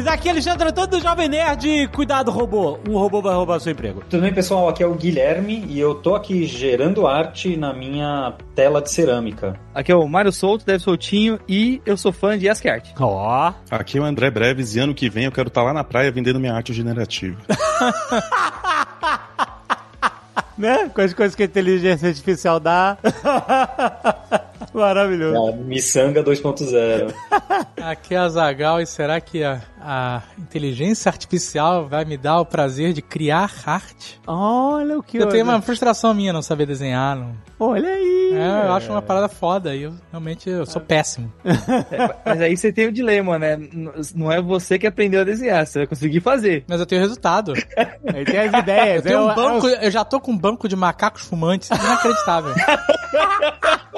Nerds! 0.00 0.06
Aqui 0.06 0.28
é 0.28 0.32
Alexandre 0.32 0.72
todo 0.72 0.98
do 0.98 1.00
Jovem 1.00 1.28
Nerd. 1.28 1.88
Cuidado, 1.88 2.30
robô. 2.30 2.78
Um 2.88 2.94
robô 2.94 3.20
vai 3.22 3.34
roubar 3.34 3.60
seu 3.60 3.72
emprego. 3.72 4.02
Tudo 4.08 4.22
bem, 4.22 4.32
pessoal? 4.32 4.68
Aqui 4.68 4.82
é 4.82 4.86
o 4.86 4.94
Guilherme 4.94 5.64
e 5.68 5.78
eu 5.78 5.94
tô 5.94 6.14
aqui 6.14 6.46
gerando 6.46 7.06
arte 7.06 7.56
na 7.56 7.72
minha 7.72 8.34
tela 8.54 8.80
de 8.82 8.90
cerâmica. 8.90 9.58
Aqui 9.74 9.92
é 9.92 9.96
o 9.96 10.06
Mário 10.08 10.32
Souto, 10.32 10.64
Deve 10.64 10.80
Soltinho 10.80 11.38
e 11.48 11.80
eu 11.84 11.96
sou 11.96 12.12
fã 12.12 12.38
de 12.38 12.48
ASCII 12.48 12.70
Ó. 12.98 13.52
Aqui 13.70 13.98
é 13.98 14.00
o 14.00 14.04
André 14.04 14.30
Breves 14.30 14.74
e 14.74 14.78
ano 14.80 14.94
que 14.94 15.08
vem 15.08 15.24
eu 15.24 15.32
quero 15.32 15.48
estar 15.48 15.62
lá 15.62 15.72
na 15.72 15.84
praia 15.84 16.10
vendendo 16.10 16.40
minha 16.40 16.54
arte 16.54 16.72
generativa. 16.72 17.36
né? 20.56 20.90
Com 20.94 21.00
as 21.00 21.14
coisas 21.14 21.34
que 21.34 21.42
a 21.42 21.46
inteligência 21.46 22.08
artificial 22.08 22.60
dá. 22.60 22.98
Maravilhoso. 24.72 25.48
A 25.48 25.52
Missanga 25.52 26.22
2.0. 26.22 27.12
Aqui 27.82 28.14
é 28.14 28.18
a 28.18 28.28
Zagal 28.28 28.80
e 28.80 28.86
será 28.86 29.20
que 29.20 29.42
a, 29.42 29.60
a 29.80 30.22
inteligência 30.38 31.08
artificial 31.08 31.88
vai 31.88 32.04
me 32.04 32.16
dar 32.16 32.40
o 32.40 32.46
prazer 32.46 32.92
de 32.92 33.02
criar 33.02 33.50
arte? 33.66 34.20
Olha 34.26 34.98
o 34.98 35.02
que 35.02 35.18
Eu 35.18 35.28
tenho 35.28 35.44
uma 35.44 35.60
frustração 35.60 36.14
minha 36.14 36.32
não 36.32 36.42
saber 36.42 36.66
desenhar. 36.66 37.16
Não... 37.16 37.34
Olha 37.58 37.88
aí. 37.88 38.30
É, 38.32 38.66
eu 38.68 38.72
acho 38.72 38.90
uma 38.90 39.02
parada 39.02 39.28
foda 39.28 39.74
e 39.74 39.82
eu 39.82 39.94
realmente 40.10 40.48
eu 40.48 40.66
sou 40.66 40.80
péssimo. 40.80 41.32
É, 41.90 42.14
mas 42.24 42.40
aí 42.40 42.56
você 42.56 42.72
tem 42.72 42.86
o 42.86 42.92
dilema, 42.92 43.38
né? 43.38 43.58
Não 44.14 44.30
é 44.30 44.40
você 44.40 44.78
que 44.78 44.86
aprendeu 44.86 45.20
a 45.20 45.24
desenhar, 45.24 45.66
você 45.66 45.80
vai 45.80 45.86
conseguir 45.86 46.20
fazer. 46.20 46.64
Mas 46.68 46.78
eu 46.78 46.86
tenho 46.86 47.00
resultado. 47.00 47.52
Aí 48.14 48.24
tem 48.24 48.38
as 48.38 48.52
ideias. 48.52 49.04
Eu, 49.04 49.10
tenho 49.10 49.20
um 49.24 49.30
é 49.30 49.34
banco, 49.34 49.68
é 49.68 49.86
eu 49.86 49.90
já 49.90 50.04
tô 50.04 50.20
com 50.20 50.32
um 50.32 50.38
banco 50.38 50.68
de 50.68 50.76
macacos 50.76 51.22
fumantes 51.22 51.68
inacreditável. 51.70 52.54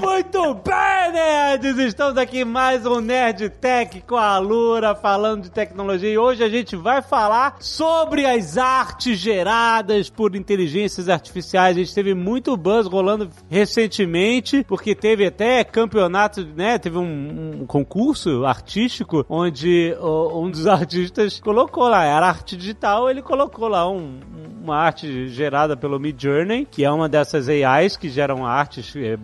Muito 0.00 0.54
bem, 0.54 1.12
nerds! 1.12 1.76
Estamos 1.78 2.16
aqui 2.16 2.42
mais 2.42 2.86
um 2.86 3.00
Nerd 3.00 3.50
Tech 3.50 4.00
com 4.06 4.16
a 4.16 4.38
Lura 4.38 4.94
falando 4.94 5.42
de 5.42 5.50
tecnologia 5.50 6.08
e 6.10 6.16
hoje 6.16 6.42
a 6.42 6.48
gente 6.48 6.74
vai 6.74 7.02
falar 7.02 7.56
sobre 7.60 8.24
as 8.24 8.56
artes 8.56 9.18
geradas 9.18 10.08
por 10.08 10.34
inteligências 10.34 11.08
artificiais. 11.10 11.76
A 11.76 11.80
gente 11.80 11.94
teve 11.94 12.14
muito 12.14 12.56
buzz 12.56 12.86
rolando 12.86 13.28
recentemente, 13.50 14.64
porque 14.66 14.94
teve 14.94 15.26
até 15.26 15.62
campeonato, 15.64 16.46
né? 16.56 16.78
Teve 16.78 16.96
um, 16.96 17.60
um 17.62 17.66
concurso 17.66 18.46
artístico 18.46 19.26
onde 19.28 19.94
um 20.00 20.50
dos 20.50 20.66
artistas 20.68 21.38
colocou 21.40 21.86
lá, 21.88 22.04
era 22.04 22.26
arte 22.26 22.56
digital, 22.56 23.10
ele 23.10 23.20
colocou 23.20 23.68
lá 23.68 23.86
um- 23.90 24.18
uma 24.62 24.76
arte 24.76 25.28
gerada 25.28 25.74
pelo 25.74 25.98
Mid 25.98 26.20
Journey, 26.22 26.66
que 26.70 26.84
é 26.84 26.90
uma 26.90 27.08
dessas 27.08 27.48
AIs 27.48 27.96
que 27.96 28.10
geram 28.10 28.44
artes 28.46 28.94
eh, 28.94 29.16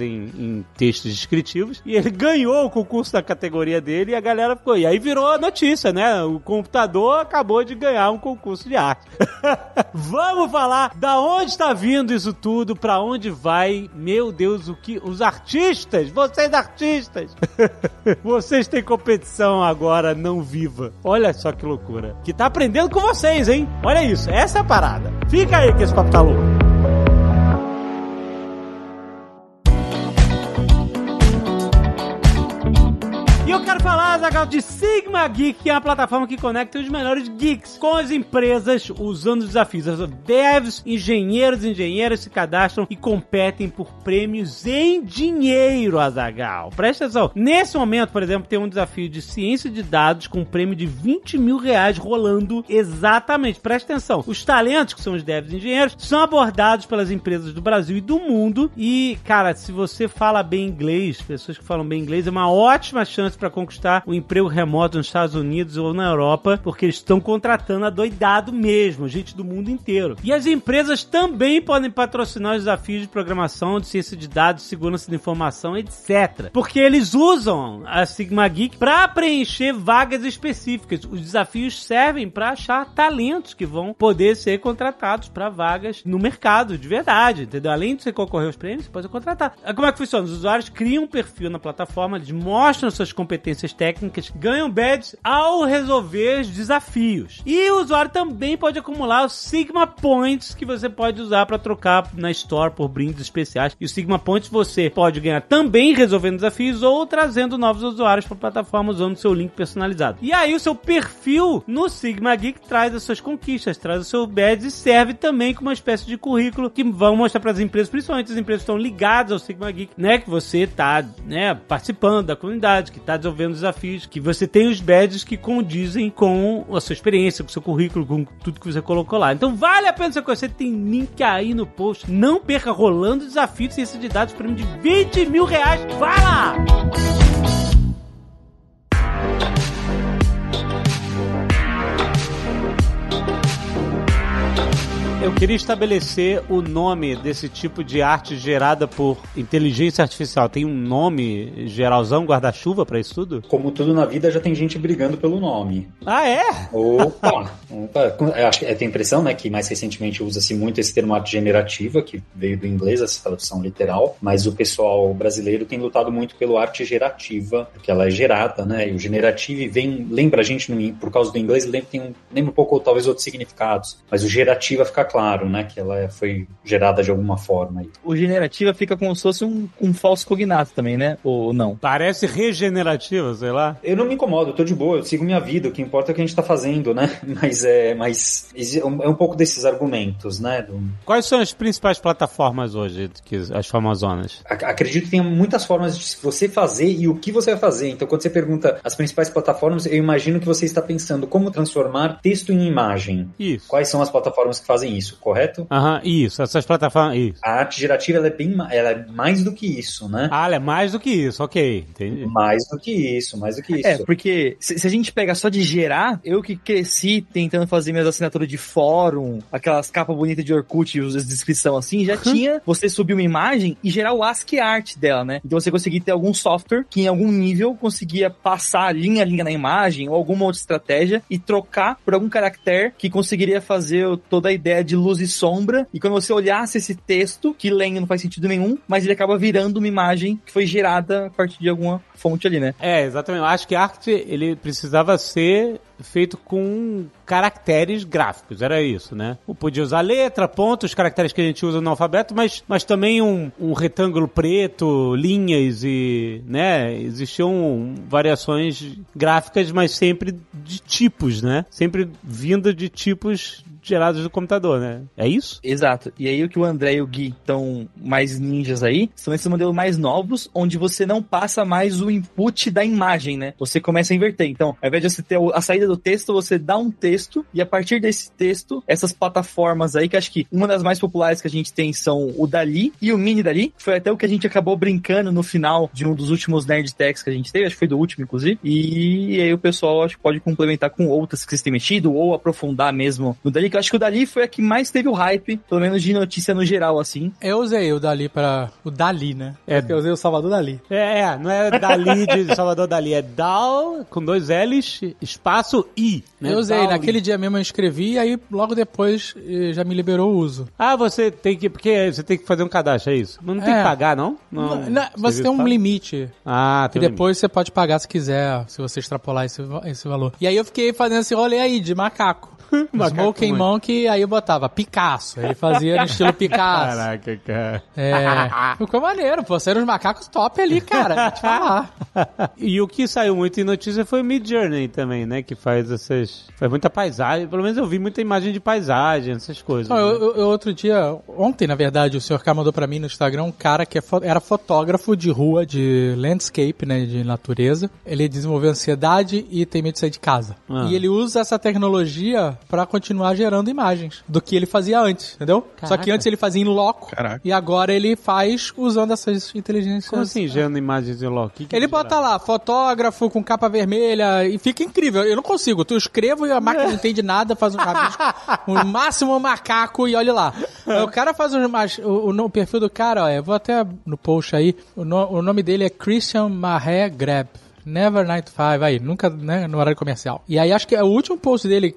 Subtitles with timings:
[0.00, 4.56] em, em textos descritivos, e ele ganhou o concurso da categoria dele e a galera
[4.56, 4.76] ficou.
[4.76, 6.22] E aí virou a notícia, né?
[6.22, 9.06] O computador acabou de ganhar um concurso de arte.
[9.92, 13.88] Vamos falar da onde está vindo isso tudo, pra onde vai.
[13.94, 14.98] Meu Deus, o que.
[14.98, 16.08] Os artistas!
[16.10, 17.34] Vocês artistas!
[18.22, 20.92] vocês têm competição agora não viva.
[21.02, 22.16] Olha só que loucura.
[22.24, 23.68] Que tá aprendendo com vocês, hein?
[23.82, 25.12] Olha isso, essa é a parada.
[25.28, 26.57] Fica aí que esse papo tá louco.
[34.16, 38.10] Zagal, de Sigma Geek, que é uma plataforma que conecta os melhores geeks com as
[38.10, 39.86] empresas usando desafios.
[39.86, 46.70] Os devs, engenheiros e engenheiras se cadastram e competem por prêmios em dinheiro, Azagal.
[46.74, 47.30] Presta atenção.
[47.34, 50.86] Nesse momento, por exemplo, tem um desafio de ciência de dados com um prêmio de
[50.86, 53.60] 20 mil reais rolando exatamente.
[53.60, 54.24] Presta atenção.
[54.26, 58.00] Os talentos, que são os devs e engenheiros, são abordados pelas empresas do Brasil e
[58.00, 58.70] do mundo.
[58.76, 63.04] E, cara, se você fala bem inglês, pessoas que falam bem inglês, é uma ótima
[63.04, 67.20] chance para conquistar um emprego remoto nos Estados Unidos ou na Europa, porque eles estão
[67.20, 70.16] contratando a doidado mesmo, gente do mundo inteiro.
[70.24, 75.10] E as empresas também podem patrocinar os desafios de programação, de ciência de dados, segurança
[75.10, 76.50] da informação, etc.
[76.52, 81.04] Porque eles usam a Sigma Geek para preencher vagas específicas.
[81.04, 86.78] Os desafios servem para achar talentos que vão poder ser contratados para vagas no mercado
[86.78, 87.70] de verdade, entendeu?
[87.70, 89.54] Além de você concorrer aos prêmios, você pode contratar.
[89.74, 90.24] Como é que funciona?
[90.24, 93.87] Os usuários criam um perfil na plataforma, eles mostram suas competências técnicas,
[94.34, 97.42] ganham badges ao resolver os desafios.
[97.44, 102.10] E o usuário também pode acumular os Sigma Points que você pode usar para trocar
[102.14, 103.76] na Store por brindes especiais.
[103.80, 108.36] E os Sigma Points você pode ganhar também resolvendo desafios ou trazendo novos usuários para
[108.36, 110.18] a plataforma usando seu link personalizado.
[110.20, 114.26] E aí o seu perfil no Sigma Geek traz as suas conquistas, traz o seu
[114.26, 117.88] badge e serve também como uma espécie de currículo que vão mostrar para as empresas,
[117.88, 122.26] principalmente as empresas que estão ligadas ao Sigma Geek, né, que você tá, né, participando
[122.26, 123.77] da comunidade, que tá desenvolvendo desafios,
[124.08, 128.04] que você tem os badges que condizem com a sua experiência, com o seu currículo,
[128.04, 129.32] com tudo que você colocou lá.
[129.32, 132.10] Então vale a pena você conhecer, tem link aí no post.
[132.10, 135.80] Não perca rolando desafio de ciência de dados, prêmio de 20 mil reais.
[135.98, 136.56] Vai lá!
[145.20, 150.48] Eu queria estabelecer o nome desse tipo de arte gerada por inteligência artificial.
[150.48, 153.42] Tem um nome geralzão, guarda-chuva pra isso tudo?
[153.48, 155.88] Como tudo na vida, já tem gente brigando pelo nome.
[156.06, 156.44] Ah, é?
[156.72, 157.50] Opa!
[157.68, 158.00] Opa.
[158.38, 161.32] Eu que é, tem a impressão, né, que mais recentemente usa-se muito esse termo arte
[161.32, 166.36] generativa, que veio do inglês, essa tradução literal, mas o pessoal brasileiro tem lutado muito
[166.36, 170.70] pelo arte gerativa, porque ela é gerada, né, e o generativo vem, lembra a gente,
[170.70, 174.22] no- por causa do inglês, lembra, tem um, lembra um pouco, talvez, outros significados, mas
[174.22, 175.48] o gerativa fica claro.
[175.48, 177.80] né, que ela foi gerada de alguma forma.
[177.80, 177.90] aí.
[178.04, 181.16] O generativa fica como se fosse um, um falso cognato também, né?
[181.24, 181.76] Ou não?
[181.76, 183.76] Parece regenerativa, sei lá.
[183.82, 186.10] Eu não me incomodo, eu tô de boa, eu sigo minha vida, o que importa
[186.10, 187.18] é o que a gente tá fazendo, né?
[187.40, 190.62] Mas é, mas exi- é um pouco desses argumentos, né?
[190.62, 194.40] do- Quais são as principais plataformas hoje, que as famosonas?
[194.44, 197.88] Ac- Acredito que tem muitas formas de você fazer e o que você vai fazer.
[197.90, 202.18] Então, quando você pergunta as principais plataformas, eu imagino que você está pensando como transformar
[202.22, 203.30] texto em imagem.
[203.38, 203.66] Isso.
[203.68, 205.66] Quais são as plataformas que fazem isso, correto?
[205.70, 207.40] Aham, isso, essas plataformas, isso.
[207.42, 210.28] A arte gerativa ela é bem, ela é mais do que isso, né?
[210.30, 212.26] Ah, ela é mais do que isso, ok, entendi.
[212.26, 213.88] Mais do que isso, mais do que isso.
[213.88, 217.92] É, porque se, se a gente pega só de gerar, eu que cresci tentando fazer
[217.92, 222.88] minhas assinaturas de fórum, aquelas capas bonitas de Orkut, as descrição assim, já tinha você
[222.88, 225.40] subir uma imagem e gerar o ASCII art dela, né?
[225.44, 229.44] Então você conseguia ter algum software que em algum nível conseguia passar linha a linha
[229.44, 234.48] na imagem ou alguma outra estratégia e trocar por algum caractere que conseguiria fazer toda
[234.48, 235.86] a ideia de luz e sombra.
[235.92, 239.36] E quando você olhasse esse texto, que lendo não faz sentido nenhum, mas ele acaba
[239.36, 242.74] virando uma imagem que foi gerada a partir de alguma fonte ali, né?
[242.80, 243.42] É, exatamente.
[243.42, 249.36] Eu acho que arte, ele precisava ser feito com caracteres gráficos, era isso, né?
[249.46, 252.84] Ou Podia usar letra, ponto, os caracteres que a gente usa no alfabeto, mas, mas
[252.84, 261.42] também um, um retângulo preto, linhas e, né, existiam variações gráficas, mas sempre de tipos,
[261.42, 261.64] né?
[261.68, 265.02] Sempre vindo de tipos gerados do computador, né?
[265.16, 265.60] É isso?
[265.62, 266.12] Exato.
[266.18, 269.46] E aí o que o André e o Gui estão mais ninjas aí são esses
[269.46, 273.54] modelos mais novos, onde você não passa mais o input da imagem, né?
[273.58, 274.48] Você começa a inverter.
[274.48, 277.60] Então, ao invés de você ter a saída do texto, você dá um texto e
[277.60, 281.48] a partir desse texto, essas plataformas aí, que acho que uma das mais populares que
[281.48, 284.28] a gente tem são o Dali e o Mini Dali, foi até o que a
[284.28, 287.66] gente acabou brincando no final de um dos últimos Nerd Techs que a gente teve,
[287.66, 288.58] acho que foi do último, inclusive.
[288.62, 292.34] E aí o pessoal acho que pode complementar com outras que vocês têm mexido ou
[292.34, 295.08] aprofundar mesmo no Dali, que eu acho que o Dali foi a que mais teve
[295.08, 297.32] o hype, pelo menos de notícia no geral, assim.
[297.40, 299.54] Eu usei o Dali para o Dali, né?
[299.66, 299.82] É.
[299.88, 300.80] Eu usei o Salvador Dali.
[300.90, 306.24] É, é, não é Dali de Salvador Dali, é Dal com dois L's, espaço I.
[306.40, 306.52] Né?
[306.54, 306.88] Eu usei, Dali.
[306.90, 310.68] naquele dia mesmo eu inscrevi e aí logo depois eh, já me liberou o uso.
[310.78, 311.68] Ah, você tem que.
[311.68, 313.38] Porque você tem que fazer um cadastro, é isso?
[313.42, 313.78] Mas não tem É.
[313.78, 314.36] que pagar, não?
[314.50, 316.28] Não, Não, não, você tem um limite.
[316.44, 320.06] Ah, E tem um depois você pode pagar se quiser, se você extrapolar esse, esse
[320.08, 320.32] valor.
[320.40, 322.56] E aí eu fiquei fazendo esse rolê aí de macaco.
[323.08, 323.52] Smoking.
[323.52, 325.40] Monkey, aí eu botava Picasso.
[325.40, 326.96] Ele fazia no estilo Picasso.
[326.96, 327.82] Caraca, cara.
[327.96, 328.12] É,
[328.78, 329.58] ficou maneiro, pô.
[329.58, 331.30] Saíram os macacos top ali, cara.
[331.32, 331.94] Falar.
[332.56, 335.42] E o que saiu muito em notícia foi o Mid Journey também, né?
[335.42, 336.46] Que faz essas.
[336.56, 337.46] Faz muita paisagem.
[337.46, 339.88] Pelo menos eu vi muita imagem de paisagem, essas coisas.
[339.88, 340.02] Não, né?
[340.02, 343.44] eu, eu- outro dia, ontem na verdade, o senhor K mandou pra mim no Instagram
[343.44, 347.90] um cara que é era fotógrafo de rua, de landscape, né, de natureza.
[348.04, 350.56] Ele desenvolveu ansiedade e tem medo de sair de casa.
[350.68, 350.86] Ah.
[350.88, 355.66] E ele usa essa tecnologia pra continuar gerando imagens do que ele fazia antes, entendeu?
[355.80, 356.14] Só que Caraca.
[356.14, 357.40] antes ele fazia em loco Caraca.
[357.44, 360.08] e agora ele faz usando essas inteligências.
[360.08, 361.54] Como assim, gerando imagens em loco?
[361.54, 365.22] Que que Ele eles bota lá, fotógrafo com capa vermelha e fica incrível.
[365.24, 365.84] Eu não consigo.
[365.84, 368.22] Tu escrevo e a máquina não entende nada, faz um rabisco,
[368.66, 370.52] o máximo macaco e olha lá.
[371.04, 374.16] O cara faz um, o, o, o perfil do cara, ó, eu vou até no
[374.16, 377.48] post aí, o, no- o nome dele é Christian Maré Greb.
[377.88, 380.44] Never 95, aí, nunca, né, no horário comercial.
[380.46, 381.94] E aí acho que é o último post dele,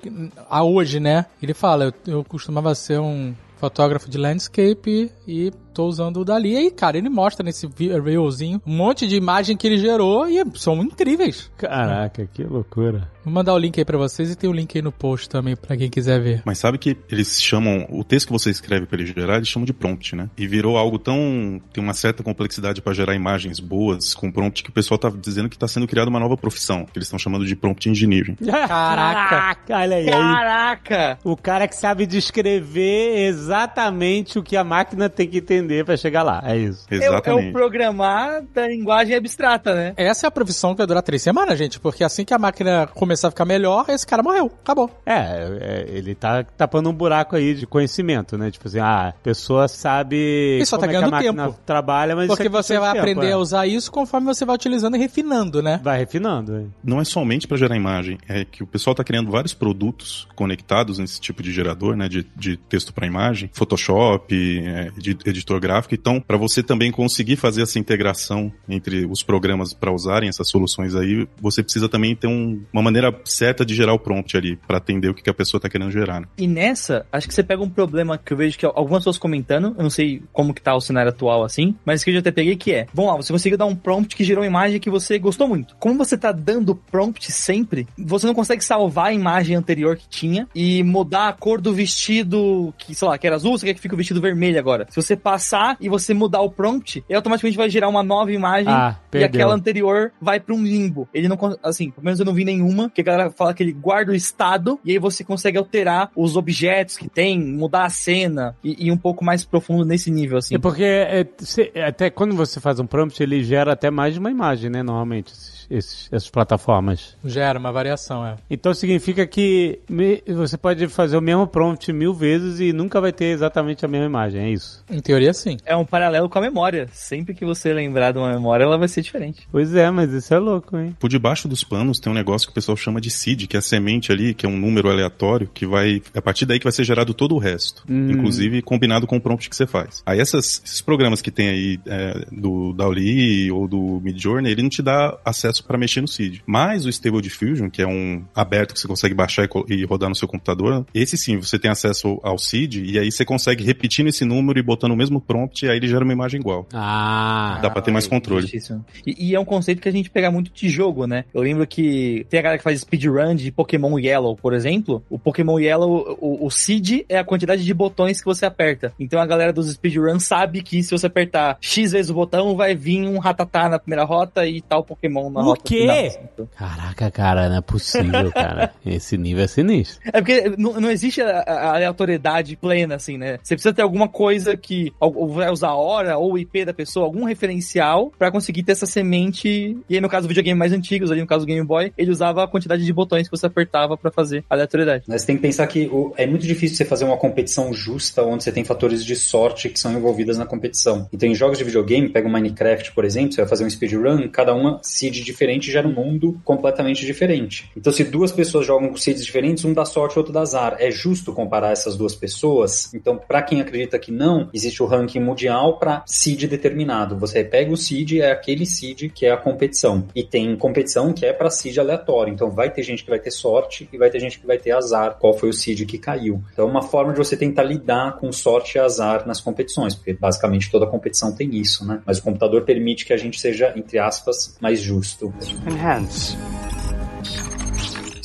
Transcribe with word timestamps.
a 0.49 0.63
hoje, 0.63 0.99
né, 0.99 1.25
ele 1.41 1.53
fala, 1.53 1.85
eu, 1.85 1.93
eu 2.07 2.23
costumava 2.23 2.73
ser 2.73 2.99
um 2.99 3.33
fotógrafo 3.57 4.09
de 4.09 4.17
landscape 4.17 5.11
e 5.27 5.51
tô 5.73 5.85
usando 5.85 6.17
o 6.17 6.25
Dali. 6.25 6.53
E 6.53 6.57
aí, 6.57 6.71
cara, 6.71 6.97
ele 6.97 7.09
mostra 7.09 7.43
nesse 7.43 7.67
reelzinho 7.77 8.61
um 8.65 8.75
monte 8.75 9.07
de 9.07 9.15
imagem 9.15 9.55
que 9.55 9.67
ele 9.67 9.77
gerou 9.77 10.27
e 10.27 10.43
são 10.55 10.81
incríveis. 10.81 11.51
Caraca, 11.57 12.27
que 12.33 12.43
loucura. 12.43 13.09
Vou 13.23 13.33
mandar 13.33 13.53
o 13.53 13.57
link 13.57 13.77
aí 13.77 13.85
pra 13.85 13.97
vocês 13.97 14.31
e 14.31 14.35
tem 14.35 14.49
o 14.49 14.53
link 14.53 14.75
aí 14.75 14.81
no 14.81 14.91
post 14.91 15.29
também 15.29 15.55
pra 15.55 15.77
quem 15.77 15.89
quiser 15.89 16.19
ver. 16.19 16.41
Mas 16.45 16.57
sabe 16.57 16.77
que 16.77 16.97
eles 17.09 17.41
chamam, 17.41 17.85
o 17.89 18.03
texto 18.03 18.27
que 18.27 18.33
você 18.33 18.49
escreve 18.49 18.85
para 18.85 18.99
ele 18.99 19.13
gerar, 19.13 19.37
eles 19.37 19.47
chamam 19.47 19.65
de 19.65 19.73
prompt, 19.73 20.15
né? 20.15 20.29
E 20.37 20.47
virou 20.47 20.77
algo 20.77 20.97
tão, 20.97 21.61
tem 21.71 21.83
uma 21.83 21.93
certa 21.93 22.23
complexidade 22.23 22.81
para 22.81 22.93
gerar 22.93 23.15
imagens 23.15 23.59
boas 23.59 24.13
com 24.13 24.31
prompt 24.31 24.63
que 24.63 24.69
o 24.69 24.73
pessoal 24.73 24.97
tá 24.97 25.09
dizendo 25.09 25.49
que 25.49 25.57
tá 25.57 25.67
sendo 25.67 25.87
criada 25.87 26.09
uma 26.09 26.19
nova 26.19 26.35
profissão, 26.35 26.85
que 26.85 26.97
eles 26.97 27.07
estão 27.07 27.19
chamando 27.19 27.45
de 27.45 27.55
prompt 27.55 27.87
engineering. 27.89 28.35
Caraca. 28.67 29.55
Olha 29.69 29.97
aí, 29.97 30.01
aí. 30.01 30.09
Caraca! 30.09 31.19
O 31.23 31.37
cara 31.37 31.67
que 31.67 31.75
sabe 31.75 32.05
descrever 32.05 33.27
exatamente 33.27 34.39
o 34.39 34.43
que 34.43 34.57
a 34.57 34.63
máquina 34.63 35.09
tem 35.09 35.27
que 35.27 35.41
entender 35.61 35.85
pra 35.85 35.95
chegar 35.97 36.23
lá. 36.23 36.41
É 36.45 36.57
isso. 36.57 36.85
É, 36.89 36.95
o- 36.95 37.01
é 37.01 37.05
Exatamente. 37.07 37.49
o 37.49 37.53
programar 37.53 38.41
da 38.53 38.67
linguagem 38.67 39.15
abstrata, 39.15 39.73
né? 39.73 39.93
Essa 39.97 40.25
é 40.25 40.27
a 40.27 40.31
profissão 40.31 40.71
que 40.73 40.79
vai 40.79 40.87
durar 40.87 41.03
três 41.03 41.21
semanas, 41.21 41.57
gente, 41.57 41.79
porque 41.79 42.03
assim 42.03 42.25
que 42.25 42.33
a 42.33 42.39
máquina 42.39 42.87
começar 42.87 43.27
a 43.27 43.31
ficar 43.31 43.45
melhor, 43.45 43.85
esse 43.89 44.05
cara 44.05 44.23
morreu. 44.23 44.51
Acabou. 44.63 44.89
É, 45.05 45.13
é, 45.61 45.85
ele 45.89 46.15
tá 46.15 46.43
tapando 46.43 46.89
um 46.89 46.93
buraco 46.93 47.35
aí 47.35 47.53
de 47.53 47.65
conhecimento, 47.67 48.37
né? 48.37 48.49
Tipo 48.51 48.67
assim, 48.67 48.79
ah, 48.79 49.09
a 49.09 49.11
pessoa 49.11 49.67
sabe 49.67 50.15
Ele 50.17 50.65
só 50.65 50.77
como 50.77 50.87
tá 50.87 50.87
é 50.87 50.89
que 50.91 50.95
a 50.97 50.99
ganhando 50.99 51.11
máquina 51.11 51.45
tempo. 51.47 51.59
trabalha, 51.65 52.15
mas 52.15 52.27
Porque 52.27 52.43
isso 52.47 52.57
é 52.57 52.61
você 52.63 52.79
vai 52.79 52.91
tempo, 52.93 53.01
aprender 53.01 53.27
é. 53.27 53.31
a 53.33 53.37
usar 53.37 53.67
isso 53.67 53.91
conforme 53.91 54.27
você 54.27 54.45
vai 54.45 54.55
utilizando 54.55 54.95
e 54.95 54.99
refinando, 54.99 55.61
né? 55.61 55.79
Vai 55.83 55.99
refinando. 55.99 56.55
é. 56.55 56.63
Não 56.83 56.99
é 56.99 57.03
somente 57.03 57.47
para 57.47 57.57
gerar 57.57 57.75
imagem, 57.75 58.17
é 58.27 58.45
que 58.45 58.63
o 58.63 58.67
pessoal 58.67 58.95
tá 58.95 59.03
criando 59.03 59.29
vários 59.31 59.53
produtos 59.53 60.27
conectados 60.35 60.97
nesse 60.99 61.19
tipo 61.19 61.41
de 61.43 61.51
gerador, 61.51 61.95
né, 61.95 62.07
de, 62.07 62.25
de 62.35 62.57
texto 62.57 62.93
para 62.93 63.05
imagem, 63.05 63.49
Photoshop, 63.53 64.33
é, 64.65 64.89
de- 64.97 65.17
editor 65.25 65.50
editor 65.51 65.59
gráfico. 65.59 65.93
Então, 65.95 66.21
para 66.21 66.37
você 66.37 66.63
também 66.63 66.91
conseguir 66.91 67.35
fazer 67.35 67.63
essa 67.63 67.79
integração 67.79 68.51
entre 68.69 69.05
os 69.05 69.23
programas 69.23 69.73
para 69.73 69.91
usarem 69.91 70.29
essas 70.29 70.49
soluções 70.49 70.95
aí, 70.95 71.27
você 71.39 71.61
precisa 71.61 71.89
também 71.89 72.15
ter 72.15 72.27
um, 72.27 72.61
uma 72.71 72.81
maneira 72.81 73.13
certa 73.25 73.65
de 73.65 73.75
gerar 73.75 73.93
o 73.93 73.99
prompt 73.99 74.37
ali, 74.37 74.55
para 74.67 74.77
atender 74.77 75.09
o 75.09 75.13
que, 75.13 75.23
que 75.23 75.29
a 75.29 75.33
pessoa 75.33 75.59
tá 75.59 75.69
querendo 75.69 75.91
gerar. 75.91 76.21
Né? 76.21 76.27
E 76.37 76.47
nessa, 76.47 77.05
acho 77.11 77.27
que 77.27 77.33
você 77.33 77.43
pega 77.43 77.61
um 77.61 77.69
problema 77.69 78.17
que 78.17 78.33
eu 78.33 78.37
vejo 78.37 78.57
que 78.57 78.65
algumas 78.65 78.99
pessoas 78.99 79.17
comentando, 79.17 79.75
eu 79.77 79.83
não 79.83 79.89
sei 79.89 80.21
como 80.31 80.53
que 80.53 80.61
tá 80.61 80.75
o 80.75 80.81
cenário 80.81 81.09
atual 81.09 81.43
assim, 81.43 81.75
mas 81.85 82.03
que 82.03 82.09
eu 82.09 82.13
já 82.13 82.19
até 82.19 82.31
peguei 82.31 82.55
que 82.55 82.71
é, 82.71 82.87
vamos 82.93 83.11
lá, 83.11 83.17
você 83.17 83.33
conseguiu 83.33 83.57
dar 83.57 83.65
um 83.65 83.75
prompt 83.75 84.15
que 84.15 84.23
gerou 84.23 84.43
uma 84.43 84.47
imagem 84.47 84.79
que 84.79 84.89
você 84.89 85.17
gostou 85.17 85.47
muito. 85.47 85.75
Como 85.77 85.97
você 85.97 86.17
tá 86.17 86.31
dando 86.31 86.75
prompt 86.75 87.31
sempre, 87.31 87.87
você 87.97 88.27
não 88.27 88.33
consegue 88.33 88.63
salvar 88.63 89.07
a 89.07 89.13
imagem 89.13 89.55
anterior 89.55 89.95
que 89.97 90.07
tinha 90.07 90.47
e 90.53 90.83
mudar 90.83 91.29
a 91.29 91.33
cor 91.33 91.59
do 91.59 91.73
vestido, 91.73 92.73
que, 92.77 92.93
sei 92.93 93.07
lá, 93.07 93.17
que 93.17 93.27
era 93.27 93.35
azul, 93.35 93.57
você 93.57 93.65
quer 93.65 93.73
que 93.73 93.81
fique 93.81 93.93
o 93.93 93.97
vestido 93.97 94.21
vermelho 94.21 94.59
agora. 94.59 94.85
Se 94.89 94.95
você 94.95 95.15
passar 95.41 95.75
e 95.81 95.89
você 95.89 96.13
mudar 96.13 96.41
o 96.41 96.49
prompt, 96.51 97.03
ele 97.09 97.15
automaticamente 97.17 97.57
vai 97.57 97.69
gerar 97.69 97.89
uma 97.89 98.03
nova 98.03 98.31
imagem 98.31 98.71
Ah, 98.71 98.95
e 99.13 99.23
aquela 99.23 99.53
anterior 99.55 100.11
vai 100.21 100.39
pra 100.39 100.53
um 100.53 100.63
limbo. 100.63 101.07
Ele 101.13 101.27
não, 101.27 101.37
assim, 101.63 101.89
pelo 101.89 102.05
menos 102.05 102.19
eu 102.19 102.25
não 102.25 102.33
vi 102.33 102.45
nenhuma, 102.45 102.89
que 102.89 103.01
a 103.01 103.03
galera 103.03 103.31
fala 103.31 103.53
que 103.53 103.63
ele 103.63 103.71
guarda 103.71 104.11
o 104.11 104.15
estado 104.15 104.79
e 104.85 104.91
aí 104.91 104.99
você 104.99 105.23
consegue 105.23 105.57
alterar 105.57 106.11
os 106.15 106.37
objetos 106.37 106.95
que 106.97 107.09
tem, 107.09 107.39
mudar 107.39 107.85
a 107.85 107.89
cena 107.89 108.55
e 108.63 108.87
ir 108.87 108.91
um 108.91 108.97
pouco 108.97 109.25
mais 109.25 109.43
profundo 109.43 109.83
nesse 109.83 110.11
nível, 110.11 110.37
assim. 110.37 110.55
É 110.55 110.59
porque 110.59 110.83
é, 110.83 111.25
cê- 111.39 111.71
até 111.85 112.09
quando 112.09 112.35
você 112.35 112.59
faz 112.59 112.79
um 112.79 112.85
prompt, 112.85 113.21
ele 113.21 113.43
gera 113.43 113.73
até 113.73 113.89
mais 113.89 114.13
de 114.13 114.19
uma 114.19 114.29
imagem, 114.29 114.69
né? 114.69 114.83
Normalmente, 114.83 115.31
esses, 115.71 116.07
essas 116.11 116.29
plataformas. 116.29 117.15
Gera 117.25 117.57
uma 117.57 117.71
variação, 117.71 118.25
é. 118.25 118.35
Então 118.49 118.73
significa 118.73 119.25
que 119.25 119.79
me- 119.89 120.21
você 120.27 120.57
pode 120.57 120.87
fazer 120.87 121.17
o 121.17 121.21
mesmo 121.21 121.47
prompt 121.47 121.91
mil 121.93 122.13
vezes 122.13 122.59
e 122.59 122.73
nunca 122.73 122.99
vai 123.01 123.11
ter 123.11 123.25
exatamente 123.25 123.85
a 123.85 123.87
mesma 123.87 124.05
imagem, 124.07 124.41
é 124.41 124.49
isso? 124.49 124.83
Em 124.89 124.99
teoria, 124.99 125.33
sim. 125.33 125.57
É 125.65 125.75
um 125.75 125.85
paralelo 125.85 126.29
com 126.29 126.37
a 126.37 126.41
memória. 126.41 126.87
Sempre 126.91 127.33
que 127.33 127.45
você 127.45 127.73
lembrar 127.73 128.11
de 128.11 128.17
uma 128.19 128.29
memória, 128.31 128.63
ela 128.63 128.77
vai 128.77 128.87
ser 128.87 129.01
diferente. 129.01 129.47
Pois 129.51 129.73
é, 129.73 129.89
mas 129.89 130.11
isso 130.11 130.33
é 130.33 130.39
louco, 130.39 130.77
hein? 130.77 130.95
Por 130.99 131.09
debaixo 131.09 131.47
dos 131.47 131.63
panos 131.63 131.99
tem 131.99 132.11
um 132.11 132.15
negócio 132.15 132.47
que 132.47 132.51
o 132.51 132.55
pessoal 132.55 132.75
chama 132.75 132.99
de 132.99 133.09
seed, 133.09 133.47
que 133.47 133.55
é 133.55 133.59
a 133.59 133.61
semente 133.61 134.11
ali, 134.11 134.33
que 134.33 134.45
é 134.45 134.49
um 134.49 134.57
número 134.57 134.89
aleatório, 134.89 135.49
que 135.53 135.65
vai. 135.65 136.01
É 136.13 136.19
a 136.19 136.21
partir 136.21 136.45
daí 136.45 136.59
que 136.59 136.65
vai 136.65 136.71
ser 136.73 136.83
gerado 136.83 137.13
todo 137.13 137.35
o 137.35 137.37
resto. 137.39 137.83
Inclusive 137.89 138.61
combinado 138.61 139.07
com 139.07 139.17
o 139.17 139.21
prompt 139.21 139.49
que 139.49 139.55
você 139.55 139.65
faz. 139.65 140.01
Aí 140.05 140.19
essas- 140.19 140.61
esses 140.65 140.81
programas 140.81 141.21
que 141.21 141.31
tem 141.31 141.49
aí 141.49 141.79
é, 141.85 142.25
do 142.31 142.73
Dali 142.73 143.51
ou 143.51 143.67
do 143.67 143.99
Midjourney, 144.03 144.51
ele 144.51 144.61
não 144.63 144.69
te 144.69 144.81
dá 144.81 145.17
acesso 145.23 145.60
para 145.61 145.77
mexer 145.77 146.01
no 146.01 146.07
seed. 146.07 146.39
Mas 146.45 146.85
o 146.85 146.89
Stable 146.89 147.21
Diffusion, 147.21 147.69
que 147.69 147.81
é 147.81 147.87
um 147.87 148.23
aberto 148.35 148.73
que 148.73 148.79
você 148.79 148.87
consegue 148.87 149.13
baixar 149.13 149.47
e, 149.67 149.73
e 149.73 149.85
rodar 149.85 150.09
no 150.09 150.15
seu 150.15 150.27
computador, 150.27 150.85
esse 150.93 151.17
sim, 151.17 151.37
você 151.37 151.57
tem 151.59 151.69
acesso 151.71 152.19
ao 152.23 152.37
seed 152.37 152.75
e 152.75 152.99
aí 152.99 153.11
você 153.11 153.25
consegue 153.25 153.63
repetindo 153.63 154.07
esse 154.07 154.25
número 154.25 154.59
e 154.59 154.63
botando 154.63 154.91
o 154.91 154.97
mesmo 154.97 155.19
prompt 155.19 155.65
e 155.65 155.69
aí 155.69 155.77
ele 155.77 155.87
gera 155.87 156.03
uma 156.03 156.13
imagem 156.13 156.39
igual. 156.39 156.67
Ah, 156.73 157.59
Dá 157.61 157.69
pra 157.69 157.81
ter 157.81 157.91
mais 157.91 158.07
controle. 158.07 158.41
Justíssimo. 158.41 158.85
E, 159.05 159.29
e 159.29 159.35
é 159.35 159.39
um 159.39 159.45
conceito 159.45 159.81
que 159.81 159.89
a 159.89 159.91
gente 159.91 160.09
pega 160.09 160.31
muito 160.31 160.51
de 160.53 160.69
jogo, 160.69 161.05
né? 161.05 161.25
Eu 161.33 161.41
lembro 161.41 161.65
que 161.67 162.25
tem 162.29 162.39
a 162.39 162.43
galera 162.43 162.57
que 162.57 162.63
faz 162.63 162.81
speedrun 162.81 163.35
de 163.35 163.51
Pokémon 163.51 163.97
Yellow, 163.99 164.35
por 164.35 164.53
exemplo. 164.53 165.03
O 165.09 165.19
Pokémon 165.19 165.59
Yellow, 165.59 166.17
o, 166.19 166.45
o 166.45 166.49
seed 166.49 167.05
é 167.07 167.17
a 167.17 167.23
quantidade 167.23 167.63
de 167.63 167.73
botões 167.73 168.19
que 168.19 168.25
você 168.25 168.45
aperta. 168.45 168.93
Então 168.99 169.19
a 169.19 169.25
galera 169.25 169.53
dos 169.53 169.71
speedruns 169.71 170.23
sabe 170.23 170.61
que 170.61 170.81
se 170.83 170.91
você 170.91 171.07
apertar 171.07 171.57
X 171.61 171.91
vezes 171.91 172.09
o 172.11 172.13
botão, 172.13 172.55
vai 172.55 172.75
vir 172.75 173.01
um 173.07 173.19
ratatá 173.19 173.69
na 173.69 173.79
primeira 173.79 174.03
rota 174.03 174.45
e 174.45 174.61
tal 174.61 174.83
Pokémon 174.83 175.29
na 175.29 175.41
quê? 175.57 175.79
final. 175.81 176.05
assim. 176.05 176.19
Então- 176.33 176.49
Caraca, 176.57 177.11
cara, 177.11 177.49
não 177.49 177.57
é 177.57 177.61
possível, 177.61 178.31
cara. 178.33 178.71
Esse 178.85 179.17
nível 179.17 179.43
é 179.43 179.47
sinistro. 179.47 179.99
É 180.11 180.21
porque 180.21 180.53
não, 180.57 180.79
não 180.79 180.91
existe 180.91 181.21
a, 181.21 181.39
a 181.41 181.73
aleatoriedade 181.75 182.55
plena, 182.55 182.95
assim, 182.95 183.17
né? 183.17 183.37
Você 183.43 183.55
precisa 183.55 183.73
ter 183.73 183.81
alguma 183.81 184.07
coisa 184.07 184.55
que 184.57 184.91
ou- 184.99 185.29
vai 185.29 185.49
usar 185.49 185.69
a 185.69 185.75
hora 185.75 186.17
ou 186.17 186.33
o 186.33 186.37
IP 186.37 186.65
da 186.65 186.73
pessoa, 186.73 187.05
algum 187.05 187.23
referencial 187.25 188.11
pra 188.17 188.31
conseguir 188.31 188.63
ter 188.63 188.71
essa 188.73 188.85
semente. 188.85 189.77
E 189.89 189.95
aí, 189.95 190.01
no 190.01 190.09
caso 190.09 190.27
videogame 190.27 190.57
mais 190.57 190.71
antigos, 190.71 191.11
ali 191.11 191.21
no 191.21 191.27
caso 191.27 191.45
do 191.45 191.47
Game 191.47 191.65
Boy, 191.65 191.91
ele 191.97 192.11
usava 192.11 192.43
a 192.43 192.47
quantidade 192.47 192.83
de 192.85 192.93
botões 192.93 193.27
que 193.27 193.37
você 193.37 193.45
apertava 193.45 193.97
pra 193.97 194.11
fazer 194.11 194.43
a 194.49 194.53
aleatoriedade. 194.55 195.03
Mas 195.07 195.25
tem 195.25 195.35
que 195.35 195.41
pensar 195.41 195.67
que 195.67 195.87
o- 195.87 196.13
é 196.17 196.25
muito 196.25 196.45
difícil 196.45 196.77
você 196.77 196.85
fazer 196.85 197.05
uma 197.05 197.17
competição 197.17 197.73
justa 197.73 198.23
onde 198.23 198.43
você 198.43 198.51
tem 198.51 198.63
fatores 198.63 199.03
de 199.05 199.15
sorte 199.15 199.69
que 199.69 199.79
são 199.79 199.91
envolvidas 199.93 200.37
na 200.37 200.45
competição. 200.45 201.07
Então, 201.13 201.27
em 201.29 201.35
jogos 201.35 201.57
de 201.57 201.63
videogame, 201.63 202.09
pega 202.09 202.27
o 202.27 202.31
Minecraft, 202.31 202.91
por 202.93 203.05
exemplo, 203.05 203.33
você 203.33 203.41
vai 203.41 203.49
fazer 203.49 203.65
um 203.65 203.69
speedrun, 203.69 204.27
cada 204.29 204.53
uma 204.53 204.79
seed 204.81 205.23
diferente 205.31 205.71
gera 205.71 205.87
um 205.87 205.93
mundo 205.93 206.39
completamente 206.43 207.05
diferente. 207.05 207.71
Então, 207.75 207.91
se 207.91 208.03
duas 208.03 208.31
pessoas 208.31 208.65
jogam 208.65 208.89
com 208.89 208.97
seeds 208.97 209.25
diferentes, 209.25 209.65
um 209.65 209.73
dá 209.73 209.85
sorte, 209.85 210.17
outro 210.17 210.33
dá 210.33 210.41
azar. 210.41 210.75
É 210.79 210.91
justo 210.91 211.33
comparar 211.33 211.71
essas 211.71 211.95
duas 211.95 212.15
pessoas? 212.15 212.93
Então, 212.93 213.17
para 213.17 213.41
quem 213.41 213.61
acredita 213.61 213.97
que 213.97 214.11
não, 214.11 214.49
existe 214.53 214.83
o 214.83 214.85
ranking 214.85 215.19
mundial 215.19 215.77
para 215.79 216.03
seed 216.05 216.45
determinado. 216.45 217.17
Você 217.17 217.43
pega 217.43 217.71
o 217.71 217.77
seed, 217.77 218.19
é 218.19 218.31
aquele 218.31 218.65
seed 218.65 219.11
que 219.13 219.25
é 219.25 219.31
a 219.31 219.37
competição. 219.37 220.07
E 220.15 220.23
tem 220.23 220.55
competição 220.55 221.13
que 221.13 221.25
é 221.25 221.33
para 221.33 221.49
seed 221.49 221.77
aleatório. 221.77 222.33
Então, 222.33 222.49
vai 222.49 222.69
ter 222.69 222.83
gente 222.83 223.03
que 223.03 223.09
vai 223.09 223.19
ter 223.19 223.31
sorte 223.31 223.89
e 223.91 223.97
vai 223.97 224.09
ter 224.09 224.19
gente 224.19 224.39
que 224.39 224.45
vai 224.45 224.57
ter 224.57 224.71
azar. 224.71 225.17
Qual 225.19 225.33
foi 225.33 225.49
o 225.49 225.53
seed 225.53 225.85
que 225.85 225.97
caiu? 225.97 226.43
Então, 226.51 226.67
é 226.67 226.69
uma 226.69 226.81
forma 226.81 227.13
de 227.13 227.17
você 227.17 227.37
tentar 227.37 227.63
lidar 227.63 228.17
com 228.17 228.31
sorte 228.31 228.77
e 228.77 228.79
azar 228.79 229.25
nas 229.27 229.39
competições, 229.39 229.95
porque 229.95 230.13
basicamente 230.13 230.69
toda 230.69 230.85
competição 230.85 231.33
tem 231.33 231.55
isso, 231.55 231.85
né? 231.85 232.01
Mas 232.05 232.19
o 232.19 232.23
computador 232.23 232.63
permite 232.63 233.05
que 233.05 233.13
a 233.13 233.17
gente 233.17 233.39
seja, 233.39 233.73
entre 233.75 233.99
aspas, 233.99 234.57
mais 234.61 234.79
justo. 234.79 235.20
Enhance. 235.21 236.35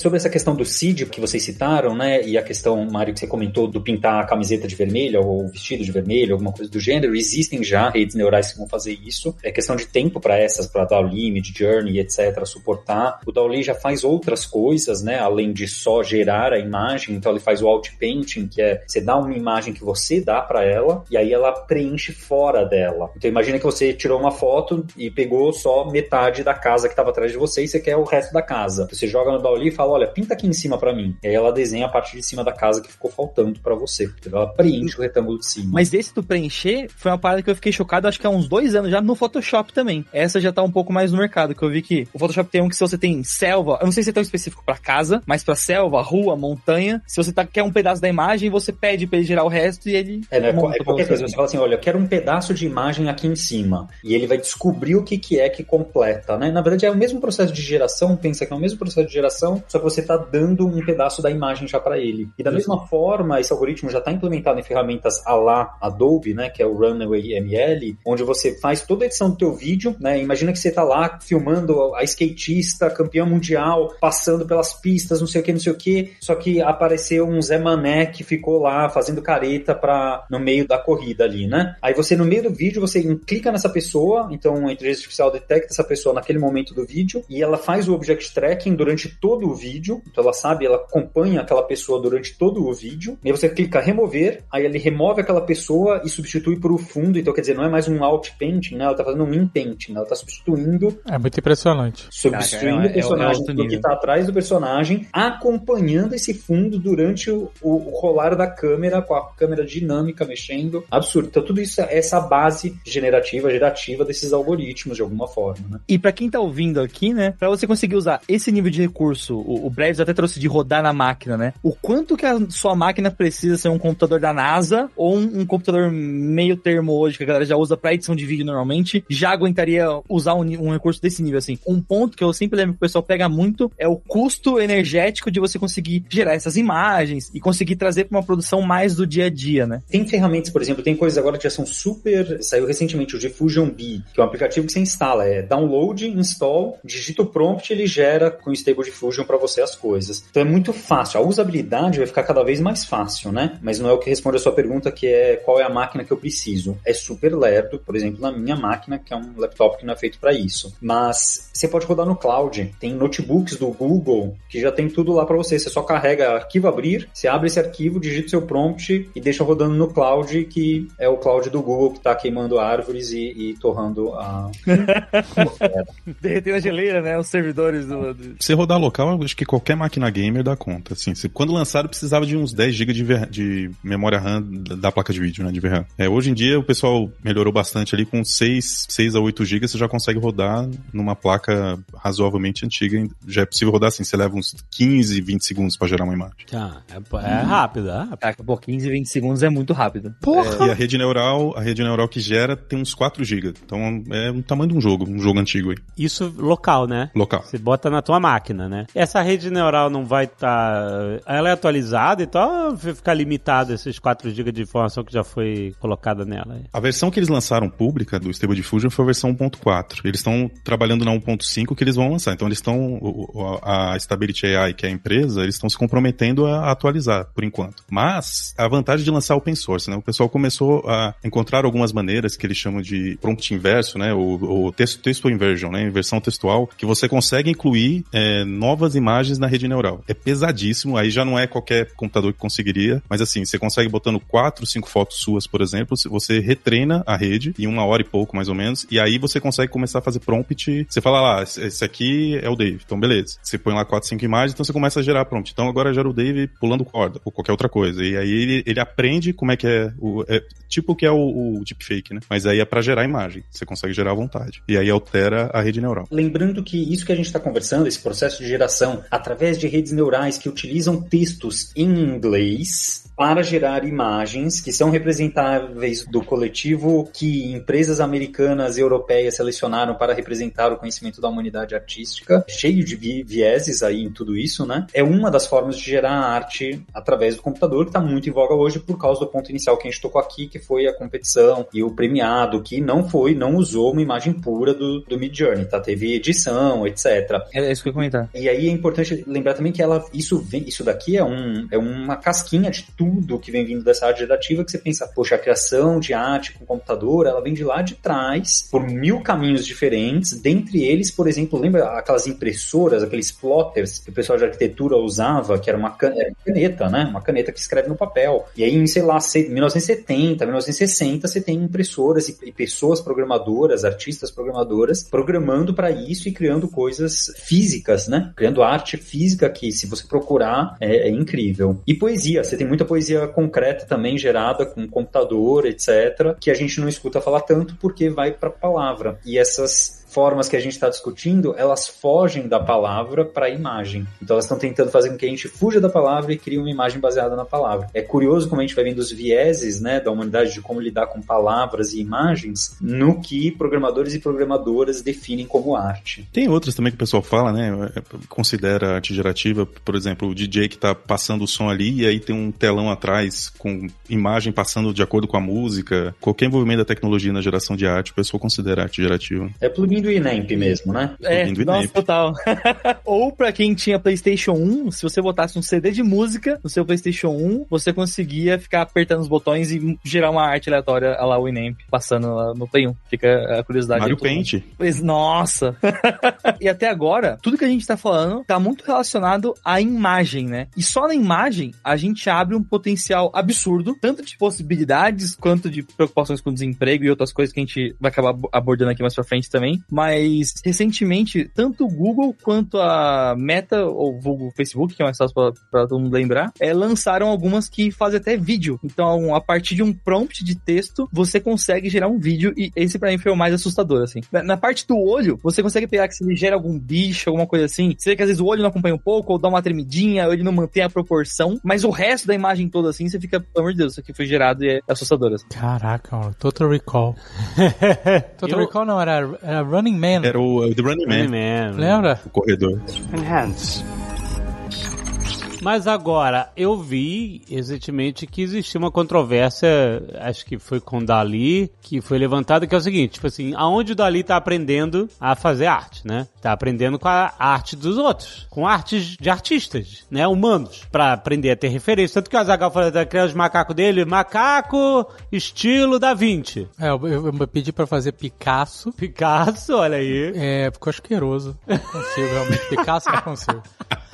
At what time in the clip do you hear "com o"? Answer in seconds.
148.31-148.53, 440.81-441.05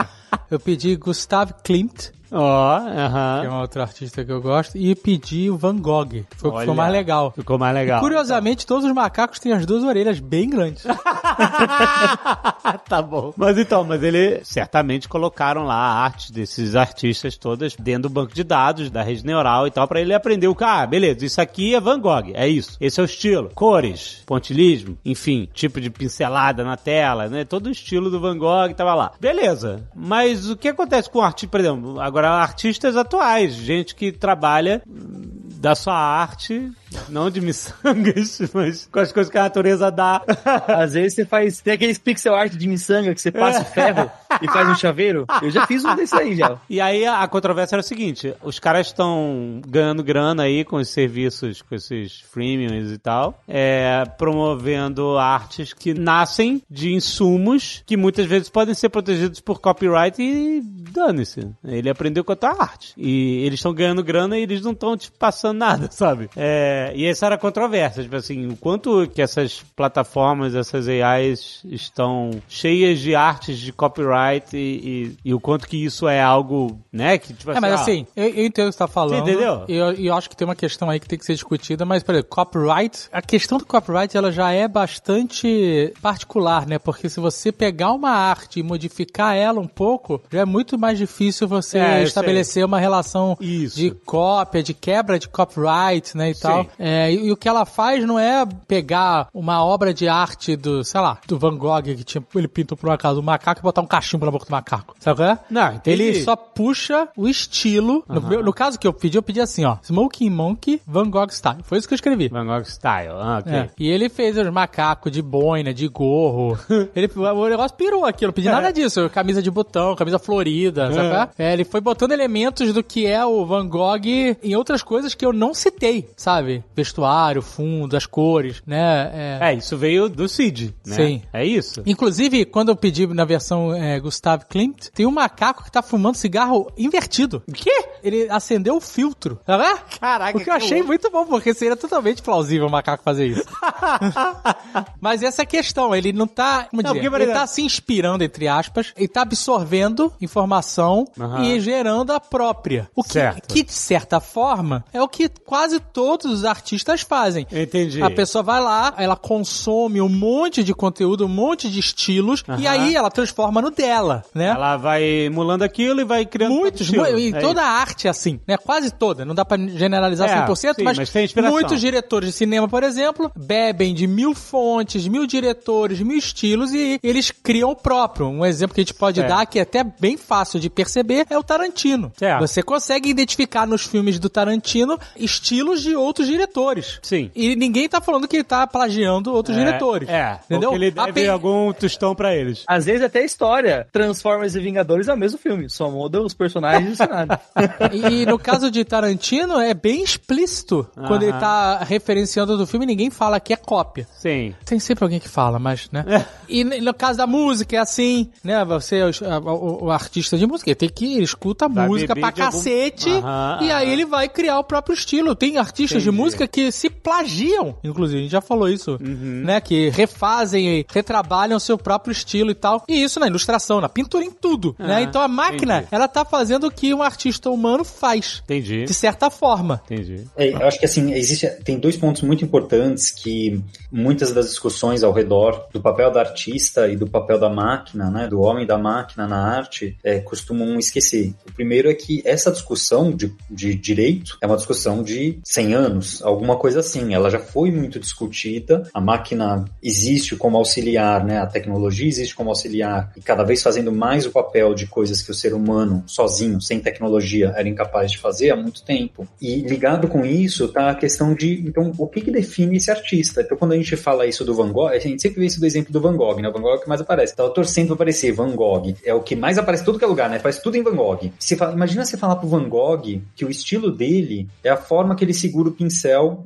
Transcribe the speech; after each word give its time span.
Eu 0.51 0.61
pedi 0.61 0.97
Gustav 0.97 1.53
Klimt, 1.64 2.12
Ó, 2.33 2.81
que 2.81 2.88
é 2.88 3.05
aham. 3.05 3.49
um 3.51 3.61
outro 3.61 3.83
artista 3.83 4.25
que 4.25 4.33
eu 4.33 4.40
gosto, 4.40 4.79
e 4.79 4.95
pedi 4.95 5.51
o 5.51 5.57
Van 5.57 5.77
Gogh, 5.77 6.09
que 6.09 6.25
foi 6.37 6.51
o 6.51 6.55
que 6.55 6.61
ficou 6.61 6.75
mais 6.75 6.92
legal. 6.92 7.31
Ficou 7.33 7.59
mais 7.59 7.75
legal. 7.75 8.01
Curiosamente, 8.01 8.66
todos 8.66 8.87
os 8.87 8.92
macacos 8.92 9.38
têm 9.38 9.53
as 9.53 9.66
duas 9.66 9.85
orelhas 9.85 10.18
bem 10.18 10.49
grandes. 10.49 10.85
tá 12.88 13.03
bom. 13.03 13.35
Mas 13.37 13.59
então, 13.59 13.85
mas 13.85 14.03
ele 14.03 14.40
certamente 14.45 15.09
colocaram 15.09 15.64
lá 15.64 15.75
a 15.75 16.05
arte 16.05 16.33
desses 16.33 16.75
artistas 16.75 17.37
todas 17.37 17.77
dentro 17.77 18.03
do 18.03 18.11
banco 18.11 18.35
de 18.35 18.42
dados 18.42 18.90
da 18.90 19.03
rede 19.03 19.27
neural 19.27 19.66
e 19.66 19.71
tal, 19.71 19.87
pra 19.87 20.01
ele 20.01 20.14
aprender 20.14 20.49
o 20.49 20.55
cara, 20.55 20.83
ah, 20.83 20.87
beleza, 20.87 21.27
isso 21.27 21.40
aqui 21.40 21.75
é 21.75 21.81
Van 21.81 22.01
Gogh, 22.01 22.31
é 22.33 22.49
isso. 22.49 22.77
Esse 22.81 22.99
é 22.99 23.03
o 23.03 23.05
estilo. 23.05 23.51
Cores, 23.55 24.23
pontilismo, 24.25 24.97
enfim, 25.05 25.49
tipo 25.53 25.81
de 25.81 25.90
pincelada 25.90 26.64
na 26.64 26.77
tela, 26.77 27.29
né? 27.29 27.45
Todo 27.45 27.66
o 27.66 27.71
estilo 27.71 28.11
do 28.11 28.21
Van 28.21 28.38
Gogh 28.38 28.73
tava 28.75 28.95
lá. 28.95 29.12
Beleza. 29.21 29.83
Mas 29.95 30.49
o 30.49 30.57
que 30.57 30.68
acontece 30.68 31.11
com 31.11 31.21
artistas, 31.21 31.51
por 31.51 31.61
exemplo, 31.61 32.01
agora 32.01 32.22
artistas 32.31 32.97
atuais, 32.97 33.55
gente 33.55 33.95
que 33.95 34.13
trabalha 34.13 34.83
da 34.87 35.75
sua 35.75 35.95
arte, 35.95 36.71
não 37.09 37.31
de 37.31 37.40
miçangas, 37.40 38.40
mas 38.52 38.88
com 38.90 39.00
as 39.00 39.12
coisas 39.12 39.31
que 39.31 39.38
a 39.38 39.42
natureza 39.42 39.90
dá. 39.90 40.22
Às 40.68 40.94
vezes 40.94 41.14
você 41.14 41.24
faz. 41.24 41.61
Tem 41.61 41.74
aqueles 41.74 41.98
pixel 41.98 42.35
art 42.35 42.52
de 42.52 42.68
miçanga 42.68 43.14
que 43.14 43.20
você 43.20 43.31
passa 43.31 43.64
ferro 43.64 44.11
e 44.40 44.48
faz 44.48 44.68
um 44.68 44.74
chaveiro. 44.74 45.26
Eu 45.40 45.50
já 45.50 45.66
fiz 45.66 45.85
um 45.85 45.94
desse 45.94 46.14
aí 46.14 46.37
já. 46.37 46.59
E 46.68 46.81
aí 46.81 47.05
a, 47.05 47.20
a 47.20 47.28
controvérsia 47.28 47.76
era 47.76 47.81
o 47.81 47.85
seguinte: 47.85 48.35
os 48.42 48.59
caras 48.59 48.88
estão 48.88 49.61
ganhando 49.66 50.02
grana 50.02 50.44
aí 50.44 50.64
com 50.64 50.76
os 50.76 50.88
serviços, 50.88 51.62
com 51.62 51.74
esses 51.74 52.20
freemiums 52.33 52.90
e 52.90 52.98
tal, 52.98 53.40
é, 53.46 54.05
promovendo 54.18 55.18
artes 55.18 55.72
que 55.72 55.94
nascem 55.94 56.62
de 56.70 56.92
insumos 56.92 57.83
que 57.87 57.96
muitas 57.96 58.26
vezes 58.26 58.48
podem 58.48 58.74
ser 58.74 58.88
protegidos 58.88 59.40
por 59.40 59.61
copyright 59.61 60.20
e 60.20 60.61
dane-se. 60.62 61.48
Ele 61.64 61.88
aprendeu 61.88 62.24
com 62.24 62.33
a 62.33 62.37
tua 62.37 62.50
arte. 62.50 62.92
E 62.96 63.44
eles 63.44 63.59
estão 63.59 63.74
ganhando 63.74 64.02
grana 64.02 64.38
e 64.38 64.42
eles 64.42 64.62
não 64.62 64.72
estão 64.72 64.96
te 64.96 65.11
passando 65.11 65.59
nada, 65.59 65.88
sabe? 65.92 66.28
É, 66.37 66.82
e 66.95 67.05
essa 67.07 67.27
era 67.27 67.35
a 67.37 67.38
controvérsia, 67.38 68.03
tipo 68.03 68.16
assim, 68.16 68.47
o 68.49 68.57
quanto 68.57 69.07
que 69.14 69.21
essas 69.23 69.62
plataformas, 69.77 70.55
essas 70.55 70.88
AIs 70.88 71.61
estão 71.64 72.31
cheias 72.49 72.99
de 73.01 73.14
artes 73.14 73.59
de 73.59 73.73
copyright 73.73 74.57
e, 74.57 74.59
e- 74.59 75.16
e 75.31 75.35
o 75.35 75.40
quanto 75.40 75.66
que 75.68 75.77
isso 75.77 76.09
é 76.09 76.21
algo, 76.21 76.79
né, 76.92 77.18
que 77.18 77.33
tipo 77.33 77.51
É, 77.51 77.61
mas 77.61 77.73
ah, 77.73 77.75
assim, 77.83 78.07
eu, 78.16 78.25
eu 78.29 78.47
entendo 78.47 78.66
o 78.66 78.71
que 78.71 78.73
você 78.75 78.79
tá 78.79 78.88
falando. 78.88 79.25
Você 79.25 79.31
entendeu? 79.33 79.64
E 79.68 79.75
eu, 79.75 79.92
eu 79.92 80.14
acho 80.14 80.29
que 80.29 80.37
tem 80.37 80.47
uma 80.47 80.57
questão 80.57 80.88
aí 80.90 80.99
que 80.99 81.07
tem 81.09 81.18
que 81.18 81.25
ser 81.25 81.35
discutida, 81.35 81.85
mas, 81.85 82.03
por 82.03 82.14
exemplo, 82.14 82.31
copyright, 82.31 83.09
a 83.12 83.21
questão 83.23 83.59
do 83.59 83.66
copyright, 83.66 84.16
ela 84.16 84.33
já 84.33 84.51
é 84.53 84.66
bastante 84.68 85.92
particular, 86.01 86.66
né? 86.66 86.79
Porque 86.79 87.09
se 87.09 87.21
você 87.21 87.53
pegar 87.53 87.92
uma 87.92 88.11
arte 88.11 88.61
e 88.61 88.62
modificar 88.62 89.35
ela 89.37 89.61
um 89.61 89.66
pouco, 89.66 90.21
já 90.31 90.40
é 90.40 90.45
muito 90.45 90.79
mais 90.79 90.99
difícil 90.99 91.47
você 91.49 91.79
É, 91.79 92.03
estabelecer 92.03 92.64
uma 92.64 92.79
relação 92.79 93.37
Isso. 93.40 93.77
de 93.77 93.90
cópia, 93.90 94.62
de 94.62 94.75
quebra 94.75 95.18
de 95.18 95.29
copyright, 95.29 96.16
né, 96.16 96.31
e 96.31 96.35
tal. 96.35 96.66
É, 96.79 97.13
e, 97.13 97.27
e 97.27 97.33
o 97.33 97.37
que 97.37 97.49
ela 97.49 97.65
faz 97.65 98.05
não 98.05 98.19
é 98.19 98.45
pegar 98.67 99.29
uma 99.33 99.65
obra 99.65 99.93
de 99.93 100.09
arte 100.09 100.57
do, 100.57 100.83
sei 100.85 101.01
lá, 101.01 101.19
do 101.27 101.39
Van 101.39 101.57
Gogh, 101.57 101.83
que 101.83 102.05
tinha, 102.05 102.23
ele 102.35 102.49
pintou 102.49 102.77
por 102.77 102.89
um 102.89 102.93
acaso 102.93 103.21
um 103.21 103.23
macaco 103.23 103.61
e 103.61 103.63
botar 103.63 103.81
um 103.83 103.87
cachimbo 103.87 104.25
na 104.25 104.31
boca 104.33 104.47
do 104.47 104.51
macaco. 104.51 104.95
Sabe 105.01 105.17
qual 105.19 105.29
é? 105.31 105.39
Não, 105.51 105.73
entendi. 105.75 106.03
Ele 106.03 106.23
só 106.25 106.35
puxa 106.37 107.09
o 107.17 107.29
estilo. 107.29 108.05
No, 108.09 108.21
meu- 108.21 108.43
no 108.43 108.53
caso 108.53 108.79
que 108.79 108.87
eu 108.87 108.93
pedi, 108.93 109.17
eu 109.17 109.23
pedi 109.23 109.41
assim, 109.41 109.65
ó. 109.65 109.77
Smoking 109.83 110.31
Monkey 110.31 110.81
Van 110.87 111.09
Gogh 111.09 111.29
Style. 111.31 111.59
Foi 111.63 111.79
isso 111.79 111.87
que 111.89 111.95
eu 111.95 111.97
escrevi. 111.97 112.29
Van 112.29 112.47
Gogh 112.47 112.65
Style, 112.65 113.11
ah, 113.13 113.39
ok. 113.41 113.53
É. 113.53 113.71
E 113.79 113.89
ele 113.89 114.09
fez 114.09 114.37
os 114.37 114.49
macacos 114.51 115.11
de 115.13 115.23
boina, 115.23 115.73
de 115.75 115.87
gorro. 115.89 116.59
ele, 116.95 117.11
o 117.17 117.49
negócio 117.49 117.77
pirou 117.77 118.05
aqui, 118.05 118.25
eu 118.25 118.29
não 118.29 118.33
pedi 118.35 118.49
É. 118.49 118.53
nada 118.53 118.73
disso. 118.73 119.09
Camisa 119.11 119.43
de 119.43 119.51
botão, 119.51 119.95
camisa 119.95 120.19
florida, 120.19 120.93
sabe? 120.93 121.09
qual 121.09 121.23
é? 121.23 121.29
É, 121.39 121.53
ele 121.53 121.65
foi 121.65 121.81
botando 121.81 122.13
elementos 122.13 122.73
do 122.73 122.83
que 122.83 123.07
é 123.07 123.25
o 123.25 123.45
Van 123.45 123.67
Gogh 123.69 124.07
em 124.43 124.57
outras 124.57 124.83
coisas 124.83 125.15
que 125.15 125.25
eu 125.25 125.33
não 125.33 125.53
citei, 125.55 126.09
sabe? 126.17 126.62
Vestuário, 126.75 127.42
fundo, 127.42 127.96
as 127.96 128.07
cores, 128.07 128.62
né? 128.66 129.11
É. 129.14 129.38
É, 129.51 129.55
isso 129.55 129.77
veio 129.77 130.09
do 130.09 130.29
Cid, 130.29 130.75
né? 130.87 130.94
Sim. 130.96 131.22
É 131.33 131.44
isso. 131.44 131.83
Inclusive, 131.87 132.44
quando 132.44 132.70
eu 132.70 132.77
pedi 132.77 133.07
na 133.07 133.25
versão 133.25 133.75
é, 133.75 133.98
Gustav 134.01 134.42
Klimt, 134.48 134.88
tem 134.94 135.07
um 135.07 135.11
macaco 135.11 135.64
que 135.64 135.70
tá 135.72 135.83
fumando 135.83 136.16
cigarro 136.16 136.70
invertido. 136.77 137.42
O 137.48 137.53
quê? 137.53 137.85
Ele 138.03 138.29
acendeu 138.31 138.77
o 138.77 138.81
filtro. 138.81 139.38
Tá 139.44 139.83
Caraca, 140.01 140.38
O 140.38 140.42
que 140.42 140.51
eu 140.51 140.55
achei 140.55 140.79
louco. 140.79 140.88
muito 140.88 141.11
bom, 141.11 141.25
porque 141.27 141.55
seria 141.55 141.77
totalmente 141.77 142.22
plausível 142.22 142.66
o 142.66 142.70
macaco 142.70 143.03
fazer 143.05 143.27
isso. 143.27 143.44
Mas 145.01 145.22
essa 145.22 145.42
é 145.42 145.44
a 145.44 145.46
questão, 145.46 145.94
ele 145.94 146.12
não 146.12 146.27
tá, 146.27 146.64
como 146.70 146.83
Não, 146.83 146.90
dizer, 146.92 146.94
porque, 147.01 147.11
por 147.11 147.20
ele 147.20 147.33
tá 147.33 147.46
se 147.46 147.62
inspirando, 147.62 148.25
entre 148.25 148.48
aspas, 148.48 148.92
e 148.96 149.07
tá 149.07 149.22
absorvendo 149.22 150.12
informação 150.20 151.07
e 151.42 151.61
gerando 151.61 152.12
a 152.12 152.20
própria. 152.20 152.90
O 152.94 153.03
que, 153.03 153.12
Certo. 153.12 153.53
que, 153.53 153.62
de 153.62 153.72
certa 153.72 154.20
forma, 154.20 154.85
é 154.92 155.03
o 155.03 155.09
que 155.09 155.29
quase 155.29 155.79
todos 155.81 156.31
os 156.31 156.44
artistas 156.53 157.01
fazem. 157.03 157.47
Entendi. 157.51 158.03
A 158.03 158.11
pessoa 158.11 158.43
vai 158.43 158.61
lá, 158.61 158.95
ela 158.99 159.17
consome 159.17 160.01
um 160.01 160.09
monte 160.09 160.62
de 160.62 160.75
conteúdo, 160.75 161.25
um 161.25 161.29
monte 161.29 161.69
de 161.71 161.81
estilos, 161.81 162.45
e 162.59 162.67
aí 162.67 162.95
ela 162.95 163.11
transforma 163.11 163.61
no 163.61 163.71
dela, 163.71 164.25
né? 164.35 164.49
Ela 164.49 164.77
vai 164.77 165.03
emulando 165.03 165.65
aquilo 165.65 166.01
e 166.01 166.05
vai 166.05 166.25
criando 166.27 166.53
Muitos, 166.55 166.88
mu- 166.91 167.07
e 167.07 167.29
É 167.35 167.41
toda 167.41 167.61
isso. 167.61 167.71
a 167.71 167.73
arte 167.73 168.07
é 168.07 168.11
assim, 168.11 168.38
né? 168.47 168.57
Quase 168.57 168.91
toda, 168.93 169.25
não 169.25 169.35
dá 169.35 169.45
pra 169.45 169.57
generalizar 169.59 170.29
É, 170.29 170.47
100%, 170.47 170.75
sim, 170.77 170.83
mas, 170.85 170.99
mas 170.99 171.35
muitos 171.51 171.81
diretores 171.81 172.29
de 172.31 172.35
cinema, 172.37 172.69
por 172.69 172.83
exemplo, 172.83 173.31
bebem 173.37 173.95
de 173.95 174.07
mil 174.07 174.35
fontes, 174.35 175.07
mil 175.09 175.27
diretores, 175.27 176.01
mil 176.01 176.17
estilos 176.19 176.73
e 176.73 177.01
eles 177.03 177.31
criam 177.31 177.71
o 177.71 177.77
próprio. 177.77 178.27
Um 178.27 178.45
exemplo 178.45 178.75
que 178.75 178.81
a 178.81 178.85
gente 178.85 178.95
pode 178.95 179.21
Certo. 179.21 179.29
dar, 179.29 179.47
que 179.47 179.59
é 179.59 179.62
até 179.62 179.83
bem 179.85 180.17
fácil 180.17 180.61
de 180.61 180.69
perceber, 180.71 181.27
é 181.31 181.38
o 181.38 181.43
Tarantino. 181.43 182.12
Você 182.41 182.62
consegue 182.62 183.09
identificar 183.09 183.67
nos 183.67 183.83
filmes 183.87 184.19
do 184.19 184.29
Tarantino 184.29 184.99
estilos 185.17 185.83
de 185.83 185.95
outros 185.97 186.29
diretores. 186.33 186.99
Sim. 187.03 187.31
E 187.35 187.55
ninguém 187.57 187.88
tá 187.88 188.01
falando 188.01 188.27
que 188.27 188.37
ele 188.37 188.45
tá 188.45 188.66
plagiando 188.66 189.33
outros 189.33 189.57
diretores. 189.57 190.09
É, 190.09 190.38
entendeu? 190.45 190.71
Porque 190.71 190.85
ele 190.85 190.90
deve 190.90 191.29
algum 191.29 191.73
tostão 191.73 192.14
pra 192.14 192.35
eles. 192.35 192.64
Às 192.66 192.87
vezes 192.87 193.03
até 193.03 193.21
a 193.21 193.25
história. 193.25 193.87
Transformers 193.92 194.55
e 194.55 194.61
Vingadores 194.61 195.09
é 195.09 195.14
o 195.14 195.16
mesmo 195.16 195.38
filme, 195.38 195.68
só 195.71 195.90
muda 195.90 196.21
os 196.21 196.35
personagens 196.35 196.92
e 196.92 196.97
cenário. 196.97 197.38
E 197.92 198.27
no 198.27 198.38
caso 198.38 198.71
de 198.71 198.85
Tarantino, 198.85 199.59
é 199.61 199.75
bem 199.75 200.03
explícito. 200.03 200.87
Quando 201.07 201.23
ele 201.23 201.33
tá 201.33 201.79
referenciando 201.85 202.57
do 202.57 202.66
filme, 202.66 202.87
ninguém 202.87 203.11
fala 203.11 203.38
que 203.40 203.53
é 203.53 203.57
cópia. 203.57 204.07
Sim. 204.18 204.55
Tem 204.64 204.79
sempre 204.79 205.05
alguém 205.05 205.21
que 205.21 205.29
fala, 205.29 205.59
mas, 205.59 205.88
né? 205.90 206.05
É. 206.09 206.25
E 206.49 206.64
no 206.64 206.95
caso 206.95 207.18
da 207.18 207.27
música, 207.27 207.77
é 207.77 207.79
assim, 207.79 208.31
né? 208.42 208.64
Você, 208.64 208.97
é 208.99 209.07
o, 209.07 209.11
o- 209.51 209.85
o 209.87 209.90
artista 209.90 210.37
de 210.38 210.47
música, 210.47 210.71
ele 210.71 210.75
tem 210.77 210.88
que 210.88 211.14
ele 211.14 211.25
escuta 211.25 211.68
Vai 211.68 211.87
música 211.87 212.14
pra 212.14 212.29
algum- 212.29 212.37
cacete, 212.37 213.11
Aham, 213.11 213.59
e 213.62 213.71
aí 213.71 213.90
ele 213.90 214.05
vai 214.05 214.29
criar 214.29 214.59
o 214.59 214.64
próprio 214.64 214.95
estilo. 214.95 215.35
Tem 215.35 215.59
artistas 215.59 216.03
de 216.03 216.09
Entendi. 216.09 216.22
Música 216.25 216.47
que 216.49 216.71
se 216.73 216.89
plagiam, 216.91 217.77
inclusive, 217.83 218.19
a 218.19 218.23
gente 218.23 218.33
já 218.33 218.41
falou 218.41 218.69
isso, 218.69 218.99
né? 219.01 219.61
Que 219.61 219.89
refazem 219.91 220.79
e 220.81 220.87
retrabalham 220.93 221.57
o 221.57 221.61
seu 221.61 221.77
próprio 221.79 222.13
estilo 222.13 222.51
e 222.51 222.55
tal. 222.55 222.83
E 222.89 223.03
isso 223.03 223.19
na 223.21 223.27
ilustração, 223.27 223.81
na 223.81 223.89
pintura, 223.89 224.25
em 224.25 224.31
tudo, 224.31 224.75
Ah, 224.79 224.87
né? 224.87 225.03
Então 225.03 225.21
a 225.21 225.29
máquina, 225.29 225.79
entendi. 225.79 225.89
ela 225.93 226.09
tá 226.09 226.25
fazendo 226.25 226.67
o 226.67 226.71
que 226.71 226.93
um 226.95 227.03
artista 227.03 227.51
humano 227.51 227.85
faz, 227.85 228.43
Entendi. 228.45 228.85
de 228.85 228.95
certa 228.95 229.31
forma. 229.31 229.81
Entendi. 229.85 230.25
É, 230.37 230.49
eu 230.53 230.67
acho 230.67 230.79
que 230.79 230.85
assim, 230.87 231.13
existe, 231.13 231.47
tem 231.65 231.79
dois 231.79 231.97
pontos 231.97 232.23
muito 232.23 232.45
importantes 232.45 233.11
que 233.11 233.63
muitas 233.91 234.33
das 234.33 234.47
discussões 234.49 235.03
ao 235.03 235.13
redor 235.13 235.67
do 235.73 235.81
papel 235.81 236.11
da 236.11 236.21
artista 236.21 236.89
e 236.89 236.97
do 236.97 237.07
papel 237.07 237.39
da 237.39 237.49
máquina, 237.51 238.11
né, 238.11 238.29
do 238.29 238.41
homem 238.41 238.65
e 238.65 238.67
da 238.67 238.79
máquina 238.79 239.27
na 239.27 239.39
arte, 239.57 239.97
é, 240.03 240.19
costumam 240.21 240.79
esquecer. 240.79 241.35
O 241.49 241.53
primeiro 241.53 241.91
é 241.91 241.95
que 241.95 242.23
essa 242.25 242.51
discussão 242.51 243.11
de, 243.11 243.33
de 243.51 243.75
direito 243.75 244.37
é 244.41 244.47
uma 244.47 244.57
discussão 244.57 245.03
de 245.03 245.39
100 245.45 245.75
anos, 245.75 246.12
alguma 246.20 246.57
coisa 246.57 246.81
assim. 246.81 247.14
Ela 247.14 247.31
já 247.31 247.38
foi 247.38 247.70
muito 247.70 247.98
discutida, 247.98 248.88
a 248.92 249.01
máquina 249.01 249.64
existe 249.83 250.37
como 250.37 250.57
auxiliar, 250.57 251.25
né, 251.25 251.38
a 251.38 251.46
tecnologia 251.46 252.09
existe 252.09 252.35
como 252.35 252.51
auxiliar, 252.51 253.12
e 253.16 253.20
cada 253.20 253.44
vez 253.44 253.62
fazendo 253.62 253.92
mais 253.92 254.27
o 254.27 254.31
papel 254.31 254.75
de 254.75 254.87
coisas 254.87 255.22
que 255.22 255.31
o 255.31 255.35
ser 255.35 255.55
humano, 255.55 256.03
sozinho, 256.07 256.61
sem 256.61 256.81
tecnologia, 256.81 257.53
era 257.57 257.68
incapaz 257.68 258.11
de 258.11 258.18
fazer 258.18 258.51
há 258.51 258.57
muito 258.57 258.83
tempo. 258.83 259.27
E 259.40 259.61
ligado 259.61 260.09
com 260.09 260.25
isso 260.25 260.68
tá 260.68 260.90
a 260.90 260.94
questão 260.94 261.35
de, 261.35 261.62
então, 261.66 261.92
o 261.96 262.07
que, 262.07 262.20
que 262.20 262.31
define 262.31 262.77
esse 262.77 262.90
artista? 262.90 263.42
Então, 263.42 263.57
quando 263.57 263.72
a 263.72 263.77
gente 263.77 263.96
fala 263.96 264.27
isso 264.27 264.44
do 264.44 264.55
Van 264.55 264.72
Gogh, 264.72 264.88
a 264.88 264.98
gente 264.98 265.22
sempre 265.22 265.40
vê 265.40 265.46
isso 265.46 265.61
do 265.61 265.66
exemplo 265.66 265.92
do 265.92 266.01
Van 266.01 266.16
Gogh, 266.16 266.40
né? 266.40 266.48
O 266.48 266.53
Van 266.53 266.61
Gogh 266.61 266.72
é 266.72 266.77
o 266.77 266.81
que 266.81 266.88
mais 266.88 267.01
aparece. 267.01 267.35
Tava 267.35 267.51
torcendo 267.51 267.88
pra 267.88 267.94
aparecer 267.94 268.33
Van 268.33 268.55
Gogh. 268.55 268.94
É 269.05 269.14
o 269.14 269.20
que 269.20 269.37
mais 269.37 269.59
aparece 269.59 269.83
em 269.83 269.87
todo 269.87 269.98
que 269.98 270.05
é 270.05 270.09
lugar, 270.09 270.29
né? 270.29 270.38
Faz 270.38 270.59
tudo 270.59 270.77
em 270.77 270.83
Van 270.83 270.94
Gogh. 270.94 271.31
Você 271.38 271.57
fala, 271.57 271.72
imagina 271.72 272.05
você 272.05 272.16
falar 272.16 272.37
pro 272.37 272.48
Van 272.48 272.68
Gogh 272.68 273.20
que 273.35 273.44
o 273.44 273.51
estilo 273.51 273.90
dele 273.90 274.48
é 274.62 274.70
a 274.70 274.77
forma 274.77 275.14
que 275.14 275.25
ele 275.25 275.35
segura 275.35 275.68
o 275.68 275.72
pincel 275.72 276.02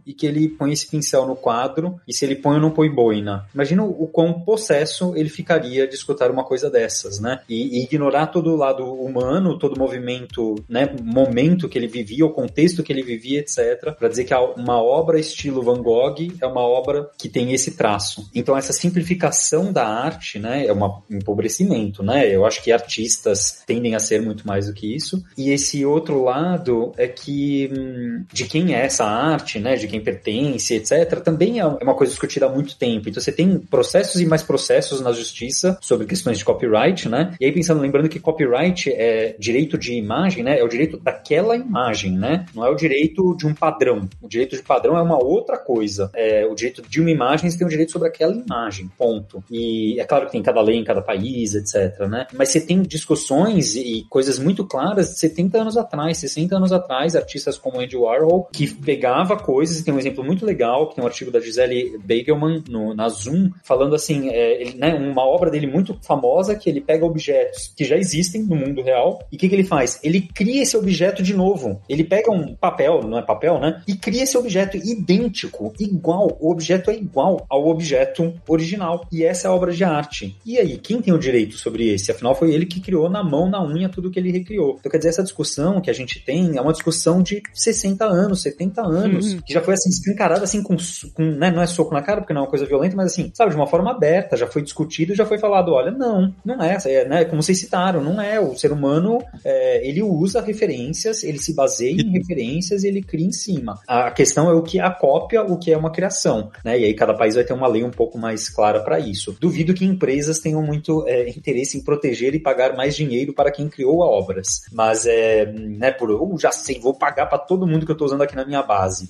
e 0.07 0.13
que 0.13 0.27
ele 0.27 0.49
põe 0.49 0.73
esse 0.73 0.89
pincel 0.89 1.27
no 1.27 1.37
quadro 1.37 2.01
e 2.07 2.13
se 2.13 2.25
ele 2.25 2.37
põe 2.37 2.57
ou 2.57 2.61
não 2.61 2.71
põe 2.71 2.91
boina. 2.91 3.47
Imagina 3.55 3.85
o, 3.85 4.07
quão 4.07 4.41
possesso 4.41 5.15
ele 5.17 5.29
ficaria 5.29 5.87
de 5.87 5.95
escutar 5.95 6.31
uma 6.31 6.45
coisa 6.45 6.71
dessas, 6.71 7.21
né? 7.21 7.41
E, 7.49 7.79
e 7.79 7.85
ignorar 7.85 8.29
todo 8.29 8.51
o 8.51 8.57
lado 8.57 8.85
humano, 8.85 9.59
todo 9.59 9.77
o 9.77 9.79
movimento, 9.79 10.55
né? 10.69 10.95
Momento 11.03 11.69
que 11.69 11.79
ele 11.79 11.89
vivia, 11.89 12.25
o 12.25 12.31
contexto 12.31 12.83
que 12.83 12.93
ele 12.93 13.03
vivia, 13.03 13.41
etc. 13.41 13.95
Pra 13.99 14.09
dizer 14.09 14.25
que 14.25 14.35
uma 14.35 14.83
obra 14.83 15.19
estilo 15.19 15.63
Van 15.63 15.83
Gogh 15.83 16.17
é 16.41 16.47
uma 16.47 16.63
obra 16.63 17.11
que 17.19 17.29
tem 17.29 17.53
esse 17.53 17.77
traço. 17.77 18.29
Então 18.35 18.57
essa 18.57 18.73
simplificação 18.73 19.73
da 19.73 19.87
arte, 19.87 20.39
né? 20.39 20.67
É 20.67 20.73
um 20.73 21.03
empobrecimento, 21.11 22.03
né? 22.03 22.29
Eu 22.33 22.45
acho 22.45 22.63
que 22.63 22.73
artistas 22.73 23.63
tendem 23.67 23.95
a 23.95 23.99
ser 23.99 24.21
muito 24.23 24.47
mais 24.47 24.67
do 24.67 24.75
que 24.75 24.95
isso. 24.95 25.23
E 25.37 25.51
esse 25.51 25.85
outro 25.85 26.23
lado 26.23 26.93
é 26.97 27.07
que 27.09 27.71
hum, 27.73 28.25
de 28.33 28.45
quem 28.45 28.75
é 28.75 28.85
essa 28.85 29.05
arte, 29.05 29.46
né? 29.55 29.77
De 29.77 29.87
quem 29.87 30.01
pertence, 30.01 30.75
etc. 30.75 31.21
Também 31.21 31.59
é 31.61 31.67
uma 31.67 31.95
coisa 31.95 32.13
discutida 32.13 32.47
há 32.47 32.49
muito 32.49 32.77
tempo. 32.77 33.09
Então 33.09 33.21
você 33.21 33.33
tem 33.33 33.59
processos 33.59 34.21
e 34.21 34.27
mais 34.27 34.43
processos 34.43 35.01
na 35.01 35.13
justiça 35.13 35.79
sobre 35.81 36.07
questões 36.07 36.39
de 36.39 36.45
copyright, 36.45 37.09
né? 37.09 37.35
E 37.41 37.45
aí 37.45 37.53
pensando, 37.53 37.81
lembrando 37.81 38.09
que 38.09 38.21
copyright 38.21 38.91
é 38.91 39.37
direito 39.39 39.79
de 39.79 39.95
imagem, 39.95 40.43
né? 40.43 40.59
É 40.59 40.65
o 40.65 40.69
direito 40.69 40.99
daquela 40.99 41.57
imagem, 41.57 42.13
né? 42.13 42.47
Não 42.55 42.65
é 42.65 42.71
o 42.71 42.75
direito 42.75 43.37
de 43.37 43.47
um 43.47 43.55
padrão. 43.55 44.09
O 44.21 44.29
direito 44.29 44.57
de 44.57 44.63
padrão 44.63 44.97
é 44.97 45.03
uma 45.03 45.23
outra 45.23 45.57
coisa. 45.57 46.11
É, 46.15 46.47
o 46.47 46.55
direito 46.55 46.83
de 46.83 47.01
uma 47.01 47.11
imagem, 47.11 47.51
você 47.51 47.59
tem 47.59 47.67
o 47.67 47.71
direito 47.71 47.93
sobre 47.93 48.09
aquela 48.09 48.35
imagem, 48.35 48.91
ponto. 48.97 49.43
E 49.51 49.99
é 50.01 50.05
claro 50.05 50.27
que 50.27 50.33
tem 50.33 50.43
cada 50.43 50.61
lei 50.61 50.77
em 50.77 50.85
cada 50.85 51.03
país, 51.03 51.55
etc, 51.55 52.07
né? 52.09 52.27
Mas 52.33 52.51
você 52.51 52.61
tem 52.61 52.83
discussões 52.83 53.75
e 53.75 54.05
coisas 54.09 54.39
muito 54.39 54.65
claras 54.65 55.11
de 55.11 55.19
70 55.19 55.61
anos 55.61 55.77
atrás, 55.77 56.19
60 56.19 56.57
anos 56.57 56.73
atrás, 56.73 57.17
artistas 57.17 57.59
como 57.59 57.81
Andy 57.81 57.97
Warhol, 57.97 58.49
que 58.53 58.73
pegava 58.73 59.36
coisas, 59.43 59.79
e 59.79 59.85
tem 59.85 59.93
um 59.93 59.99
exemplo 59.99 60.25
muito 60.25 60.45
legal, 60.45 60.89
que 60.89 60.95
tem 60.95 61.05
um 61.05 61.07
artigo 61.07 61.31
da 61.31 61.41
Gisele 61.41 61.99
Begelman 62.05 62.63
no, 62.69 62.95
na 62.95 63.09
Zoom, 63.09 63.51
falando 63.63 63.95
assim, 63.95 64.29
é, 64.29 64.61
ele, 64.61 64.75
né, 64.77 64.95
uma 64.95 65.25
obra 65.25 65.51
dele 65.51 65.67
muito 65.67 65.99
famosa, 66.03 66.55
que 66.55 66.69
ele 66.69 66.81
pega 66.81 67.05
objetos 67.05 67.73
que 67.77 67.85
já 67.85 67.97
existem 67.97 68.43
no 68.43 68.57
mundo 68.57 68.83
real, 68.83 69.27
e 69.31 69.37
o 69.37 69.39
que, 69.39 69.49
que 69.49 69.55
ele 69.55 69.65
faz? 69.65 69.99
Ele 70.03 70.21
cria 70.21 70.63
esse 70.63 70.77
objeto 70.77 71.23
de 71.23 71.35
novo. 71.35 71.81
Ele 71.89 72.05
pega 72.05 72.31
um 72.31 72.55
papel, 72.55 73.03
não 73.03 73.19
é 73.19 73.23
papel, 73.23 73.59
né? 73.59 73.83
E 73.87 73.95
cria 73.95 74.23
esse 74.23 74.37
objeto 74.37 74.77
idêntico, 74.77 75.73
igual. 75.79 76.37
O 76.41 76.51
objeto 76.51 76.91
é 76.91 76.97
igual 76.97 77.45
ao 77.49 77.69
objeto 77.69 78.35
original. 78.49 79.07
E 79.13 79.25
essa 79.25 79.49
é 79.49 79.51
a 79.51 79.55
obra 79.55 79.73
de 79.73 79.85
arte. 79.85 80.37
E 80.45 80.59
aí, 80.59 80.79
quem 80.79 81.01
tem 81.01 81.13
o 81.13 81.19
direito 81.19 81.57
sobre 81.57 81.89
esse? 81.89 82.11
Afinal, 82.11 82.35
foi 82.35 82.53
ele 82.53 82.67
que 82.67 82.81
criou 82.81 83.09
na 83.09 83.23
mão, 83.23 83.49
na 83.49 83.65
unha, 83.65 83.89
tudo 83.89 84.11
que 84.11 84.19
ele 84.19 84.31
recriou. 84.31 84.77
Então, 84.79 84.91
quer 84.91 84.99
dizer, 84.99 85.11
essa 85.11 85.23
discussão 85.23 85.81
que 85.81 85.91
a 85.91 85.95
gente 85.95 86.25
tem 86.25 86.57
é 86.57 86.61
uma 86.61 86.73
discussão 86.73 87.23
de 87.23 87.43
60 87.53 88.05
anos, 88.05 88.43
70 88.43 88.83
anos, 88.83 89.26
que 89.35 89.53
já 89.53 89.61
foi 89.61 89.75
assim, 89.75 89.91
escancarada 89.91 90.45
assim, 90.45 90.63
com, 90.63 90.77
com 91.15 91.23
né, 91.23 91.51
não 91.51 91.63
é 91.63 91.67
soco 91.67 91.95
na 91.95 92.03
cara, 92.03 92.21
porque 92.21 92.33
não 92.33 92.43
é 92.43 92.45
uma 92.45 92.51
coisa 92.51 92.67
violenta, 92.67 92.97
mas 92.97 93.13
assim, 93.13 93.31
sabe, 93.35 93.51
de 93.51 93.57
uma 93.57 93.67
forma 93.67 93.91
aberta, 93.91 94.37
já 94.37 94.47
foi 94.47 94.63
discutido, 94.63 95.15
já 95.15 95.27
foi 95.27 95.39
falado, 95.39 95.73
olha, 95.73 95.91
não, 95.91 96.35
não 96.45 96.63
é, 96.63 96.77
é 96.87 97.09
né, 97.09 97.25
como 97.25 97.43
vocês 97.43 97.59
citaram, 97.59 98.03
não 98.03 98.21
é, 98.21 98.39
o 98.41 98.57
ser 98.57 98.73
humano, 98.73 99.19
é, 99.45 99.87
ele 99.87 100.03
usa 100.03 100.41
referências, 100.41 101.23
ele 101.23 101.39
se 101.39 101.55
baseia 101.55 102.01
em 102.01 102.11
referências 102.11 102.85
e 102.85 102.89
ele 102.89 103.03
cria 103.03 103.27
em 103.27 103.33
cima. 103.33 103.79
A 103.87 104.11
questão 104.11 104.51
é 104.51 104.55
o 104.55 104.63
que 104.63 104.79
é 104.79 104.83
a 104.83 104.91
cópia, 104.91 105.43
o 105.43 105.59
que 105.59 105.73
é 105.73 105.77
uma 105.77 105.91
criação, 105.91 106.51
né, 106.65 106.79
e 106.79 106.85
aí 106.85 106.95
cada 106.95 107.15
país 107.15 107.35
vai 107.35 107.45
ter 107.45 107.53
uma 107.53 107.69
lei 107.69 107.85
um 107.85 107.91
pouco 107.91 108.19
mais 108.19 108.49
clara 108.49 108.81
para 108.81 108.99
isso. 108.99 109.37
Duvido 109.41 109.75
que 109.75 109.85
empresas 109.85 110.39
tenham 110.39 110.63
muito 110.63 111.05
é, 111.07 111.29
interesse 111.31 111.77
em 111.77 111.83
proteger 111.83 112.35
e 112.35 112.41
pagar 112.41 112.77
mais 112.77 112.95
dinheiro 112.97 113.33
para 113.33 113.51
quem 113.51 113.69
criou 113.69 113.99
obras, 113.99 114.63
mas 114.73 115.07
é, 115.07 115.47
né, 115.47 115.91
por, 115.91 116.11
eu 116.11 116.37
já 116.39 116.51
sei, 116.51 116.79
vou 116.79 116.95
pagar 116.95 117.27
para 117.27 117.39
todo 117.39 117.67
mundo 117.67 117.85
que 117.85 117.93
eu 117.93 117.97
tô 117.97 118.05
usando 118.05 118.23
aqui 118.23 118.37
na 118.37 118.45
minha 118.45 118.63
base. 118.63 119.09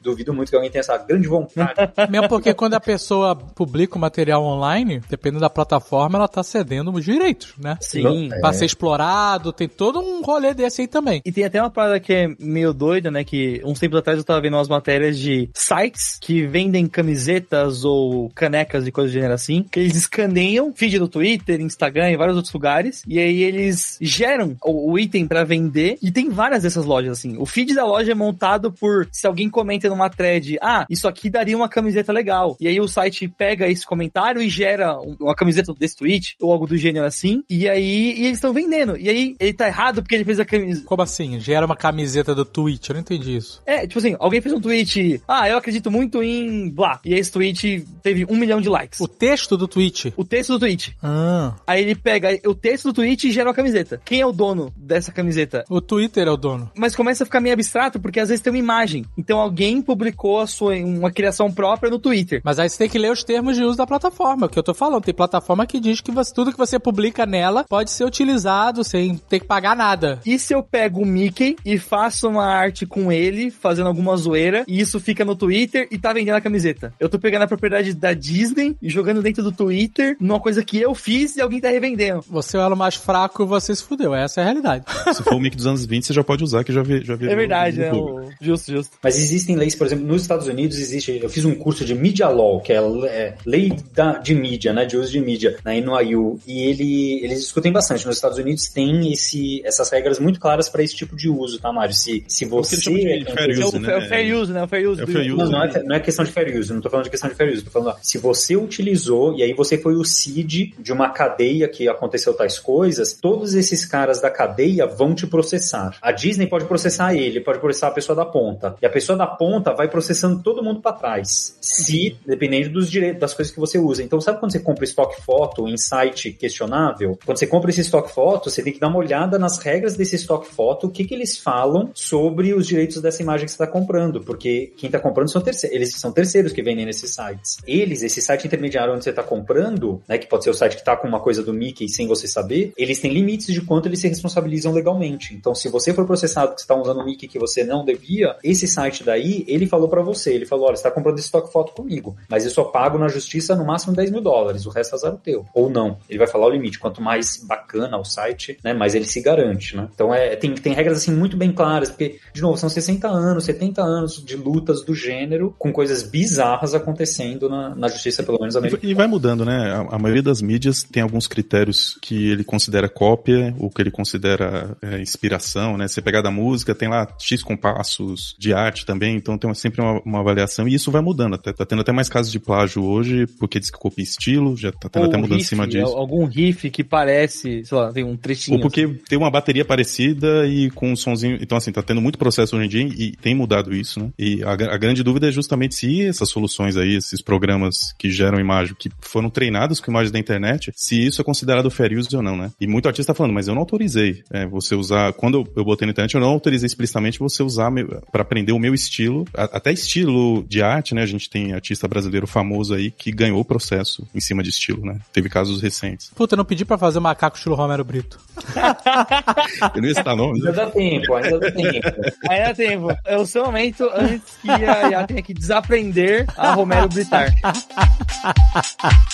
Duvido 0.00 0.32
muito 0.32 0.50
que 0.50 0.56
alguém 0.56 0.70
tenha 0.70 0.80
essa 0.80 0.96
grande 0.98 1.28
vontade. 1.28 1.74
Mesmo 2.10 2.28
porque 2.28 2.54
quando 2.54 2.74
a 2.74 2.80
pessoa 2.80 3.36
publica 3.36 3.96
o 3.96 4.00
material 4.00 4.42
online, 4.42 5.00
dependendo 5.08 5.40
da 5.40 5.50
plataforma, 5.50 6.18
ela 6.18 6.28
tá 6.28 6.42
cedendo 6.42 6.92
os 6.92 7.04
direitos, 7.04 7.54
né? 7.58 7.76
Sim. 7.80 8.28
Pra 8.40 8.52
ser 8.52 8.64
explorado, 8.64 9.52
tem 9.52 9.68
todo 9.68 10.00
um 10.00 10.22
rolê 10.22 10.54
desse 10.54 10.82
aí 10.82 10.88
também. 10.88 11.20
E 11.24 11.32
tem 11.32 11.44
até 11.44 11.60
uma 11.60 11.70
parada 11.70 12.00
que 12.00 12.12
é 12.12 12.28
meio 12.38 12.72
doida, 12.72 13.10
né? 13.10 13.24
Que 13.24 13.60
uns 13.64 13.78
tempos 13.78 13.98
atrás 13.98 14.18
eu 14.18 14.24
tava 14.24 14.40
vendo 14.40 14.54
umas 14.54 14.68
matérias 14.68 15.18
de 15.18 15.50
sites 15.54 16.18
que 16.20 16.46
vendem 16.46 16.86
camisetas 16.86 17.84
ou 17.84 18.30
canecas 18.30 18.86
e 18.86 18.92
coisas 18.92 19.12
do 19.12 19.14
gênero 19.14 19.34
assim, 19.34 19.62
que 19.62 19.80
eles 19.80 19.94
escaneiam 19.94 20.72
feed 20.74 20.98
do 20.98 21.08
Twitter, 21.08 21.60
Instagram 21.60 22.10
e 22.10 22.16
vários 22.16 22.36
outros 22.36 22.52
lugares, 22.54 23.02
e 23.06 23.18
aí 23.18 23.42
eles 23.42 23.98
geram 24.00 24.56
o, 24.64 24.92
o 24.92 24.98
item 24.98 25.26
pra 25.26 25.44
vender, 25.44 25.98
e 26.02 26.10
tem 26.10 26.28
várias 26.30 26.62
dessas 26.62 26.84
lojas 26.84 27.18
assim. 27.18 27.36
O 27.38 27.46
feed 27.46 27.74
da 27.74 27.84
loja 27.84 28.12
é 28.12 28.14
montado 28.14 28.72
por 28.72 29.08
se 29.12 29.26
alguém 29.26 29.48
comenta 29.48 29.89
numa 29.90 30.08
thread, 30.08 30.58
ah, 30.62 30.86
isso 30.88 31.06
aqui 31.08 31.28
daria 31.30 31.56
uma 31.56 31.68
camiseta 31.68 32.12
legal. 32.12 32.56
E 32.60 32.66
aí 32.68 32.80
o 32.80 32.88
site 32.88 33.28
pega 33.28 33.68
esse 33.68 33.84
comentário 33.86 34.40
e 34.42 34.48
gera 34.48 34.98
um- 35.00 35.16
uma 35.20 35.34
camiseta 35.34 35.72
desse 35.78 35.96
tweet, 35.96 36.36
ou 36.40 36.52
algo 36.52 36.66
do 36.66 36.76
gênero 36.76 37.04
assim, 37.06 37.42
e 37.48 37.68
aí 37.68 38.14
e 38.16 38.24
eles 38.26 38.38
estão 38.38 38.52
vendendo. 38.52 38.96
E 38.96 39.08
aí 39.08 39.36
ele 39.38 39.52
tá 39.52 39.66
errado 39.66 40.02
porque 40.02 40.14
ele 40.14 40.24
fez 40.24 40.40
a 40.40 40.44
camisa. 40.44 40.82
Como 40.84 41.02
assim? 41.02 41.38
Gera 41.40 41.66
uma 41.66 41.76
camiseta 41.76 42.34
do 42.34 42.44
Twitch? 42.44 42.88
Eu 42.88 42.94
não 42.94 43.00
entendi 43.00 43.36
isso. 43.36 43.62
É, 43.66 43.86
tipo 43.86 43.98
assim, 43.98 44.16
alguém 44.18 44.40
fez 44.40 44.54
um 44.54 44.60
tweet, 44.60 45.20
ah, 45.28 45.48
eu 45.48 45.56
acredito 45.58 45.90
muito 45.90 46.22
em 46.22 46.70
blá. 46.70 47.00
E 47.04 47.14
esse 47.14 47.30
tweet 47.30 47.84
teve 48.02 48.24
um 48.28 48.36
milhão 48.36 48.60
de 48.60 48.68
likes. 48.68 49.00
O 49.00 49.08
texto 49.08 49.56
do 49.56 49.66
Twitch. 49.68 50.06
O 50.16 50.24
texto 50.24 50.50
do 50.52 50.58
tweet. 50.58 50.96
Ah, 51.02 51.54
Aí 51.66 51.82
ele 51.82 51.94
pega 51.94 52.28
o 52.46 52.54
texto 52.54 52.84
do 52.86 52.92
tweet 52.94 53.28
e 53.28 53.32
gera 53.32 53.48
uma 53.48 53.54
camiseta. 53.54 54.00
Quem 54.04 54.20
é 54.20 54.26
o 54.26 54.32
dono 54.32 54.72
dessa 54.76 55.12
camiseta? 55.12 55.64
o 55.68 55.80
Twitter 55.80 56.26
é 56.26 56.30
o 56.30 56.36
dono. 56.36 56.70
Mas 56.76 56.94
começa 56.94 57.22
a 57.24 57.26
ficar 57.26 57.40
meio 57.40 57.52
abstrato, 57.54 57.98
porque 58.00 58.20
às 58.20 58.28
vezes 58.28 58.42
tem 58.42 58.52
uma 58.52 58.58
imagem. 58.58 59.04
Então 59.16 59.38
alguém 59.38 59.79
publicou 59.82 60.40
a 60.40 60.46
sua, 60.46 60.74
uma 60.76 61.10
criação 61.10 61.50
própria 61.50 61.90
no 61.90 61.98
Twitter. 61.98 62.40
Mas 62.44 62.58
aí 62.58 62.68
você 62.68 62.78
tem 62.78 62.88
que 62.88 62.98
ler 62.98 63.10
os 63.12 63.22
termos 63.24 63.56
de 63.56 63.64
uso 63.64 63.76
da 63.78 63.86
plataforma, 63.86 64.48
que 64.48 64.58
eu 64.58 64.62
tô 64.62 64.74
falando. 64.74 65.02
Tem 65.04 65.14
plataforma 65.14 65.66
que 65.66 65.80
diz 65.80 66.00
que 66.00 66.10
você- 66.10 66.32
tudo 66.34 66.52
que 66.52 66.58
você 66.58 66.78
publica 66.78 67.26
nela 67.26 67.64
pode 67.68 67.90
ser 67.90 68.04
utilizado 68.04 68.84
sem 68.84 69.16
ter 69.16 69.40
que 69.40 69.46
pagar 69.46 69.74
nada. 69.76 70.20
E 70.24 70.38
se 70.38 70.54
eu 70.54 70.62
pego 70.62 71.02
o 71.02 71.06
Mickey 71.06 71.56
e 71.64 71.78
faço 71.78 72.28
uma 72.28 72.44
arte 72.46 72.86
com 72.86 73.10
ele, 73.10 73.50
fazendo 73.50 73.86
alguma 73.88 74.16
zoeira, 74.16 74.64
e 74.68 74.80
isso 74.80 75.00
fica 75.00 75.24
no 75.24 75.34
Twitter 75.36 75.88
e 75.90 75.98
tá 75.98 76.12
vendendo 76.12 76.36
a 76.36 76.40
camiseta? 76.40 76.92
Eu 77.00 77.08
tô 77.08 77.18
pegando 77.18 77.42
a 77.42 77.48
propriedade 77.48 77.94
da 77.94 78.12
Disney 78.12 78.76
e 78.80 78.88
jogando 78.88 79.22
dentro 79.22 79.42
do 79.42 79.52
Twitter 79.52 80.16
numa 80.20 80.40
coisa 80.40 80.62
que 80.64 80.78
eu 80.80 80.94
fiz 80.94 81.36
e 81.36 81.40
alguém 81.40 81.60
tá 81.60 81.68
revendendo. 81.70 82.24
Você 82.28 82.56
é 82.56 82.60
o 82.60 82.62
elo 82.62 82.76
mais 82.76 82.94
fraco, 82.94 83.46
você 83.46 83.74
se 83.74 83.82
fudeu. 83.82 84.14
Essa 84.14 84.40
é 84.40 84.42
a 84.42 84.46
realidade. 84.46 84.84
Se 85.14 85.22
for 85.22 85.34
o 85.34 85.40
mic 85.40 85.56
dos 85.56 85.66
anos 85.66 85.84
20, 85.86 86.06
você 86.06 86.12
já 86.12 86.22
pode 86.24 86.44
usar, 86.44 86.64
que 86.64 86.72
já 86.72 86.82
vi, 86.82 87.04
já 87.04 87.14
vi 87.16 87.28
É 87.28 87.34
verdade, 87.34 87.76
no 87.78 87.82
né? 87.82 87.88
YouTube. 87.90 88.26
O... 88.26 88.30
Justo, 88.44 88.72
justo. 88.72 88.96
Mas 89.02 89.16
existem 89.16 89.56
leis, 89.56 89.69
por 89.74 89.86
exemplo, 89.86 90.06
nos 90.06 90.22
Estados 90.22 90.46
Unidos 90.46 90.78
existe. 90.78 91.18
Eu 91.22 91.28
fiz 91.28 91.44
um 91.44 91.54
curso 91.54 91.84
de 91.84 91.94
Media 91.94 92.28
Law, 92.28 92.60
que 92.60 92.72
é, 92.72 92.76
é 92.76 93.34
lei 93.44 93.72
da, 93.94 94.18
de 94.18 94.34
mídia, 94.34 94.72
né? 94.72 94.84
De 94.84 94.96
uso 94.96 95.10
de 95.10 95.20
mídia, 95.20 95.56
na 95.64 95.72
NYU. 95.74 96.38
E 96.46 96.62
ele, 96.62 97.24
eles 97.24 97.40
discutem 97.40 97.72
bastante. 97.72 98.06
Nos 98.06 98.16
Estados 98.16 98.38
Unidos 98.38 98.68
tem 98.68 99.12
esse, 99.12 99.62
essas 99.64 99.90
regras 99.90 100.18
muito 100.18 100.40
claras 100.40 100.68
para 100.68 100.82
esse 100.82 100.94
tipo 100.94 101.16
de 101.16 101.28
uso, 101.28 101.58
tá, 101.60 101.72
Mário? 101.72 101.94
Se, 101.94 102.24
se 102.28 102.44
você. 102.44 102.76
é 102.76 103.24
fair 103.24 103.46
fez- 103.46 103.58
É 103.58 103.64
o, 103.64 103.68
use, 103.68 103.78
né? 103.78 103.92
é 103.92 103.98
o 103.98 104.08
fair 104.08 104.36
use, 104.36 104.52
né? 104.52 104.62
O 104.62 104.68
fair 104.68 104.88
use. 104.88 105.00
É 105.00 105.04
o 105.04 105.06
fair 105.06 105.34
use. 105.34 105.36
Não, 105.44 105.50
não 105.50 105.64
é, 105.64 105.82
não 105.82 105.96
é 105.96 106.00
questão 106.00 106.24
de 106.24 106.30
fair 106.32 106.56
use, 106.58 106.72
não 106.72 106.80
tô 106.80 106.88
falando 106.90 107.04
de 107.04 107.10
questão 107.10 107.28
de 107.28 107.36
fair 107.36 107.52
use, 107.52 107.62
tô 107.62 107.70
falando, 107.70 107.88
ó, 107.88 107.96
se 108.00 108.18
você 108.18 108.56
utilizou 108.56 109.34
e 109.36 109.42
aí 109.42 109.52
você 109.52 109.76
foi 109.76 109.94
o 109.94 110.04
seed 110.04 110.72
de 110.78 110.92
uma 110.92 111.10
cadeia 111.10 111.68
que 111.68 111.88
aconteceu 111.88 112.32
tais 112.34 112.58
coisas, 112.58 113.12
todos 113.20 113.54
esses 113.54 113.84
caras 113.84 114.20
da 114.20 114.30
cadeia 114.30 114.86
vão 114.86 115.14
te 115.14 115.26
processar. 115.26 115.96
A 116.00 116.12
Disney 116.12 116.46
pode 116.46 116.64
processar 116.64 117.14
ele, 117.14 117.40
pode 117.40 117.58
processar 117.58 117.88
a 117.88 117.92
pessoa 117.92 118.16
da 118.16 118.24
ponta. 118.24 118.76
E 118.80 118.86
a 118.86 118.90
pessoa 118.90 119.16
da 119.18 119.26
ponta 119.26 119.59
conta 119.60 119.74
vai 119.74 119.88
processando 119.88 120.42
todo 120.42 120.62
mundo 120.62 120.80
para 120.80 120.92
trás. 120.92 121.56
Se, 121.60 122.16
dependendo 122.26 122.70
dos 122.70 122.90
direitos, 122.90 123.20
das 123.20 123.34
coisas 123.34 123.52
que 123.52 123.60
você 123.60 123.78
usa. 123.78 124.02
Então, 124.02 124.20
sabe 124.20 124.40
quando 124.40 124.52
você 124.52 124.60
compra 124.60 124.84
estoque 124.84 125.20
foto 125.22 125.68
em 125.68 125.76
site 125.76 126.32
questionável? 126.32 127.18
Quando 127.24 127.38
você 127.38 127.46
compra 127.46 127.70
esse 127.70 127.82
estoque 127.82 128.12
foto, 128.12 128.50
você 128.50 128.62
tem 128.62 128.72
que 128.72 128.80
dar 128.80 128.88
uma 128.88 128.98
olhada 128.98 129.38
nas 129.38 129.58
regras 129.58 129.96
desse 129.96 130.16
estoque 130.16 130.48
foto, 130.48 130.86
o 130.86 130.90
que, 130.90 131.04
que 131.04 131.14
eles 131.14 131.36
falam 131.36 131.90
sobre 131.94 132.54
os 132.54 132.66
direitos 132.66 133.00
dessa 133.02 133.22
imagem 133.22 133.46
que 133.46 133.52
você 133.52 133.62
está 133.62 133.66
comprando. 133.66 134.22
Porque 134.22 134.72
quem 134.76 134.88
está 134.88 134.98
comprando 134.98 135.30
são 135.30 135.42
terceiros, 135.42 135.76
eles 135.76 135.94
são 135.94 136.12
terceiros 136.12 136.52
que 136.52 136.62
vendem 136.62 136.86
nesses 136.86 137.14
sites. 137.14 137.58
Eles, 137.66 138.02
esse 138.02 138.22
site 138.22 138.46
intermediário 138.46 138.94
onde 138.94 139.04
você 139.04 139.10
está 139.10 139.22
comprando, 139.22 140.02
né, 140.08 140.16
que 140.18 140.26
pode 140.26 140.44
ser 140.44 140.50
o 140.50 140.54
site 140.54 140.74
que 140.74 140.80
está 140.80 140.96
com 140.96 141.06
uma 141.06 141.20
coisa 141.20 141.42
do 141.42 141.52
Mickey 141.52 141.88
sem 141.88 142.06
você 142.06 142.26
saber, 142.26 142.72
eles 142.76 142.98
têm 142.98 143.12
limites 143.12 143.52
de 143.52 143.60
quanto 143.60 143.86
eles 143.86 144.00
se 144.00 144.08
responsabilizam 144.08 144.72
legalmente. 144.72 145.34
Então, 145.34 145.54
se 145.54 145.68
você 145.68 145.92
for 145.92 146.06
processado 146.06 146.54
que 146.54 146.60
você 146.60 146.64
está 146.64 146.74
usando 146.74 147.00
o 147.00 147.04
Mickey 147.04 147.28
que 147.28 147.38
você 147.38 147.64
não 147.64 147.84
devia, 147.84 148.36
esse 148.42 148.66
site 148.66 149.04
daí, 149.04 149.44
ele 149.52 149.66
falou 149.66 149.88
para 149.88 150.02
você, 150.02 150.34
ele 150.34 150.46
falou, 150.46 150.66
olha, 150.66 150.76
você 150.76 150.80
está 150.80 150.90
comprando 150.90 151.18
esse 151.18 151.26
estoque 151.26 151.52
foto 151.52 151.72
comigo, 151.72 152.16
mas 152.28 152.44
eu 152.44 152.50
só 152.50 152.64
pago 152.64 152.98
na 152.98 153.08
justiça 153.08 153.54
no 153.54 153.64
máximo 153.64 153.94
10 153.94 154.10
mil 154.10 154.20
dólares, 154.20 154.66
o 154.66 154.70
resto 154.70 154.94
é 154.94 154.98
zero 154.98 155.20
teu. 155.22 155.44
Ou 155.54 155.70
não. 155.70 155.98
Ele 156.08 156.18
vai 156.18 156.28
falar 156.28 156.46
o 156.46 156.50
limite. 156.50 156.78
Quanto 156.78 157.02
mais 157.02 157.42
bacana 157.44 157.98
o 157.98 158.04
site, 158.04 158.58
né, 158.64 158.72
mais 158.72 158.94
ele 158.94 159.04
se 159.04 159.20
garante, 159.20 159.76
né? 159.76 159.88
Então, 159.94 160.14
é, 160.14 160.36
tem, 160.36 160.54
tem 160.54 160.72
regras, 160.72 160.98
assim, 160.98 161.12
muito 161.12 161.36
bem 161.36 161.52
claras, 161.52 161.90
porque, 161.90 162.18
de 162.32 162.40
novo, 162.40 162.56
são 162.56 162.68
60 162.68 163.08
anos, 163.08 163.44
70 163.44 163.82
anos 163.82 164.24
de 164.24 164.36
lutas 164.36 164.84
do 164.84 164.94
gênero 164.94 165.54
com 165.58 165.72
coisas 165.72 166.02
bizarras 166.02 166.74
acontecendo 166.74 167.48
na, 167.48 167.74
na 167.74 167.88
justiça, 167.88 168.22
pelo 168.22 168.38
menos 168.38 168.56
americana. 168.56 168.90
E 168.90 168.94
vai 168.94 169.06
mudando, 169.06 169.44
né? 169.44 169.72
A, 169.72 169.96
a 169.96 169.98
maioria 169.98 170.22
das 170.22 170.40
mídias 170.40 170.82
tem 170.82 171.02
alguns 171.02 171.26
critérios 171.26 171.98
que 172.00 172.30
ele 172.30 172.44
considera 172.44 172.88
cópia, 172.88 173.54
o 173.58 173.70
que 173.70 173.82
ele 173.82 173.90
considera 173.90 174.76
é, 174.82 175.00
inspiração, 175.00 175.76
né? 175.76 175.88
Você 175.88 176.00
pegar 176.00 176.22
da 176.22 176.30
música, 176.30 176.74
tem 176.74 176.88
lá 176.88 177.06
X 177.18 177.42
compassos 177.42 178.34
de 178.38 178.52
arte 178.52 178.86
também, 178.86 179.16
então 179.16 179.36
tem 179.40 179.52
sempre 179.54 179.80
uma, 179.80 180.00
uma 180.04 180.20
avaliação 180.20 180.68
e 180.68 180.74
isso 180.74 180.90
vai 180.90 181.02
mudando. 181.02 181.34
Até, 181.34 181.52
tá 181.52 181.64
tendo 181.64 181.80
até 181.80 181.92
mais 181.92 182.08
casos 182.08 182.30
de 182.30 182.38
plágio 182.38 182.84
hoje, 182.84 183.26
porque 183.38 183.58
diz 183.58 183.70
que 183.70 183.78
copia 183.78 184.04
estilo, 184.04 184.56
já 184.56 184.70
tá 184.70 184.88
tendo 184.88 185.02
Ou 185.02 185.08
até 185.08 185.16
mudança 185.16 185.36
riff, 185.36 185.46
em 185.46 185.48
cima 185.48 185.66
disso. 185.66 185.96
Algum 185.96 186.24
riff 186.24 186.70
que 186.70 186.84
parece, 186.84 187.64
sei 187.64 187.78
lá, 187.78 187.92
tem 187.92 188.04
um 188.04 188.16
trechinho. 188.16 188.56
Ou 188.56 188.62
porque 188.62 188.86
tem 189.08 189.18
uma 189.18 189.30
bateria 189.30 189.64
parecida 189.64 190.46
e 190.46 190.70
com 190.70 190.92
um 190.92 190.96
sonzinho. 190.96 191.38
Então, 191.40 191.56
assim, 191.58 191.72
tá 191.72 191.82
tendo 191.82 192.00
muito 192.00 192.18
processo 192.18 192.56
hoje 192.56 192.66
em 192.66 192.68
dia 192.68 192.82
e 192.82 193.12
tem 193.12 193.34
mudado 193.34 193.74
isso, 193.74 194.00
né? 194.00 194.10
E 194.18 194.42
a, 194.44 194.52
a 194.52 194.78
grande 194.78 195.02
dúvida 195.02 195.28
é 195.28 195.32
justamente 195.32 195.74
se 195.74 196.02
essas 196.02 196.28
soluções 196.28 196.76
aí, 196.76 196.94
esses 196.94 197.22
programas 197.22 197.92
que 197.98 198.10
geram 198.10 198.38
imagem, 198.38 198.74
que 198.78 198.90
foram 199.00 199.30
treinados 199.30 199.80
com 199.80 199.90
imagens 199.90 200.12
da 200.12 200.18
internet, 200.18 200.72
se 200.76 201.00
isso 201.06 201.20
é 201.20 201.24
considerado 201.24 201.70
fair 201.70 201.96
use 201.96 202.14
ou 202.14 202.22
não, 202.22 202.36
né? 202.36 202.50
E 202.60 202.66
muito 202.66 202.86
artista 202.86 203.12
tá 203.12 203.16
falando, 203.16 203.32
mas 203.32 203.48
eu 203.48 203.54
não 203.54 203.62
autorizei 203.62 204.22
é, 204.30 204.46
você 204.46 204.74
usar. 204.74 205.12
Quando 205.12 205.38
eu, 205.38 205.52
eu 205.56 205.64
botei 205.64 205.86
na 205.86 205.92
internet, 205.92 206.14
eu 206.14 206.20
não 206.20 206.28
autorizei 206.28 206.66
explicitamente 206.66 207.18
você 207.18 207.42
usar 207.42 207.70
para 208.12 208.22
aprender 208.22 208.52
o 208.52 208.58
meu 208.58 208.74
estilo, 208.74 209.24
até 209.34 209.72
estilo 209.72 210.44
de 210.44 210.62
arte, 210.62 210.94
né? 210.94 211.02
A 211.02 211.06
gente 211.06 211.28
tem 211.28 211.52
artista 211.52 211.86
brasileiro 211.88 212.26
famoso 212.26 212.74
aí 212.74 212.90
que 212.90 213.10
ganhou 213.10 213.40
o 213.40 213.44
processo 213.44 214.06
em 214.14 214.20
cima 214.20 214.42
de 214.42 214.50
estilo, 214.50 214.84
né? 214.84 214.98
Teve 215.12 215.28
casos 215.28 215.60
recentes. 215.62 216.10
Puta, 216.14 216.34
eu 216.34 216.38
não 216.38 216.44
pedi 216.44 216.64
pra 216.64 216.78
fazer 216.78 217.00
macaco 217.00 217.36
estilo 217.36 217.54
Romero 217.54 217.84
Brito. 217.84 218.18
eu 219.74 219.82
não 219.82 219.88
ia 219.88 219.94
citar 219.94 220.16
nome. 220.16 220.38
Ainda 220.38 220.52
dá 220.52 220.70
tempo, 220.70 221.14
ainda 221.14 221.38
dá 221.38 221.50
tempo. 221.50 221.88
Ainda 222.28 222.44
dá 222.48 222.54
tempo. 222.54 222.88
É 223.04 223.16
o 223.16 223.26
seu 223.26 223.44
momento 223.44 223.88
antes 223.94 224.36
que 224.40 224.50
a 224.50 224.90
IA 224.90 225.06
tenha 225.06 225.22
que 225.22 225.34
desaprender 225.34 226.26
a 226.36 226.52
Romero 226.52 226.88
Britar. 226.88 227.34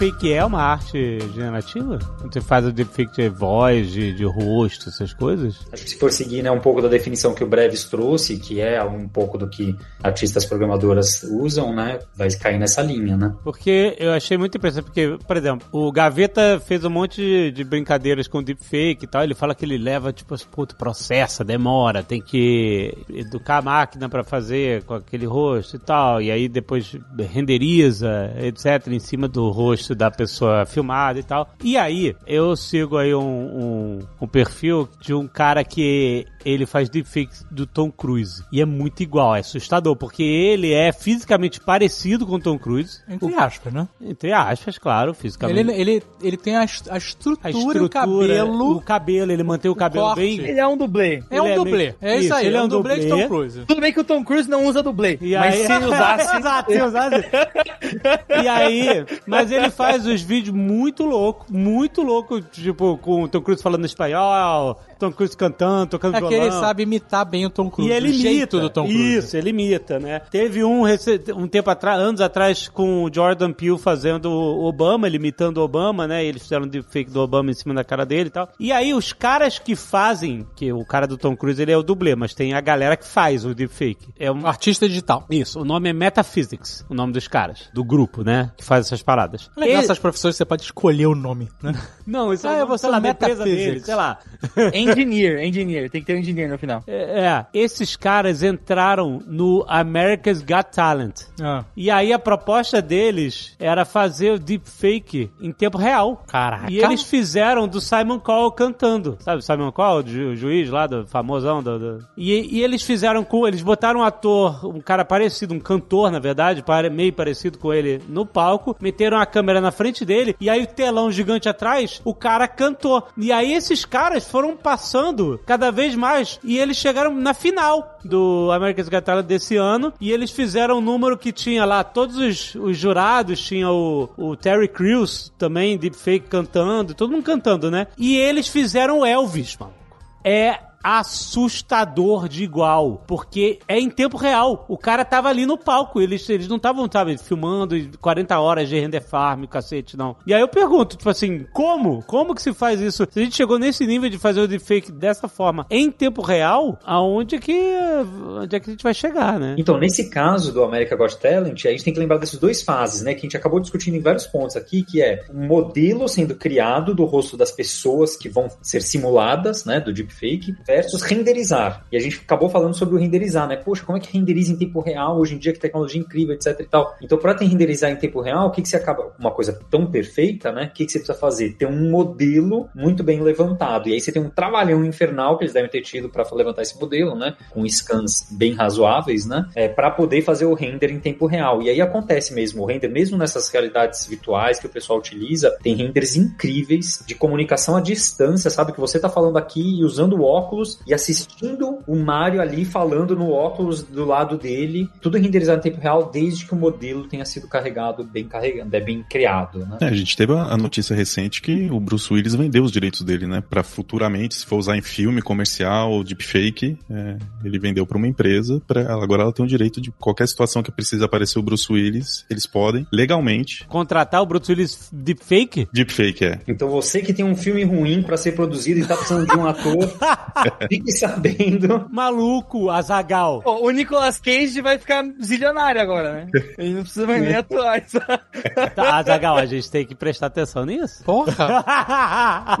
deepfake 0.00 0.32
é 0.32 0.42
uma 0.44 0.62
arte 0.62 1.18
generativa? 1.34 1.98
Você 2.22 2.40
faz 2.40 2.64
o 2.64 2.72
deepfake 2.72 3.12
de 3.14 3.28
voz, 3.28 3.90
de, 3.90 4.14
de 4.14 4.24
rosto, 4.24 4.88
essas 4.88 5.12
coisas? 5.12 5.58
Acho 5.70 5.84
que 5.84 5.90
se 5.90 5.98
for 5.98 6.10
seguir 6.10 6.42
né, 6.42 6.50
um 6.50 6.58
pouco 6.58 6.80
da 6.80 6.88
definição 6.88 7.34
que 7.34 7.44
o 7.44 7.46
Breves 7.46 7.84
trouxe, 7.84 8.38
que 8.38 8.60
é 8.60 8.82
um 8.82 9.06
pouco 9.06 9.36
do 9.36 9.48
que 9.48 9.76
artistas 10.02 10.46
programadoras 10.46 11.22
usam, 11.24 11.74
né? 11.74 11.98
Vai 12.16 12.30
cair 12.30 12.58
nessa 12.58 12.80
linha, 12.80 13.16
né? 13.16 13.34
Porque 13.44 13.94
eu 13.98 14.12
achei 14.12 14.38
muito 14.38 14.56
interessante, 14.56 14.84
porque, 14.84 15.18
por 15.26 15.36
exemplo, 15.36 15.68
o 15.70 15.92
Gaveta 15.92 16.58
fez 16.60 16.82
um 16.84 16.90
monte 16.90 17.20
de, 17.20 17.50
de 17.50 17.64
brincadeiras 17.64 18.26
com 18.26 18.42
deepfake 18.42 19.04
e 19.04 19.06
tal, 19.06 19.22
ele 19.22 19.34
fala 19.34 19.54
que 19.54 19.66
ele 19.66 19.76
leva, 19.76 20.12
tipo, 20.12 20.34
puto, 20.50 20.76
processa, 20.76 21.44
demora, 21.44 22.02
tem 22.02 22.22
que 22.22 22.96
educar 23.10 23.58
a 23.58 23.62
máquina 23.62 24.08
para 24.08 24.24
fazer 24.24 24.82
com 24.84 24.94
aquele 24.94 25.26
rosto 25.26 25.76
e 25.76 25.78
tal, 25.78 26.22
e 26.22 26.30
aí 26.30 26.48
depois 26.48 26.96
renderiza, 27.18 28.32
etc, 28.38 28.88
em 28.88 28.98
cima 28.98 29.28
do 29.28 29.50
rosto 29.50 29.89
da 29.94 30.10
pessoa 30.10 30.66
filmada 30.66 31.18
e 31.18 31.22
tal. 31.22 31.48
E 31.62 31.76
aí, 31.76 32.16
eu 32.26 32.56
sigo 32.56 32.96
aí 32.96 33.14
um, 33.14 33.20
um, 33.22 33.98
um 34.20 34.26
perfil 34.26 34.88
de 35.00 35.14
um 35.14 35.26
cara 35.26 35.64
que 35.64 36.26
ele 36.44 36.66
faz 36.66 36.88
deepfake 36.88 37.34
do 37.50 37.66
Tom 37.66 37.90
Cruise. 37.90 38.42
E 38.52 38.60
é 38.60 38.64
muito 38.64 39.02
igual, 39.02 39.34
é 39.34 39.40
assustador, 39.40 39.96
porque 39.96 40.22
ele 40.22 40.72
é 40.72 40.92
fisicamente 40.92 41.60
parecido 41.60 42.26
com 42.26 42.34
o 42.34 42.40
Tom 42.40 42.58
Cruise. 42.58 43.00
Entre 43.08 43.34
aspas, 43.34 43.72
né? 43.72 43.88
Entre 44.00 44.32
aspas, 44.32 44.78
claro, 44.78 45.14
fisicamente. 45.14 45.58
Ele, 45.58 45.72
ele, 45.72 46.02
ele 46.22 46.36
tem 46.36 46.56
a, 46.56 46.60
a, 46.60 46.64
estrutura, 46.64 47.38
a 47.42 47.50
estrutura, 47.50 47.84
o 47.84 47.88
cabelo. 47.88 48.76
O 48.76 48.80
cabelo, 48.80 49.32
ele 49.32 49.42
mantém 49.42 49.70
o, 49.70 49.74
o 49.74 49.76
cabelo 49.76 50.06
corte. 50.06 50.20
bem. 50.20 50.40
Ele 50.40 50.60
é 50.60 50.66
um 50.66 50.76
dublê. 50.76 51.22
É 51.30 51.40
um 51.40 51.46
é 51.46 51.54
dublê. 51.54 51.76
meio- 51.76 51.96
É 52.00 52.14
isso, 52.16 52.24
Isso, 52.24 52.34
aí, 52.34 52.46
ele 52.46 52.56
é 52.56 52.62
um 52.62 52.68
dublê, 52.68 53.00
de 53.00 53.08
Tom 53.08 53.26
Cruise. 53.26 53.64
Tudo 53.66 53.80
bem 53.80 53.92
que 53.92 54.00
o 54.00 54.04
Tom 54.04 54.24
Cruise 54.24 54.48
não 54.48 54.66
usa 54.66 54.82
dublê. 54.82 55.18
E 55.20 55.34
mas 55.34 55.54
aí... 55.54 55.66
se 55.66 55.72
ele 55.72 55.86
usasse. 55.86 56.36
Exato, 56.40 56.72
se 56.72 56.82
usasse. 56.82 57.24
e 58.42 58.48
aí, 58.48 59.04
mas 59.26 59.50
ele 59.50 59.70
faz 59.70 60.06
os 60.06 60.22
vídeos 60.22 60.56
muito 60.56 61.04
louco, 61.04 61.46
muito 61.50 62.02
louco, 62.02 62.40
tipo, 62.40 62.96
com 62.98 63.24
o 63.24 63.28
Tom 63.28 63.40
Cruise 63.40 63.62
falando 63.62 63.84
espanhol, 63.84 64.78
Tom 64.98 65.12
Cruise 65.12 65.36
cantando, 65.36 65.86
tocando 65.86 66.16
É 66.16 66.20
que 66.30 66.34
violão. 66.40 66.52
ele 66.56 66.60
sabe 66.66 66.82
imitar 66.82 67.24
bem 67.24 67.44
o 67.46 67.50
Tom 67.50 67.70
Cruise. 67.70 67.90
E 67.92 67.94
ele 67.94 68.08
o 68.08 68.10
imita. 68.10 68.22
jeito 68.22 68.60
do 68.60 68.70
Tom 68.70 68.84
Cruise. 68.84 69.16
Isso, 69.18 69.36
ele 69.36 69.50
imita, 69.50 69.98
né? 69.98 70.20
Teve 70.30 70.64
um, 70.64 70.84
um 71.36 71.46
tempo 71.46 71.70
atrás, 71.70 72.00
anos 72.00 72.20
atrás, 72.20 72.68
com 72.68 73.04
o 73.04 73.10
Jordan 73.12 73.52
Peele 73.52 73.78
fazendo 73.78 74.30
o 74.30 74.64
Obama, 74.64 75.06
ele 75.06 75.16
imitando 75.16 75.58
o 75.58 75.62
Obama, 75.62 76.06
né? 76.06 76.24
E 76.24 76.28
eles 76.28 76.42
fizeram 76.42 76.64
um 76.64 76.68
deepfake 76.68 77.10
do 77.10 77.20
Obama 77.20 77.50
em 77.50 77.54
cima 77.54 77.74
da 77.74 77.84
cara 77.84 78.04
dele 78.06 78.28
e 78.28 78.32
tal. 78.32 78.48
E 78.58 78.72
aí, 78.72 78.94
os 78.94 79.12
caras 79.12 79.58
que 79.58 79.74
fazem, 79.76 80.46
que 80.56 80.72
o 80.72 80.84
cara 80.84 81.06
do 81.06 81.16
Tom 81.18 81.36
Cruise, 81.36 81.60
ele 81.60 81.72
é 81.72 81.76
o 81.76 81.82
dublê, 81.82 82.14
mas 82.14 82.34
tem 82.34 82.54
a 82.54 82.60
galera 82.60 82.96
que 82.96 83.06
faz 83.06 83.44
o 83.44 83.54
deepfake. 83.54 84.08
É 84.18 84.30
um... 84.30 84.46
Artista 84.46 84.88
digital. 84.88 85.26
Isso, 85.30 85.60
o 85.60 85.64
nome 85.64 85.88
é 85.90 85.92
Metaphysics, 85.92 86.84
o 86.88 86.94
nome 86.94 87.12
dos 87.12 87.26
caras, 87.28 87.68
do 87.74 87.82
grupo, 87.84 88.22
né? 88.22 88.50
Que 88.56 88.64
faz 88.64 88.86
essas 88.86 89.02
paradas. 89.02 89.50
É 89.56 89.60
legal 89.60 89.76
Ele- 89.76 89.84
essas 89.84 89.98
profissões, 89.98 90.36
você 90.36 90.44
pode 90.44 90.62
escolher 90.62 91.06
o 91.06 91.14
nome, 91.14 91.48
né? 91.62 91.72
Não, 92.06 92.32
isso 92.32 92.46
Ah, 92.48 92.54
é, 92.54 92.66
ser 92.66 92.78
sei 92.78 92.90
lá, 92.90 92.98
o 92.98 93.00
da 93.00 93.08
empresa 93.10 93.44
Metaphysics. 93.44 93.66
dele, 93.66 93.80
sei 93.80 93.94
lá. 93.94 94.18
Engineer, 94.74 95.44
engineer. 95.44 95.90
Tem 95.90 96.00
que 96.00 96.06
ter 96.06 96.14
um 96.14 96.19
engineer 96.20 96.48
no 96.50 96.58
final. 96.58 96.82
É, 96.86 97.20
é, 97.26 97.46
esses 97.52 97.96
caras 97.96 98.42
entraram 98.42 99.20
no 99.26 99.64
America's 99.68 100.40
Got 100.42 100.72
Talent. 100.74 101.22
Ah. 101.42 101.64
E 101.76 101.90
aí 101.90 102.12
a 102.12 102.18
proposta 102.18 102.80
deles 102.80 103.54
era 103.58 103.84
fazer 103.84 104.32
o 104.32 104.38
deepfake 104.38 105.30
em 105.40 105.52
tempo 105.52 105.78
real. 105.78 106.22
Caraca. 106.26 106.70
E 106.70 106.78
eles 106.78 107.02
fizeram 107.02 107.66
do 107.66 107.80
Simon 107.80 108.18
Cowell 108.18 108.52
cantando. 108.52 109.16
Sabe 109.20 109.38
o 109.38 109.42
Simon 109.42 109.72
Cowell, 109.72 110.06
ju- 110.06 110.36
juiz 110.36 110.68
lá, 110.70 110.86
do 110.86 111.06
famosão? 111.06 111.62
Do, 111.62 111.78
do- 111.78 112.06
E, 112.16 112.58
e 112.58 112.62
eles 112.62 112.82
fizeram 112.82 113.24
com... 113.24 113.46
Eles 113.46 113.62
botaram 113.62 114.00
um 114.00 114.04
ator, 114.04 114.64
um 114.66 114.80
cara 114.80 115.04
parecido, 115.04 115.54
um 115.54 115.60
cantor, 115.60 116.10
na 116.10 116.18
verdade, 116.18 116.62
meio 116.92 117.12
parecido 117.12 117.58
com 117.58 117.72
ele 117.72 118.00
no 118.08 118.24
palco, 118.26 118.76
meteram 118.80 119.18
a 119.18 119.26
câmera 119.26 119.60
na 119.60 119.70
frente 119.70 120.04
dele, 120.04 120.36
e 120.40 120.48
aí 120.48 120.62
o 120.62 120.66
telão 120.66 121.10
gigante 121.10 121.48
atrás, 121.48 122.00
o 122.04 122.14
cara 122.14 122.46
cantou. 122.46 123.06
E 123.16 123.32
aí 123.32 123.52
esses 123.54 123.84
caras 123.84 124.28
foram 124.28 124.56
passando 124.56 125.40
cada 125.46 125.70
vez 125.70 125.94
mais, 125.94 126.09
e 126.42 126.58
eles 126.58 126.76
chegaram 126.76 127.14
na 127.14 127.34
final 127.34 127.98
do 128.04 128.50
America's 128.52 128.88
Got 128.88 129.02
Talent 129.02 129.26
desse 129.26 129.56
ano, 129.56 129.92
e 130.00 130.10
eles 130.10 130.30
fizeram 130.30 130.78
um 130.78 130.80
número 130.80 131.16
que 131.16 131.32
tinha 131.32 131.64
lá 131.64 131.84
todos 131.84 132.16
os, 132.16 132.54
os 132.54 132.76
jurados, 132.76 133.40
tinha 133.40 133.70
o, 133.70 134.08
o 134.16 134.36
Terry 134.36 134.68
Crews 134.68 135.32
também, 135.38 135.76
deepfake 135.76 136.28
cantando, 136.28 136.94
todo 136.94 137.12
mundo 137.12 137.22
cantando, 137.22 137.70
né? 137.70 137.86
E 137.98 138.16
eles 138.16 138.48
fizeram 138.48 139.00
o 139.00 139.06
Elvis, 139.06 139.56
mano. 139.58 139.74
É 140.22 140.58
assustador 140.82 142.28
de 142.28 142.44
igual, 142.44 143.02
porque 143.06 143.58
é 143.68 143.78
em 143.78 143.90
tempo 143.90 144.16
real. 144.16 144.64
O 144.68 144.78
cara 144.78 145.04
tava 145.04 145.28
ali 145.28 145.46
no 145.46 145.58
palco, 145.58 146.00
eles, 146.00 146.28
eles 146.28 146.48
não 146.48 146.56
estavam, 146.56 146.88
sabe, 146.90 147.18
filmando 147.18 147.76
40 148.00 148.38
horas 148.38 148.68
de 148.68 148.78
render 148.78 149.00
farm, 149.00 149.44
cacete, 149.44 149.96
não. 149.96 150.16
E 150.26 150.34
aí 150.34 150.40
eu 150.40 150.48
pergunto, 150.48 150.96
tipo 150.96 151.10
assim, 151.10 151.46
como? 151.52 152.02
Como 152.04 152.34
que 152.34 152.42
se 152.42 152.52
faz 152.52 152.80
isso? 152.80 153.06
Se 153.10 153.20
a 153.20 153.22
gente 153.24 153.36
chegou 153.36 153.58
nesse 153.58 153.86
nível 153.86 154.08
de 154.08 154.18
fazer 154.18 154.40
o 154.40 154.48
deepfake 154.48 154.92
dessa 154.92 155.28
forma, 155.28 155.66
em 155.70 155.90
tempo 155.90 156.22
real, 156.22 156.78
aonde 156.84 157.38
que, 157.38 157.60
onde 158.38 158.56
é 158.56 158.60
que 158.60 158.70
a 158.70 158.72
gente 158.72 158.82
vai 158.82 158.94
chegar, 158.94 159.38
né? 159.38 159.54
Então, 159.58 159.78
nesse 159.78 160.08
caso 160.10 160.52
do 160.52 160.62
America 160.62 160.96
Got 160.96 161.18
Talent, 161.18 161.64
a 161.66 161.70
gente 161.70 161.84
tem 161.84 161.92
que 161.92 162.00
lembrar 162.00 162.18
dessas 162.18 162.38
duas 162.38 162.62
fases, 162.62 163.02
né? 163.02 163.14
Que 163.14 163.20
a 163.20 163.22
gente 163.22 163.36
acabou 163.36 163.60
discutindo 163.60 163.96
em 163.96 164.00
vários 164.00 164.26
pontos 164.26 164.56
aqui, 164.56 164.82
que 164.82 165.02
é 165.02 165.24
um 165.32 165.46
modelo 165.46 166.08
sendo 166.08 166.34
criado 166.34 166.94
do 166.94 167.04
rosto 167.04 167.36
das 167.36 167.50
pessoas 167.50 168.16
que 168.16 168.28
vão 168.28 168.48
ser 168.62 168.82
simuladas, 168.82 169.64
né? 169.64 169.80
Do 169.80 169.92
deepfake. 169.92 170.54
Versus 170.70 171.02
renderizar. 171.02 171.84
E 171.90 171.96
a 171.96 172.00
gente 172.00 172.20
acabou 172.24 172.48
falando 172.48 172.74
sobre 172.74 172.94
o 172.94 172.98
renderizar, 172.98 173.48
né? 173.48 173.56
Poxa, 173.56 173.84
como 173.84 173.98
é 173.98 174.00
que 174.00 174.16
renderiza 174.16 174.52
em 174.52 174.56
tempo 174.56 174.80
real 174.80 175.18
hoje 175.18 175.34
em 175.34 175.38
dia, 175.38 175.52
que 175.52 175.58
tecnologia 175.58 176.00
incrível, 176.00 176.34
etc 176.34 176.58
e 176.60 176.64
tal. 176.64 176.96
Então, 177.02 177.18
para 177.18 177.36
renderizar 177.36 177.90
em 177.90 177.96
tempo 177.96 178.20
real, 178.20 178.46
o 178.46 178.50
que, 178.52 178.62
que 178.62 178.68
você 178.68 178.76
acaba. 178.76 179.10
Uma 179.18 179.32
coisa 179.32 179.58
tão 179.68 179.90
perfeita, 179.90 180.52
né? 180.52 180.66
O 180.66 180.70
que, 180.72 180.86
que 180.86 180.92
você 180.92 180.98
precisa 180.98 181.18
fazer? 181.18 181.54
Ter 181.54 181.66
um 181.66 181.90
modelo 181.90 182.68
muito 182.74 183.02
bem 183.02 183.20
levantado. 183.20 183.88
E 183.88 183.92
aí 183.92 184.00
você 184.00 184.12
tem 184.12 184.22
um 184.22 184.30
trabalhão 184.30 184.84
infernal 184.84 185.36
que 185.36 185.44
eles 185.44 185.52
devem 185.52 185.70
ter 185.70 185.80
tido 185.82 186.08
para 186.08 186.24
levantar 186.32 186.62
esse 186.62 186.78
modelo, 186.78 187.16
né? 187.16 187.34
Com 187.50 187.68
scans 187.68 188.28
bem 188.30 188.54
razoáveis, 188.54 189.26
né? 189.26 189.46
É, 189.54 189.68
para 189.68 189.90
poder 189.90 190.22
fazer 190.22 190.44
o 190.44 190.54
render 190.54 190.90
em 190.90 191.00
tempo 191.00 191.26
real. 191.26 191.60
E 191.62 191.68
aí 191.68 191.80
acontece 191.80 192.32
mesmo, 192.32 192.62
o 192.62 192.66
render, 192.66 192.88
mesmo 192.88 193.18
nessas 193.18 193.48
realidades 193.48 194.06
virtuais 194.06 194.60
que 194.60 194.66
o 194.66 194.70
pessoal 194.70 194.98
utiliza, 194.98 195.56
tem 195.62 195.74
renders 195.74 196.16
incríveis 196.16 197.02
de 197.06 197.14
comunicação 197.14 197.76
à 197.76 197.80
distância, 197.80 198.50
sabe? 198.50 198.72
Que 198.72 198.80
você 198.80 199.00
tá 199.00 199.08
falando 199.08 199.36
aqui 199.36 199.80
e 199.80 199.84
usando 199.84 200.14
o 200.14 200.22
óculos 200.22 200.59
e 200.86 200.94
assistindo 200.94 201.78
o 201.86 201.96
Mario 201.96 202.40
ali 202.40 202.64
falando 202.64 203.16
no 203.16 203.30
óculos 203.30 203.82
do 203.82 204.04
lado 204.04 204.36
dele, 204.36 204.88
tudo 205.00 205.18
renderizado 205.18 205.60
em 205.60 205.70
tempo 205.70 205.80
real, 205.80 206.10
desde 206.12 206.46
que 206.46 206.52
o 206.52 206.56
modelo 206.56 207.06
tenha 207.08 207.24
sido 207.24 207.48
carregado, 207.48 208.04
bem 208.04 208.26
carregado, 208.26 208.74
é 208.74 208.80
bem 208.80 209.04
criado, 209.08 209.60
né? 209.60 209.78
É, 209.80 209.86
a 209.86 209.92
gente 209.92 210.16
teve 210.16 210.32
a 210.32 210.56
notícia 210.56 210.94
recente 210.94 211.42
que 211.42 211.70
o 211.70 211.80
Bruce 211.80 212.12
Willis 212.12 212.34
vendeu 212.34 212.62
os 212.62 212.72
direitos 212.72 213.02
dele, 213.02 213.26
né? 213.26 213.42
Pra 213.48 213.62
futuramente, 213.62 214.34
se 214.34 214.46
for 214.46 214.56
usar 214.56 214.76
em 214.76 214.82
filme, 214.82 215.22
comercial, 215.22 216.02
deepfake, 216.02 216.78
é, 216.90 217.16
ele 217.44 217.58
vendeu 217.58 217.86
pra 217.86 217.98
uma 217.98 218.06
empresa, 218.06 218.60
pra, 218.66 218.92
agora 218.92 219.22
ela 219.22 219.32
tem 219.32 219.44
o 219.44 219.48
direito 219.48 219.80
de 219.80 219.90
qualquer 219.92 220.26
situação 220.28 220.62
que 220.62 220.70
precise 220.70 221.04
aparecer 221.04 221.38
o 221.38 221.42
Bruce 221.42 221.72
Willis, 221.72 222.24
eles 222.30 222.46
podem, 222.46 222.86
legalmente. 222.92 223.64
Contratar 223.66 224.22
o 224.22 224.26
Bruce 224.26 224.50
Willis 224.50 224.88
deepfake? 224.92 225.68
Deepfake, 225.72 226.24
é. 226.24 226.40
Então 226.46 226.68
você 226.68 227.00
que 227.00 227.12
tem 227.12 227.24
um 227.24 227.36
filme 227.36 227.64
ruim 227.64 228.02
pra 228.02 228.16
ser 228.16 228.32
produzido 228.32 228.80
e 228.80 228.86
tá 228.86 228.96
precisando 228.96 229.26
de 229.26 229.36
um 229.36 229.46
ator, 229.46 229.92
fique 230.68 230.92
sabendo. 230.92 231.86
Maluco, 231.90 232.70
Azagal. 232.70 233.42
Pô, 233.42 233.66
o 233.66 233.70
Nicolas 233.70 234.18
Cage 234.18 234.60
vai 234.60 234.78
ficar 234.78 235.04
zilionário 235.22 235.80
agora, 235.80 236.12
né? 236.12 236.26
Ele 236.58 236.74
não 236.74 236.82
precisa 236.82 237.06
mais 237.06 237.22
nem 237.22 237.34
atuar. 237.36 237.82
só- 237.88 238.00
Tá, 238.74 238.96
Azagal, 238.98 239.36
a 239.36 239.46
gente 239.46 239.70
tem 239.70 239.86
que 239.86 239.94
prestar 239.94 240.26
atenção 240.26 240.64
nisso. 240.64 241.02
Porra! 241.04 242.56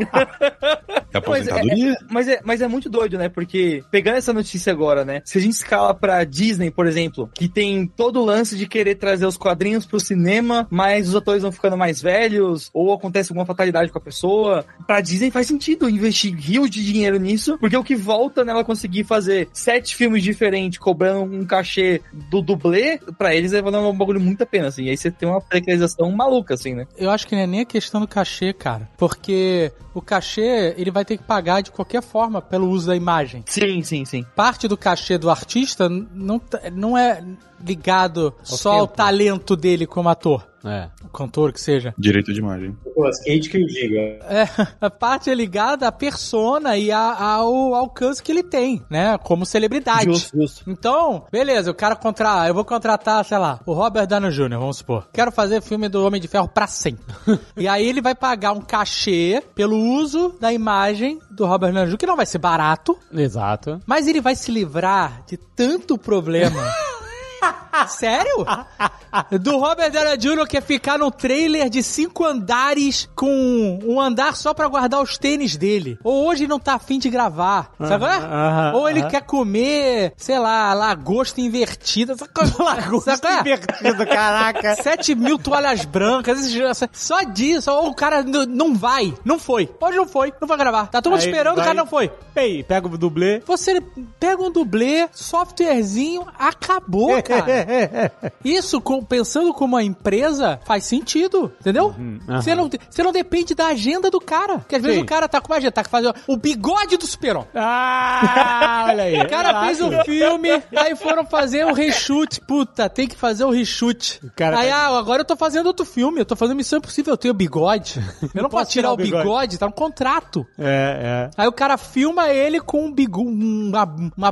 É 1.12 1.18
aposentadoria. 1.18 1.96
Mas 2.08 2.28
é, 2.28 2.40
mas 2.44 2.60
é 2.60 2.68
muito 2.68 2.88
doido, 2.88 3.18
né? 3.18 3.28
Porque 3.28 3.82
pegando 3.90 4.16
essa 4.18 4.32
notícia 4.32 4.72
agora, 4.72 5.04
né? 5.04 5.22
Se 5.24 5.38
a 5.38 5.40
gente 5.40 5.54
escala 5.54 5.92
pra 5.92 6.22
Disney, 6.22 6.70
por 6.70 6.86
exemplo, 6.86 7.28
que 7.34 7.48
tem 7.48 7.84
todo 7.86 8.20
o 8.20 8.24
lance 8.24 8.56
de 8.56 8.66
querer 8.68 8.94
trazer 8.94 9.26
os 9.26 9.36
quadrinhos 9.36 9.84
pro 9.84 9.98
cinema, 9.98 10.68
mas 10.70 11.08
os 11.08 11.16
atores 11.16 11.42
vão 11.42 11.50
ficando 11.50 11.76
mais 11.76 12.00
velhos, 12.00 12.70
ou 12.72 12.92
acontece 12.92 13.32
alguma 13.32 13.44
fatalidade 13.46 13.90
com 13.90 13.98
a 13.98 14.00
pessoa, 14.00 14.64
pra 14.86 15.00
Disney 15.00 15.32
faz 15.32 15.48
sentido 15.48 15.88
investir 15.90 16.32
rios 16.32 16.70
de 16.70 16.84
dinheiro 16.84 17.18
nisso, 17.18 17.58
porque 17.58 17.76
o 17.80 17.84
que 17.84 17.96
volta 17.96 18.44
nela 18.44 18.64
conseguir 18.64 19.04
fazer 19.04 19.48
sete 19.52 19.94
filmes 19.94 20.22
diferentes, 20.22 20.78
cobrando 20.78 21.34
um 21.34 21.44
cachê 21.44 22.00
do 22.12 22.40
dublê, 22.40 22.98
pra 23.18 23.34
eles 23.34 23.52
é 23.52 23.62
um 23.62 23.96
bagulho 23.96 24.20
muito 24.20 24.42
a 24.42 24.46
pena, 24.46 24.68
assim. 24.68 24.84
E 24.84 24.90
aí 24.90 24.96
você 24.96 25.10
tem 25.10 25.28
uma 25.28 25.40
precarização 25.40 26.10
maluca, 26.10 26.54
assim, 26.54 26.74
né? 26.74 26.86
Eu 26.96 27.10
acho 27.10 27.26
que 27.26 27.34
não 27.34 27.42
é 27.42 27.46
nem 27.46 27.60
a 27.60 27.64
questão 27.64 28.00
do 28.00 28.08
cachê, 28.08 28.52
cara. 28.52 28.88
Porque 28.96 29.72
o 29.94 30.00
cachê, 30.00 30.74
ele 30.76 30.90
vai 30.90 31.04
ter 31.04 31.16
que 31.16 31.24
pagar 31.24 31.62
de 31.62 31.70
qualquer 31.70 32.02
forma 32.02 32.40
pelo 32.40 32.68
uso 32.68 32.86
da 32.86 32.96
imagem. 32.96 33.42
Sim, 33.46 33.82
sim, 33.82 34.04
sim. 34.04 34.24
Parte 34.36 34.68
do 34.68 34.76
cachê 34.76 35.18
do 35.18 35.30
artista 35.30 35.88
não, 35.88 36.40
não 36.72 36.96
é 36.96 37.22
ligado 37.64 38.34
só 38.42 38.72
ao 38.72 38.86
tempo. 38.86 38.96
talento 38.96 39.56
dele 39.56 39.86
como 39.86 40.08
ator. 40.08 40.48
É. 40.62 40.90
O 41.02 41.08
cantor 41.08 41.54
que 41.54 41.60
seja. 41.60 41.94
Direito 41.96 42.34
de 42.34 42.38
imagem. 42.40 42.76
Nicolas 42.84 43.18
Cage 43.24 43.48
que 43.48 43.56
eu 43.56 43.66
diga. 43.66 43.98
É, 44.28 44.46
a 44.78 44.90
parte 44.90 45.30
é 45.30 45.34
ligada 45.34 45.88
à 45.88 45.92
persona 45.92 46.76
e 46.76 46.92
a- 46.92 47.16
ao 47.18 47.74
alcance 47.74 48.22
que 48.22 48.30
ele 48.30 48.42
tem, 48.42 48.82
né? 48.90 49.16
Como 49.16 49.46
celebridade. 49.46 50.04
Justo, 50.04 50.36
justo. 50.36 50.70
Então, 50.70 51.24
beleza, 51.32 51.70
o 51.70 51.74
cara 51.74 51.96
contratar, 51.96 52.46
eu 52.46 52.52
vou 52.52 52.62
contratar, 52.62 53.24
sei 53.24 53.38
lá, 53.38 53.58
o 53.64 53.72
Robert 53.72 54.06
Downey 54.06 54.30
Jr., 54.30 54.58
vamos 54.58 54.76
supor. 54.76 55.08
Quero 55.14 55.32
fazer 55.32 55.62
filme 55.62 55.88
do 55.88 56.04
Homem 56.04 56.20
de 56.20 56.28
Ferro 56.28 56.46
pra 56.48 56.66
sempre. 56.66 57.06
e 57.56 57.66
aí 57.66 57.88
ele 57.88 58.02
vai 58.02 58.14
pagar 58.14 58.52
um 58.52 58.60
cachê 58.60 59.42
pelo 59.54 59.78
uso 59.78 60.36
da 60.38 60.52
imagem 60.52 61.18
do 61.30 61.46
Robert 61.46 61.72
Downey 61.72 61.88
Jr., 61.92 61.96
que 61.96 62.06
não 62.06 62.16
vai 62.18 62.26
ser 62.26 62.36
barato, 62.38 62.98
Exato. 63.10 63.80
mas 63.86 64.06
ele 64.06 64.20
vai 64.20 64.36
se 64.36 64.52
livrar 64.52 65.22
de 65.26 65.38
tanto 65.38 65.96
problema. 65.96 66.60
Sério? 67.88 68.44
Do 69.40 69.58
Robert 69.58 69.90
Downey 69.90 70.16
Jr. 70.16 70.46
quer 70.46 70.62
ficar 70.62 70.98
no 70.98 71.10
trailer 71.10 71.68
de 71.70 71.82
cinco 71.82 72.24
andares 72.24 73.08
com 73.16 73.78
um 73.84 74.00
andar 74.00 74.36
só 74.36 74.52
pra 74.54 74.68
guardar 74.68 75.02
os 75.02 75.16
tênis 75.18 75.56
dele. 75.56 75.98
Ou 76.04 76.26
hoje 76.28 76.46
não 76.46 76.58
tá 76.58 76.74
afim 76.74 76.98
de 76.98 77.08
gravar. 77.10 77.70
Sabe? 77.78 78.04
qual 78.04 78.10
é? 78.12 78.16
aham, 78.18 78.72
Ou 78.74 78.88
ele 78.88 79.00
aham. 79.00 79.08
quer 79.08 79.22
comer, 79.22 80.12
sei 80.16 80.38
lá, 80.38 80.72
lagosta 80.74 81.40
invertida. 81.40 82.12
É? 82.14 82.16
Lagosta 82.62 83.16
Sabe 83.16 83.28
é? 83.34 83.40
invertida, 83.40 84.06
caraca. 84.06 84.76
7 84.82 85.14
mil 85.14 85.38
toalhas 85.38 85.84
brancas, 85.84 86.38
esses- 86.54 86.88
só 86.92 87.22
disso, 87.22 87.70
ou 87.72 87.88
o 87.88 87.94
cara 87.94 88.22
não 88.22 88.74
vai, 88.74 89.14
não 89.24 89.38
foi. 89.38 89.68
Hoje 89.80 89.96
não 89.96 90.06
foi, 90.06 90.32
não 90.40 90.46
vai 90.46 90.56
gravar. 90.58 90.86
Tá 90.88 91.00
todo 91.02 91.12
mundo 91.12 91.20
esperando, 91.22 91.54
o 91.54 91.56
vai- 91.56 91.64
cara 91.66 91.76
não 91.76 91.86
foi. 91.86 92.12
Ei, 92.36 92.62
pega 92.62 92.86
o 92.86 92.96
dublê. 92.98 93.42
Você 93.46 93.80
pega 94.20 94.42
um 94.42 94.50
dublê, 94.52 95.08
softwarezinho, 95.12 96.26
acabou, 96.38 97.10
cara. 97.30 98.12
Isso, 98.44 98.80
com- 98.80 99.04
pensando 99.04 99.52
como 99.54 99.76
uma 99.76 99.82
empresa, 99.82 100.60
faz 100.66 100.84
sentido, 100.84 101.52
entendeu? 101.60 101.94
aham. 102.28 102.40
Você 102.42 102.54
não, 102.54 102.70
você 102.88 103.02
não 103.02 103.12
depende 103.12 103.54
da 103.54 103.66
agenda 103.68 104.10
do 104.10 104.20
cara. 104.20 104.58
Porque 104.58 104.76
às 104.76 104.82
vezes 104.82 104.98
Sim. 104.98 105.02
o 105.04 105.06
cara 105.06 105.28
tá 105.28 105.40
com 105.40 105.48
uma 105.52 105.56
agenda, 105.56 105.72
tá 105.72 105.84
fazendo 105.84 106.14
o 106.26 106.36
bigode 106.36 106.96
do 106.96 107.06
Superon. 107.06 107.44
Ah, 107.54 108.86
olha 108.88 109.04
aí. 109.04 109.20
O 109.20 109.28
cara 109.28 109.64
fez 109.64 109.80
um 109.80 110.02
filme, 110.04 110.50
aí 110.76 110.96
foram 110.96 111.24
fazer 111.24 111.64
o 111.66 111.72
reshoot. 111.72 112.40
Puta, 112.42 112.88
tem 112.88 113.06
que 113.06 113.16
fazer 113.16 113.44
o 113.44 113.50
reshoot. 113.50 114.20
cara 114.36 114.58
aí, 114.58 114.68
tá- 114.68 114.76
ah, 114.76 114.98
agora 114.98 115.20
eu 115.22 115.24
tô 115.24 115.36
fazendo 115.36 115.66
outro 115.66 115.84
filme, 115.84 116.20
eu 116.20 116.24
tô 116.24 116.36
fazendo 116.36 116.56
Missão 116.56 116.78
Impossível, 116.78 117.12
eu 117.14 117.18
tenho 117.18 117.34
bigode. 117.34 118.00
Eu 118.34 118.42
não 118.42 118.50
posso 118.50 118.70
tirar 118.70 118.92
o 118.92 118.96
bigode, 118.96 119.58
tá 119.58 119.66
no 119.66 119.72
contrato. 119.72 120.46
É, 120.58 121.30
Aí 121.36 121.48
o 121.48 121.52
cara 121.52 121.76
filma 121.76 122.28
ele 122.30 122.60
com 122.60 122.86
um 122.86 122.92
bigo, 122.92 123.22
uma, 123.22 123.84
uma 124.16 124.30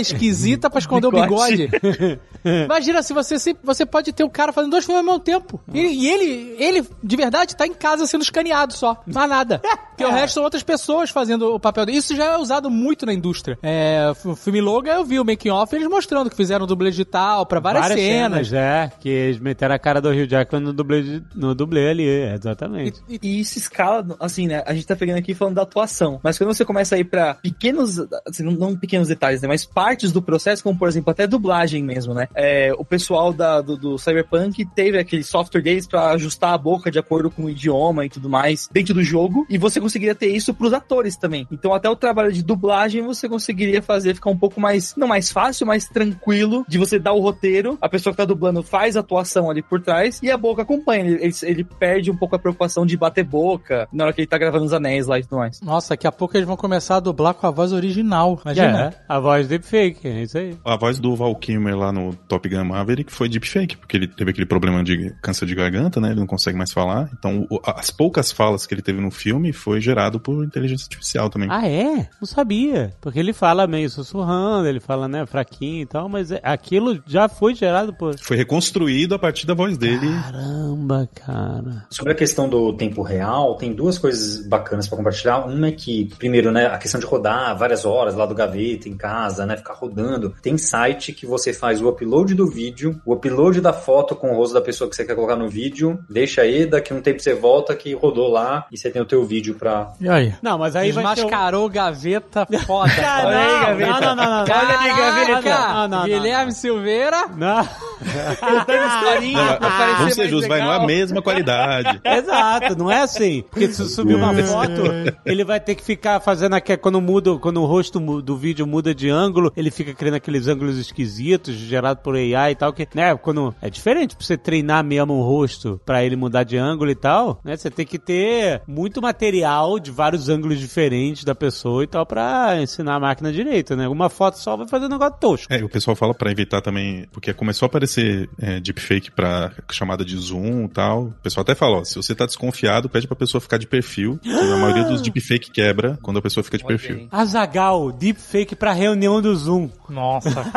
esquisita 0.00 0.68
pra 0.68 0.78
esconder 0.78 1.06
o 1.06 1.10
bigode. 1.10 1.68
Imagina 2.64 3.02
se 3.02 3.12
você 3.12 3.38
se, 3.38 3.56
você 3.62 3.84
pode 3.84 4.12
ter 4.12 4.24
o 4.24 4.30
cara 4.30 4.52
fazendo 4.52 4.70
dois 4.70 4.84
filmes 4.84 5.00
ao 5.00 5.04
mesmo 5.04 5.20
tempo. 5.20 5.60
E, 5.72 5.80
e 5.80 6.08
ele, 6.08 6.56
ele, 6.58 6.88
de 7.02 7.16
verdade, 7.16 7.54
tá 7.56 7.66
em 7.66 7.74
casa 7.74 8.06
sendo 8.06 8.22
escaneado 8.22 8.72
só. 8.72 9.02
Mais 9.06 9.28
nada. 9.28 9.60
Porque 10.00 10.04
o 10.04 10.14
resto 10.14 10.34
são 10.34 10.44
outras 10.44 10.62
pessoas 10.62 11.10
fazendo 11.10 11.54
o 11.54 11.60
papel 11.60 11.84
dele. 11.84 11.98
Isso 11.98 12.16
já 12.16 12.24
é 12.24 12.38
usado 12.38 12.70
muito 12.70 13.04
na 13.04 13.12
indústria. 13.12 13.58
É, 13.62 14.10
o 14.24 14.34
filme 14.34 14.58
Logan, 14.58 14.92
eu 14.94 15.04
vi 15.04 15.20
o 15.20 15.24
making 15.24 15.50
off 15.50 15.76
eles 15.76 15.86
mostrando 15.88 16.30
que 16.30 16.36
fizeram 16.36 16.66
dublê 16.66 16.90
digital 16.90 17.44
pra 17.44 17.60
várias, 17.60 17.82
Várias 17.82 18.00
cenas. 18.00 18.48
cenas, 18.48 18.52
é. 18.52 18.92
Que 18.98 19.08
eles 19.10 19.38
meteram 19.38 19.74
a 19.74 19.78
cara 19.78 20.00
do 20.00 20.10
Rio 20.10 20.26
Jackman 20.26 20.62
no 20.62 20.72
dublê, 20.72 21.20
no 21.34 21.54
dublê 21.54 21.90
ali, 21.90 22.08
é, 22.08 22.34
exatamente. 22.34 23.02
E, 23.08 23.18
e 23.22 23.40
isso 23.40 23.58
escala, 23.58 24.06
assim, 24.18 24.46
né? 24.46 24.62
A 24.64 24.72
gente 24.72 24.86
tá 24.86 24.96
pegando 24.96 25.18
aqui 25.18 25.34
falando 25.34 25.56
da 25.56 25.62
atuação. 25.62 26.18
Mas 26.22 26.38
quando 26.38 26.54
você 26.54 26.64
começa 26.64 26.94
a 26.94 26.98
ir 26.98 27.04
pra 27.04 27.34
pequenos, 27.34 27.98
assim, 28.26 28.42
não, 28.42 28.52
não 28.52 28.76
pequenos 28.76 29.08
detalhes, 29.08 29.42
né? 29.42 29.48
Mas 29.48 29.66
partes 29.66 30.12
do 30.12 30.22
processo, 30.22 30.62
como 30.62 30.78
por 30.78 30.88
exemplo, 30.88 31.10
até 31.10 31.26
dublagem 31.26 31.79
mesmo, 31.82 32.14
né? 32.14 32.28
É, 32.34 32.72
o 32.76 32.84
pessoal 32.84 33.32
da, 33.32 33.60
do, 33.60 33.76
do 33.76 33.98
Cyberpunk 33.98 34.64
teve 34.74 34.98
aquele 34.98 35.22
software 35.22 35.62
deles 35.62 35.86
pra 35.86 36.10
ajustar 36.10 36.52
a 36.52 36.58
boca 36.58 36.90
de 36.90 36.98
acordo 36.98 37.30
com 37.30 37.44
o 37.44 37.50
idioma 37.50 38.04
e 38.04 38.08
tudo 38.08 38.28
mais 38.28 38.68
dentro 38.72 38.94
do 38.94 39.02
jogo. 39.02 39.46
E 39.48 39.58
você 39.58 39.80
conseguiria 39.80 40.14
ter 40.14 40.28
isso 40.28 40.54
pros 40.54 40.72
atores 40.72 41.16
também. 41.16 41.46
Então, 41.50 41.72
até 41.72 41.88
o 41.88 41.96
trabalho 41.96 42.32
de 42.32 42.42
dublagem 42.42 43.02
você 43.02 43.28
conseguiria 43.28 43.82
fazer 43.82 44.14
ficar 44.14 44.30
um 44.30 44.38
pouco 44.38 44.60
mais, 44.60 44.94
não 44.96 45.08
mais 45.08 45.30
fácil, 45.30 45.66
mais 45.66 45.88
tranquilo 45.88 46.64
de 46.68 46.78
você 46.78 46.98
dar 46.98 47.12
o 47.12 47.20
roteiro, 47.20 47.78
a 47.80 47.88
pessoa 47.88 48.12
que 48.12 48.18
tá 48.18 48.24
dublando 48.24 48.62
faz 48.62 48.96
a 48.96 49.00
atuação 49.00 49.50
ali 49.50 49.62
por 49.62 49.80
trás 49.80 50.20
e 50.22 50.30
a 50.30 50.36
boca 50.36 50.62
acompanha. 50.62 51.04
Ele, 51.04 51.24
ele, 51.24 51.34
ele 51.42 51.64
perde 51.64 52.10
um 52.10 52.16
pouco 52.16 52.36
a 52.36 52.38
preocupação 52.38 52.84
de 52.84 52.96
bater 52.96 53.24
boca 53.24 53.88
na 53.92 54.04
hora 54.04 54.12
que 54.12 54.20
ele 54.20 54.26
tá 54.26 54.38
gravando 54.38 54.64
os 54.64 54.72
anéis 54.72 55.06
lá 55.06 55.18
e 55.18 55.22
tudo 55.22 55.38
mais. 55.38 55.60
Nossa, 55.60 55.90
daqui 55.90 56.06
a 56.06 56.12
pouco 56.12 56.36
eles 56.36 56.46
vão 56.46 56.56
começar 56.56 56.96
a 56.96 57.00
dublar 57.00 57.34
com 57.34 57.46
a 57.46 57.50
voz 57.50 57.72
original. 57.72 58.38
Imagina. 58.44 58.88
É, 58.88 58.94
a 59.08 59.18
voz 59.18 59.48
deepfake, 59.48 60.06
é 60.06 60.22
isso 60.22 60.38
aí. 60.38 60.56
A 60.64 60.76
voz 60.76 60.98
do 60.98 61.14
Val 61.14 61.34
Lá 61.74 61.92
no 61.92 62.14
Top 62.28 62.48
Gun 62.48 62.64
Maverick 62.64 63.12
foi 63.12 63.28
deepfake, 63.28 63.76
porque 63.76 63.96
ele 63.96 64.06
teve 64.06 64.30
aquele 64.30 64.46
problema 64.46 64.82
de 64.84 65.14
câncer 65.22 65.46
de 65.46 65.54
garganta, 65.54 66.00
né? 66.00 66.10
Ele 66.10 66.20
não 66.20 66.26
consegue 66.26 66.56
mais 66.58 66.72
falar. 66.72 67.08
Então, 67.18 67.46
o- 67.50 67.60
as 67.64 67.90
poucas 67.90 68.30
falas 68.32 68.66
que 68.66 68.74
ele 68.74 68.82
teve 68.82 69.00
no 69.00 69.10
filme 69.10 69.52
foi 69.52 69.80
gerado 69.80 70.20
por 70.20 70.44
inteligência 70.44 70.84
artificial 70.84 71.30
também. 71.30 71.48
Ah, 71.50 71.66
é? 71.68 72.08
Não 72.20 72.26
sabia. 72.26 72.92
Porque 73.00 73.18
ele 73.18 73.32
fala 73.32 73.66
meio 73.66 73.88
sussurrando, 73.90 74.66
ele 74.68 74.80
fala, 74.80 75.08
né, 75.08 75.24
fraquinho 75.26 75.82
e 75.82 75.86
tal, 75.86 76.08
mas 76.08 76.30
é- 76.30 76.40
aquilo 76.42 77.00
já 77.06 77.28
foi 77.28 77.54
gerado 77.54 77.92
por. 77.94 78.18
Foi 78.18 78.36
reconstruído 78.36 79.14
a 79.14 79.18
partir 79.18 79.46
da 79.46 79.54
voz 79.54 79.76
dele. 79.78 80.08
Caramba, 80.22 81.08
cara. 81.14 81.86
Sobre 81.90 82.12
a 82.12 82.16
questão 82.16 82.48
do 82.48 82.72
tempo 82.74 83.02
real, 83.02 83.56
tem 83.56 83.72
duas 83.72 83.98
coisas 83.98 84.46
bacanas 84.46 84.88
para 84.88 84.96
compartilhar. 84.96 85.46
Uma 85.46 85.68
é 85.68 85.72
que, 85.72 86.06
primeiro, 86.18 86.50
né, 86.50 86.66
a 86.66 86.78
questão 86.78 87.00
de 87.00 87.06
rodar 87.06 87.56
várias 87.56 87.84
horas 87.84 88.14
lá 88.14 88.26
do 88.26 88.34
gaveta, 88.34 88.88
em 88.88 88.96
casa, 88.96 89.46
né, 89.46 89.56
ficar 89.56 89.74
rodando. 89.74 90.34
Tem 90.42 90.56
site 90.58 91.12
que 91.12 91.26
você 91.26 91.49
faz 91.52 91.80
o 91.80 91.88
upload 91.88 92.34
do 92.34 92.46
vídeo, 92.46 93.00
o 93.04 93.14
upload 93.14 93.60
da 93.60 93.72
foto 93.72 94.14
com 94.14 94.32
o 94.32 94.36
rosto 94.36 94.54
da 94.54 94.60
pessoa 94.60 94.88
que 94.88 94.96
você 94.96 95.04
quer 95.04 95.14
colocar 95.14 95.36
no 95.36 95.48
vídeo, 95.48 95.98
deixa 96.08 96.42
aí, 96.42 96.66
daqui 96.66 96.92
a 96.92 96.96
um 96.96 97.00
tempo 97.00 97.20
você 97.20 97.34
volta 97.34 97.74
que 97.74 97.94
rodou 97.94 98.28
lá 98.28 98.66
e 98.70 98.78
você 98.78 98.90
tem 98.90 99.00
o 99.00 99.06
teu 99.06 99.24
vídeo 99.24 99.54
pra... 99.54 99.92
E 100.00 100.08
aí? 100.08 100.34
Não, 100.42 100.58
mas 100.58 100.76
aí 100.76 100.92
vai 100.92 101.04
ter... 101.04 101.22
Desmascarou 101.22 101.68
gaveta 101.68 102.46
foda. 102.66 102.90
Olha 103.00 103.38
aí, 103.38 103.52
não, 103.52 103.60
gaveta. 103.60 103.90
não, 103.90 104.00
não, 104.00 104.16
não, 104.16 104.30
não. 104.30 104.42
Olha 104.42 104.78
aí, 104.78 104.96
gaveta. 104.96 105.50
Não, 105.50 105.74
não, 105.74 105.88
não, 105.88 106.04
Guilherme 106.06 106.52
Silveira. 106.52 107.26
Não. 107.36 107.64
Contando 108.40 108.86
historinha 108.86 109.56
pra 109.56 109.70
parecer 109.70 110.00
Vamos 110.00 110.14
ser 110.14 110.28
justos, 110.28 110.48
vai, 110.48 110.60
não 110.60 110.72
é 110.72 110.76
a 110.76 110.86
mesma 110.86 111.22
qualidade. 111.22 112.00
Exato, 112.04 112.76
não 112.76 112.90
é 112.90 113.02
assim. 113.02 113.44
Porque 113.50 113.68
se 113.68 113.88
subir 113.88 114.14
uma 114.14 114.34
foto, 114.34 114.82
ele 115.24 115.44
vai 115.44 115.60
ter 115.60 115.74
que 115.74 115.84
ficar 115.84 116.20
fazendo 116.20 116.54
aqui, 116.54 116.76
quando 116.76 117.00
muda, 117.00 117.36
quando 117.38 117.62
o 117.62 117.66
rosto 117.66 118.00
do 118.22 118.36
vídeo 118.36 118.66
muda 118.66 118.94
de 118.94 119.10
ângulo, 119.10 119.52
ele 119.56 119.70
fica 119.70 119.94
criando 119.94 120.14
aqueles 120.14 120.46
ângulos 120.46 120.78
esquisitos, 120.78 121.39
gerado 121.48 122.00
por 122.00 122.14
AI 122.14 122.52
e 122.52 122.54
tal, 122.54 122.72
que, 122.72 122.86
né, 122.94 123.16
quando 123.16 123.54
é 123.60 123.70
diferente 123.70 124.16
pra 124.16 124.24
você 124.24 124.36
treinar 124.36 124.84
mesmo 124.84 125.14
o 125.14 125.22
rosto 125.22 125.80
pra 125.84 126.04
ele 126.04 126.16
mudar 126.16 126.44
de 126.44 126.56
ângulo 126.56 126.90
e 126.90 126.94
tal, 126.94 127.40
né, 127.44 127.56
você 127.56 127.70
tem 127.70 127.86
que 127.86 127.98
ter 127.98 128.62
muito 128.66 129.00
material 129.00 129.78
de 129.78 129.90
vários 129.90 130.28
ângulos 130.28 130.58
diferentes 130.58 131.24
da 131.24 131.34
pessoa 131.34 131.82
e 131.84 131.86
tal 131.86 132.04
pra 132.06 132.60
ensinar 132.60 132.96
a 132.96 133.00
máquina 133.00 133.32
direito, 133.32 133.76
né? 133.76 133.88
Uma 133.88 134.08
foto 134.08 134.38
só 134.38 134.56
vai 134.56 134.68
fazer 134.68 134.86
um 134.86 134.90
negócio 134.90 135.16
tosco. 135.20 135.52
É, 135.52 135.62
o 135.64 135.68
pessoal 135.68 135.94
fala 135.96 136.14
pra 136.14 136.30
evitar 136.30 136.60
também, 136.60 137.06
porque 137.12 137.32
começou 137.32 137.66
a 137.66 137.68
aparecer 137.68 138.28
é, 138.40 138.60
deepfake 138.60 139.10
pra 139.10 139.52
chamada 139.70 140.04
de 140.04 140.16
zoom 140.16 140.64
e 140.64 140.68
tal. 140.68 141.04
O 141.04 141.12
pessoal 141.22 141.42
até 141.42 141.54
fala, 141.54 141.78
ó, 141.78 141.84
se 141.84 141.96
você 141.96 142.14
tá 142.14 142.26
desconfiado, 142.26 142.88
pede 142.88 143.06
pra 143.06 143.16
pessoa 143.16 143.40
ficar 143.40 143.58
de 143.58 143.66
perfil. 143.66 144.18
a 144.24 144.56
maioria 144.56 144.84
dos 144.84 145.00
deepfake 145.02 145.50
quebra 145.50 145.98
quando 146.02 146.18
a 146.18 146.22
pessoa 146.22 146.44
fica 146.44 146.58
de 146.58 146.64
perfil. 146.64 147.08
Azagal, 147.10 147.92
deepfake 147.92 148.54
pra 148.54 148.72
reunião 148.72 149.20
do 149.20 149.34
Zoom. 149.34 149.68
Nossa. 149.88 150.30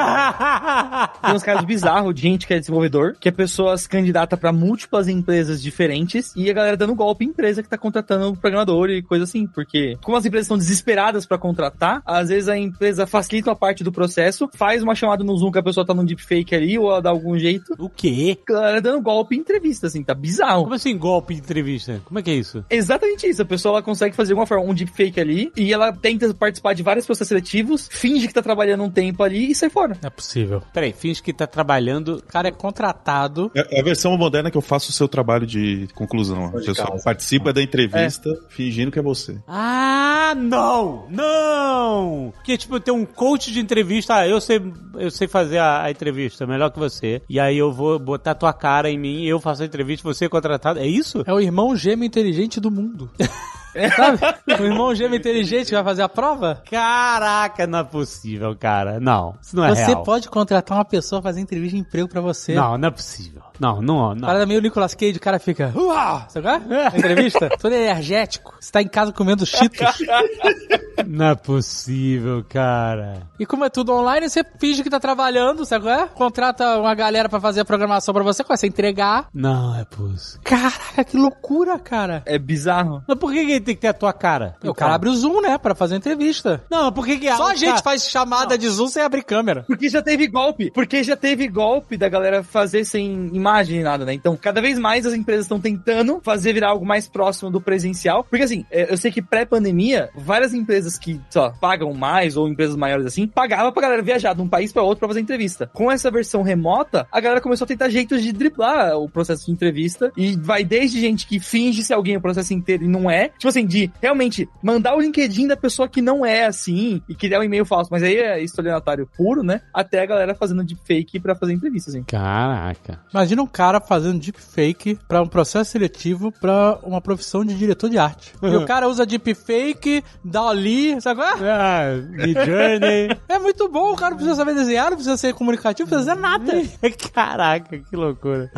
Tem 1.22 1.36
uns 1.36 1.44
casos 1.44 1.66
bizarros 1.66 2.14
de 2.14 2.22
gente 2.22 2.48
que 2.48 2.54
é 2.54 2.60
desenvolvedor, 2.60 3.16
que 3.20 3.30
a 3.30 3.32
pessoa 3.32 3.78
se 3.78 3.88
candidata 3.88 4.36
pra 4.38 4.52
múltiplas 4.52 5.08
empresas 5.08 5.62
diferentes 5.62 6.34
e 6.36 6.50
a 6.50 6.54
galera 6.54 6.78
dando 6.78 6.96
golpe 6.96 7.26
em 7.26 7.30
empresa 7.30 7.64
que 7.64 7.70
tá 7.70 7.78
contratando 7.78 8.30
o 8.30 8.38
programador 8.38 8.90
e 8.90 9.02
coisa 9.02 9.24
assim. 9.24 9.48
Porque, 9.48 9.98
como 10.04 10.18
as 10.18 10.26
empresas 10.26 10.46
estão 10.46 10.58
desesperadas 10.58 11.26
pra 11.26 11.38
contratar, 11.38 12.02
às 12.06 12.30
vezes 12.30 12.50
a 12.50 12.58
empresa 12.58 13.08
facilita 13.08 13.52
a 13.52 13.56
parte 13.56 13.84
do 13.84 13.92
processo, 13.92 14.50
faz 14.54 14.84
uma 14.84 14.96
chamada 14.96 15.24
no 15.24 15.36
Zoom 15.38 15.52
que 15.52 15.60
a 15.60 15.64
pessoa 15.64 15.86
tá 15.86 15.94
num 15.94 16.06
deepfake 16.06 16.56
ali 16.56 16.78
ou 16.78 16.90
ela 16.90 17.02
dá 17.02 17.10
algum 17.10 17.38
jeito. 17.38 17.74
o 17.78 17.90
quê? 17.90 18.38
A 18.50 18.54
galera 18.54 18.82
dando 18.82 19.02
golpe 19.02 19.36
em 19.36 19.40
entrevista, 19.40 19.88
assim, 19.88 20.04
tá 20.04 20.14
bizarro. 20.14 20.64
Como 20.64 20.76
assim 20.76 20.98
golpe 20.98 21.36
de 21.36 21.42
entrevista? 21.42 22.02
Como 22.06 22.20
é 22.20 22.24
que 22.24 22.32
é 22.32 22.36
isso? 22.36 22.64
Exatamente 22.70 23.28
isso. 23.28 23.42
A 23.42 23.46
pessoa 23.46 23.76
ela 23.76 23.84
consegue 23.84 24.16
fazer 24.16 24.28
de 24.28 24.34
alguma 24.34 24.48
forma 24.48 24.64
um 24.64 24.74
deepfake 24.74 25.20
ali 25.20 25.52
e 25.56 25.72
ela 25.72 25.94
tenta 25.94 26.34
participar 26.34 26.74
de 26.74 26.84
vários 26.84 27.06
processos 27.06 27.28
seletivos, 27.28 27.88
finge 27.92 28.28
que 28.28 28.34
tá 28.34 28.42
trabalhando 28.42 28.84
um 28.84 28.90
tempo 28.90 29.22
ali 29.24 29.52
e 29.52 29.56
sai 29.56 29.70
fora. 29.70 29.98
Não 30.02 30.08
é 30.08 30.10
possível. 30.10 30.63
Peraí, 30.74 30.94
finge 30.94 31.22
que 31.22 31.34
tá 31.34 31.48
trabalhando. 31.48 32.18
O 32.18 32.24
cara 32.24 32.48
é 32.48 32.52
contratado. 32.52 33.52
É 33.56 33.64
é 33.74 33.80
a 33.80 33.84
versão 33.84 34.16
moderna 34.18 34.52
que 34.52 34.58
eu 34.58 34.62
faço 34.62 34.90
o 34.90 34.94
seu 34.94 35.08
trabalho 35.08 35.48
de 35.48 35.88
conclusão. 35.96 36.52
Pessoa 36.52 36.76
casa. 36.76 37.04
participa 37.04 37.52
da 37.52 37.62
entrevista 37.62 38.30
fingindo 38.50 38.92
que 38.92 39.00
é 39.00 39.02
você. 39.02 39.38
Ah, 39.48 40.34
não! 40.36 41.08
Não! 41.10 42.32
Porque, 42.36 42.58
tipo, 42.58 42.80
tem 42.80 42.94
um 42.94 43.06
coach 43.06 43.52
de 43.52 43.60
entrevista. 43.60 44.16
Ah, 44.16 44.28
eu 44.28 44.40
sei, 44.40 44.62
eu 44.96 45.10
sei 45.10 45.28
fazer 45.28 45.58
a, 45.58 45.84
a 45.84 45.92
entrevista 45.92 46.46
melhor 46.46 46.70
que 46.70 46.80
você. 46.80 47.22
E 47.28 47.40
aí 47.40 47.58
eu 47.58 47.72
vou 47.72 47.98
botar 47.98 48.36
tua 48.36 48.54
cara 48.54 48.90
em 48.90 48.98
mim, 48.98 49.26
eu 49.26 49.40
faço 49.40 49.64
a 49.64 49.66
entrevista, 49.66 50.04
você 50.04 50.26
é 50.26 50.30
contratado. 50.30 50.80
É 50.80 50.86
isso? 50.86 51.24
É 51.26 51.34
o 51.34 51.40
irmão 51.40 51.76
gêmeo 51.76 52.06
inteligente 52.06 52.60
do 52.60 52.70
mundo. 52.70 53.10
Sabe? 53.96 54.20
O 54.62 54.66
irmão 54.66 54.94
gêmeo 54.96 55.18
inteligente 55.18 55.72
vai 55.74 55.84
fazer 55.84 56.02
a 56.04 56.10
prova. 56.10 56.62
Caraca, 56.70 57.66
não 57.68 57.80
é 57.80 57.84
possível, 57.84 58.56
cara. 58.56 59.00
Não, 59.00 59.36
isso 59.42 59.56
não 59.56 59.66
é 59.66 59.76
Você 59.76 59.86
real. 59.86 60.04
pode 60.04 60.30
contratar 60.30 60.78
uma 60.78 60.86
pessoa 60.86 61.22
fazer 61.22 61.42
entrevista 61.42 61.76
de 61.76 61.82
emprego 61.82 62.08
pra 62.08 62.22
você. 62.22 62.54
Não, 62.54 62.78
não 62.78 62.88
é 62.88 62.92
possível. 62.92 63.42
Não, 63.64 63.82
não, 63.82 63.96
O 64.12 64.16
não. 64.16 64.28
cara 64.28 64.44
é 64.44 64.46
meio 64.46 64.60
Nicolas 64.62 64.94
Cage, 64.94 65.18
o 65.18 65.22
cara 65.22 65.40
fica. 65.40 65.72
Uau! 65.76 66.26
Sabe 66.28 66.46
qual 66.48 66.56
é? 66.56 66.60
Na 66.92 66.98
entrevista? 66.98 67.50
Todo 67.62 67.74
energético. 67.74 68.54
Você 68.60 68.72
tá 68.72 68.82
em 68.82 68.88
casa 68.90 69.14
comendo 69.14 69.46
cheetos. 69.46 69.80
Não 71.08 71.28
é 71.28 71.36
possível, 71.36 72.44
cara. 72.48 73.24
E 73.40 73.46
como 73.46 73.66
é 73.66 73.70
tudo 73.70 73.92
online, 73.94 74.30
você 74.30 74.44
finge 74.60 74.84
que 74.84 74.90
tá 74.90 75.00
trabalhando, 75.00 75.66
sabe 75.66 75.86
qual 75.86 75.96
é? 75.96 76.08
Contrata 76.08 76.78
uma 76.80 76.94
galera 76.94 77.28
pra 77.28 77.40
fazer 77.40 77.62
a 77.62 77.66
programação 77.66 78.14
pra 78.14 78.24
você, 78.24 78.44
começa 78.44 78.66
a 78.66 78.70
entregar. 78.70 79.28
Não 79.34 79.76
é 79.76 79.84
possível. 79.86 80.42
Caraca, 80.44 81.04
que 81.04 81.18
loucura, 81.18 81.80
cara. 81.80 82.22
É 82.26 82.38
bizarro. 82.38 83.04
Mas 83.08 83.18
por 83.18 83.32
que, 83.34 83.60
tem 83.60 83.76
que 83.76 83.82
ter 83.82 83.88
a 83.88 83.94
tua 83.94 84.14
cara? 84.14 84.56
E 84.64 84.70
o 84.70 84.74
cara 84.74 84.94
abre 84.94 85.10
o 85.10 85.16
Zoom, 85.16 85.42
né, 85.42 85.58
pra 85.58 85.74
fazer 85.74 85.96
a 85.96 85.98
entrevista. 85.98 86.64
Não, 86.70 86.86
mas 86.86 86.94
por 86.94 87.06
que 87.06 87.18
que 87.18 87.36
Só 87.36 87.46
o 87.46 87.48
a 87.48 87.56
gente 87.56 87.70
cara- 87.72 87.84
faz 87.84 88.08
chamada 88.10 88.58
de 88.58 88.70
Zoom 88.70 88.88
sem 88.88 89.04
abrir 89.04 89.24
câmera. 89.24 89.64
Porque 89.68 89.90
já 89.90 90.02
teve 90.02 90.28
golpe. 90.28 90.72
Porque 90.72 91.04
já 91.04 91.16
teve 91.16 91.48
golpe 91.48 91.98
da 91.98 92.08
galera 92.08 92.44
fazer 92.44 92.86
sem 92.86 93.30
imagem 93.34 93.53
nem 93.62 93.84
nada, 93.84 94.06
né? 94.06 94.14
Então, 94.14 94.36
cada 94.36 94.62
vez 94.62 94.78
mais 94.80 95.06
as 95.06 95.14
empresas 95.14 95.46
estão 95.46 95.60
tentando 95.60 96.20
fazer 96.24 96.54
virar 96.54 96.70
algo 96.70 96.86
mais 96.86 97.08
próximo 97.08 97.50
do 97.50 97.62
presencial. 97.62 98.24
Porque 98.24 98.44
assim, 98.44 98.66
é, 98.72 98.92
eu 98.92 98.98
sei 98.98 99.12
que 99.12 99.22
pré-pandemia, 99.22 100.10
várias 100.16 100.54
empresas 100.54 100.98
que, 100.98 101.20
lá, 101.36 101.52
pagam 101.52 101.94
mais, 101.94 102.38
ou 102.38 102.48
empresas 102.48 102.76
maiores 102.76 103.06
assim, 103.06 103.28
pagavam 103.28 103.72
pra 103.72 103.82
galera 103.82 104.02
viajar 104.02 104.34
de 104.34 104.42
um 104.42 104.48
país 104.48 104.72
pra 104.72 104.84
outro 104.84 105.00
pra 105.00 105.08
fazer 105.08 105.20
entrevista. 105.20 105.70
Com 105.74 105.92
essa 105.92 106.12
versão 106.12 106.42
remota, 106.42 107.08
a 107.12 107.20
galera 107.20 107.42
começou 107.42 107.66
a 107.66 107.68
tentar 107.68 107.90
jeitos 107.90 108.22
de 108.22 108.32
driblar 108.32 108.98
o 108.98 109.10
processo 109.10 109.46
de 109.46 109.52
entrevista. 109.52 110.12
E 110.18 110.36
vai 110.36 110.64
desde 110.64 111.00
gente 111.00 111.28
que 111.28 111.40
finge 111.40 111.84
ser 111.84 111.94
alguém 111.94 112.18
o 112.18 112.22
processo 112.22 112.54
inteiro 112.54 112.84
e 112.84 112.88
não 112.88 113.10
é. 113.10 113.30
Tipo 113.30 113.50
assim, 113.50 113.66
de 113.66 113.92
realmente 114.02 114.50
mandar 114.62 114.96
o 114.96 115.02
LinkedIn 115.02 115.48
da 115.48 115.58
pessoa 115.58 115.88
que 115.88 116.02
não 116.02 116.26
é 116.26 116.46
assim 116.46 117.02
e 117.08 117.16
criar 117.16 117.40
um 117.40 117.44
e-mail 117.44 117.66
falso. 117.66 117.90
Mas 117.92 118.04
aí 118.04 118.16
é 118.16 118.42
estelionatário 118.42 119.10
puro, 119.18 119.44
né? 119.44 119.62
Até 119.74 120.02
a 120.02 120.06
galera 120.06 120.36
fazendo 120.36 120.64
deepfake 120.64 121.20
pra 121.20 121.36
fazer 121.36 121.54
entrevista, 121.54 121.90
assim. 121.90 122.04
Caraca. 122.04 123.02
Imagina 123.34 123.42
um 123.42 123.48
cara 123.48 123.80
fazendo 123.82 124.20
deepfake 124.20 125.00
pra 125.08 125.20
um 125.22 125.28
processo 125.28 125.72
seletivo 125.72 126.32
pra 126.32 126.78
uma 126.84 127.02
profissão 127.02 127.44
de 127.44 127.56
diretor 127.56 127.90
de 127.90 127.98
arte. 127.98 128.32
E 128.44 128.56
o 128.56 128.64
cara 128.68 128.88
usa 128.88 129.08
deepfake, 129.08 130.04
Dali, 130.24 131.02
sabe 131.02 131.20
qual 131.22 131.38
é? 131.38 131.52
Ah, 131.52 132.02
Mid 132.10 132.36
Journey. 132.38 133.18
É 133.28 133.40
muito 133.40 133.68
bom, 133.68 133.94
o 133.94 133.96
cara 133.96 134.12
não 134.12 134.18
precisa 134.18 134.36
saber 134.36 134.54
desenhar, 134.54 134.90
não 134.92 134.98
precisa 134.98 135.18
ser 135.18 135.34
comunicativo, 135.34 135.90
não 135.90 135.98
precisa 135.98 136.16
fazer 136.16 136.22
nada. 136.22 136.70
Caraca, 137.12 137.80
que 137.80 137.96
loucura. 137.96 138.52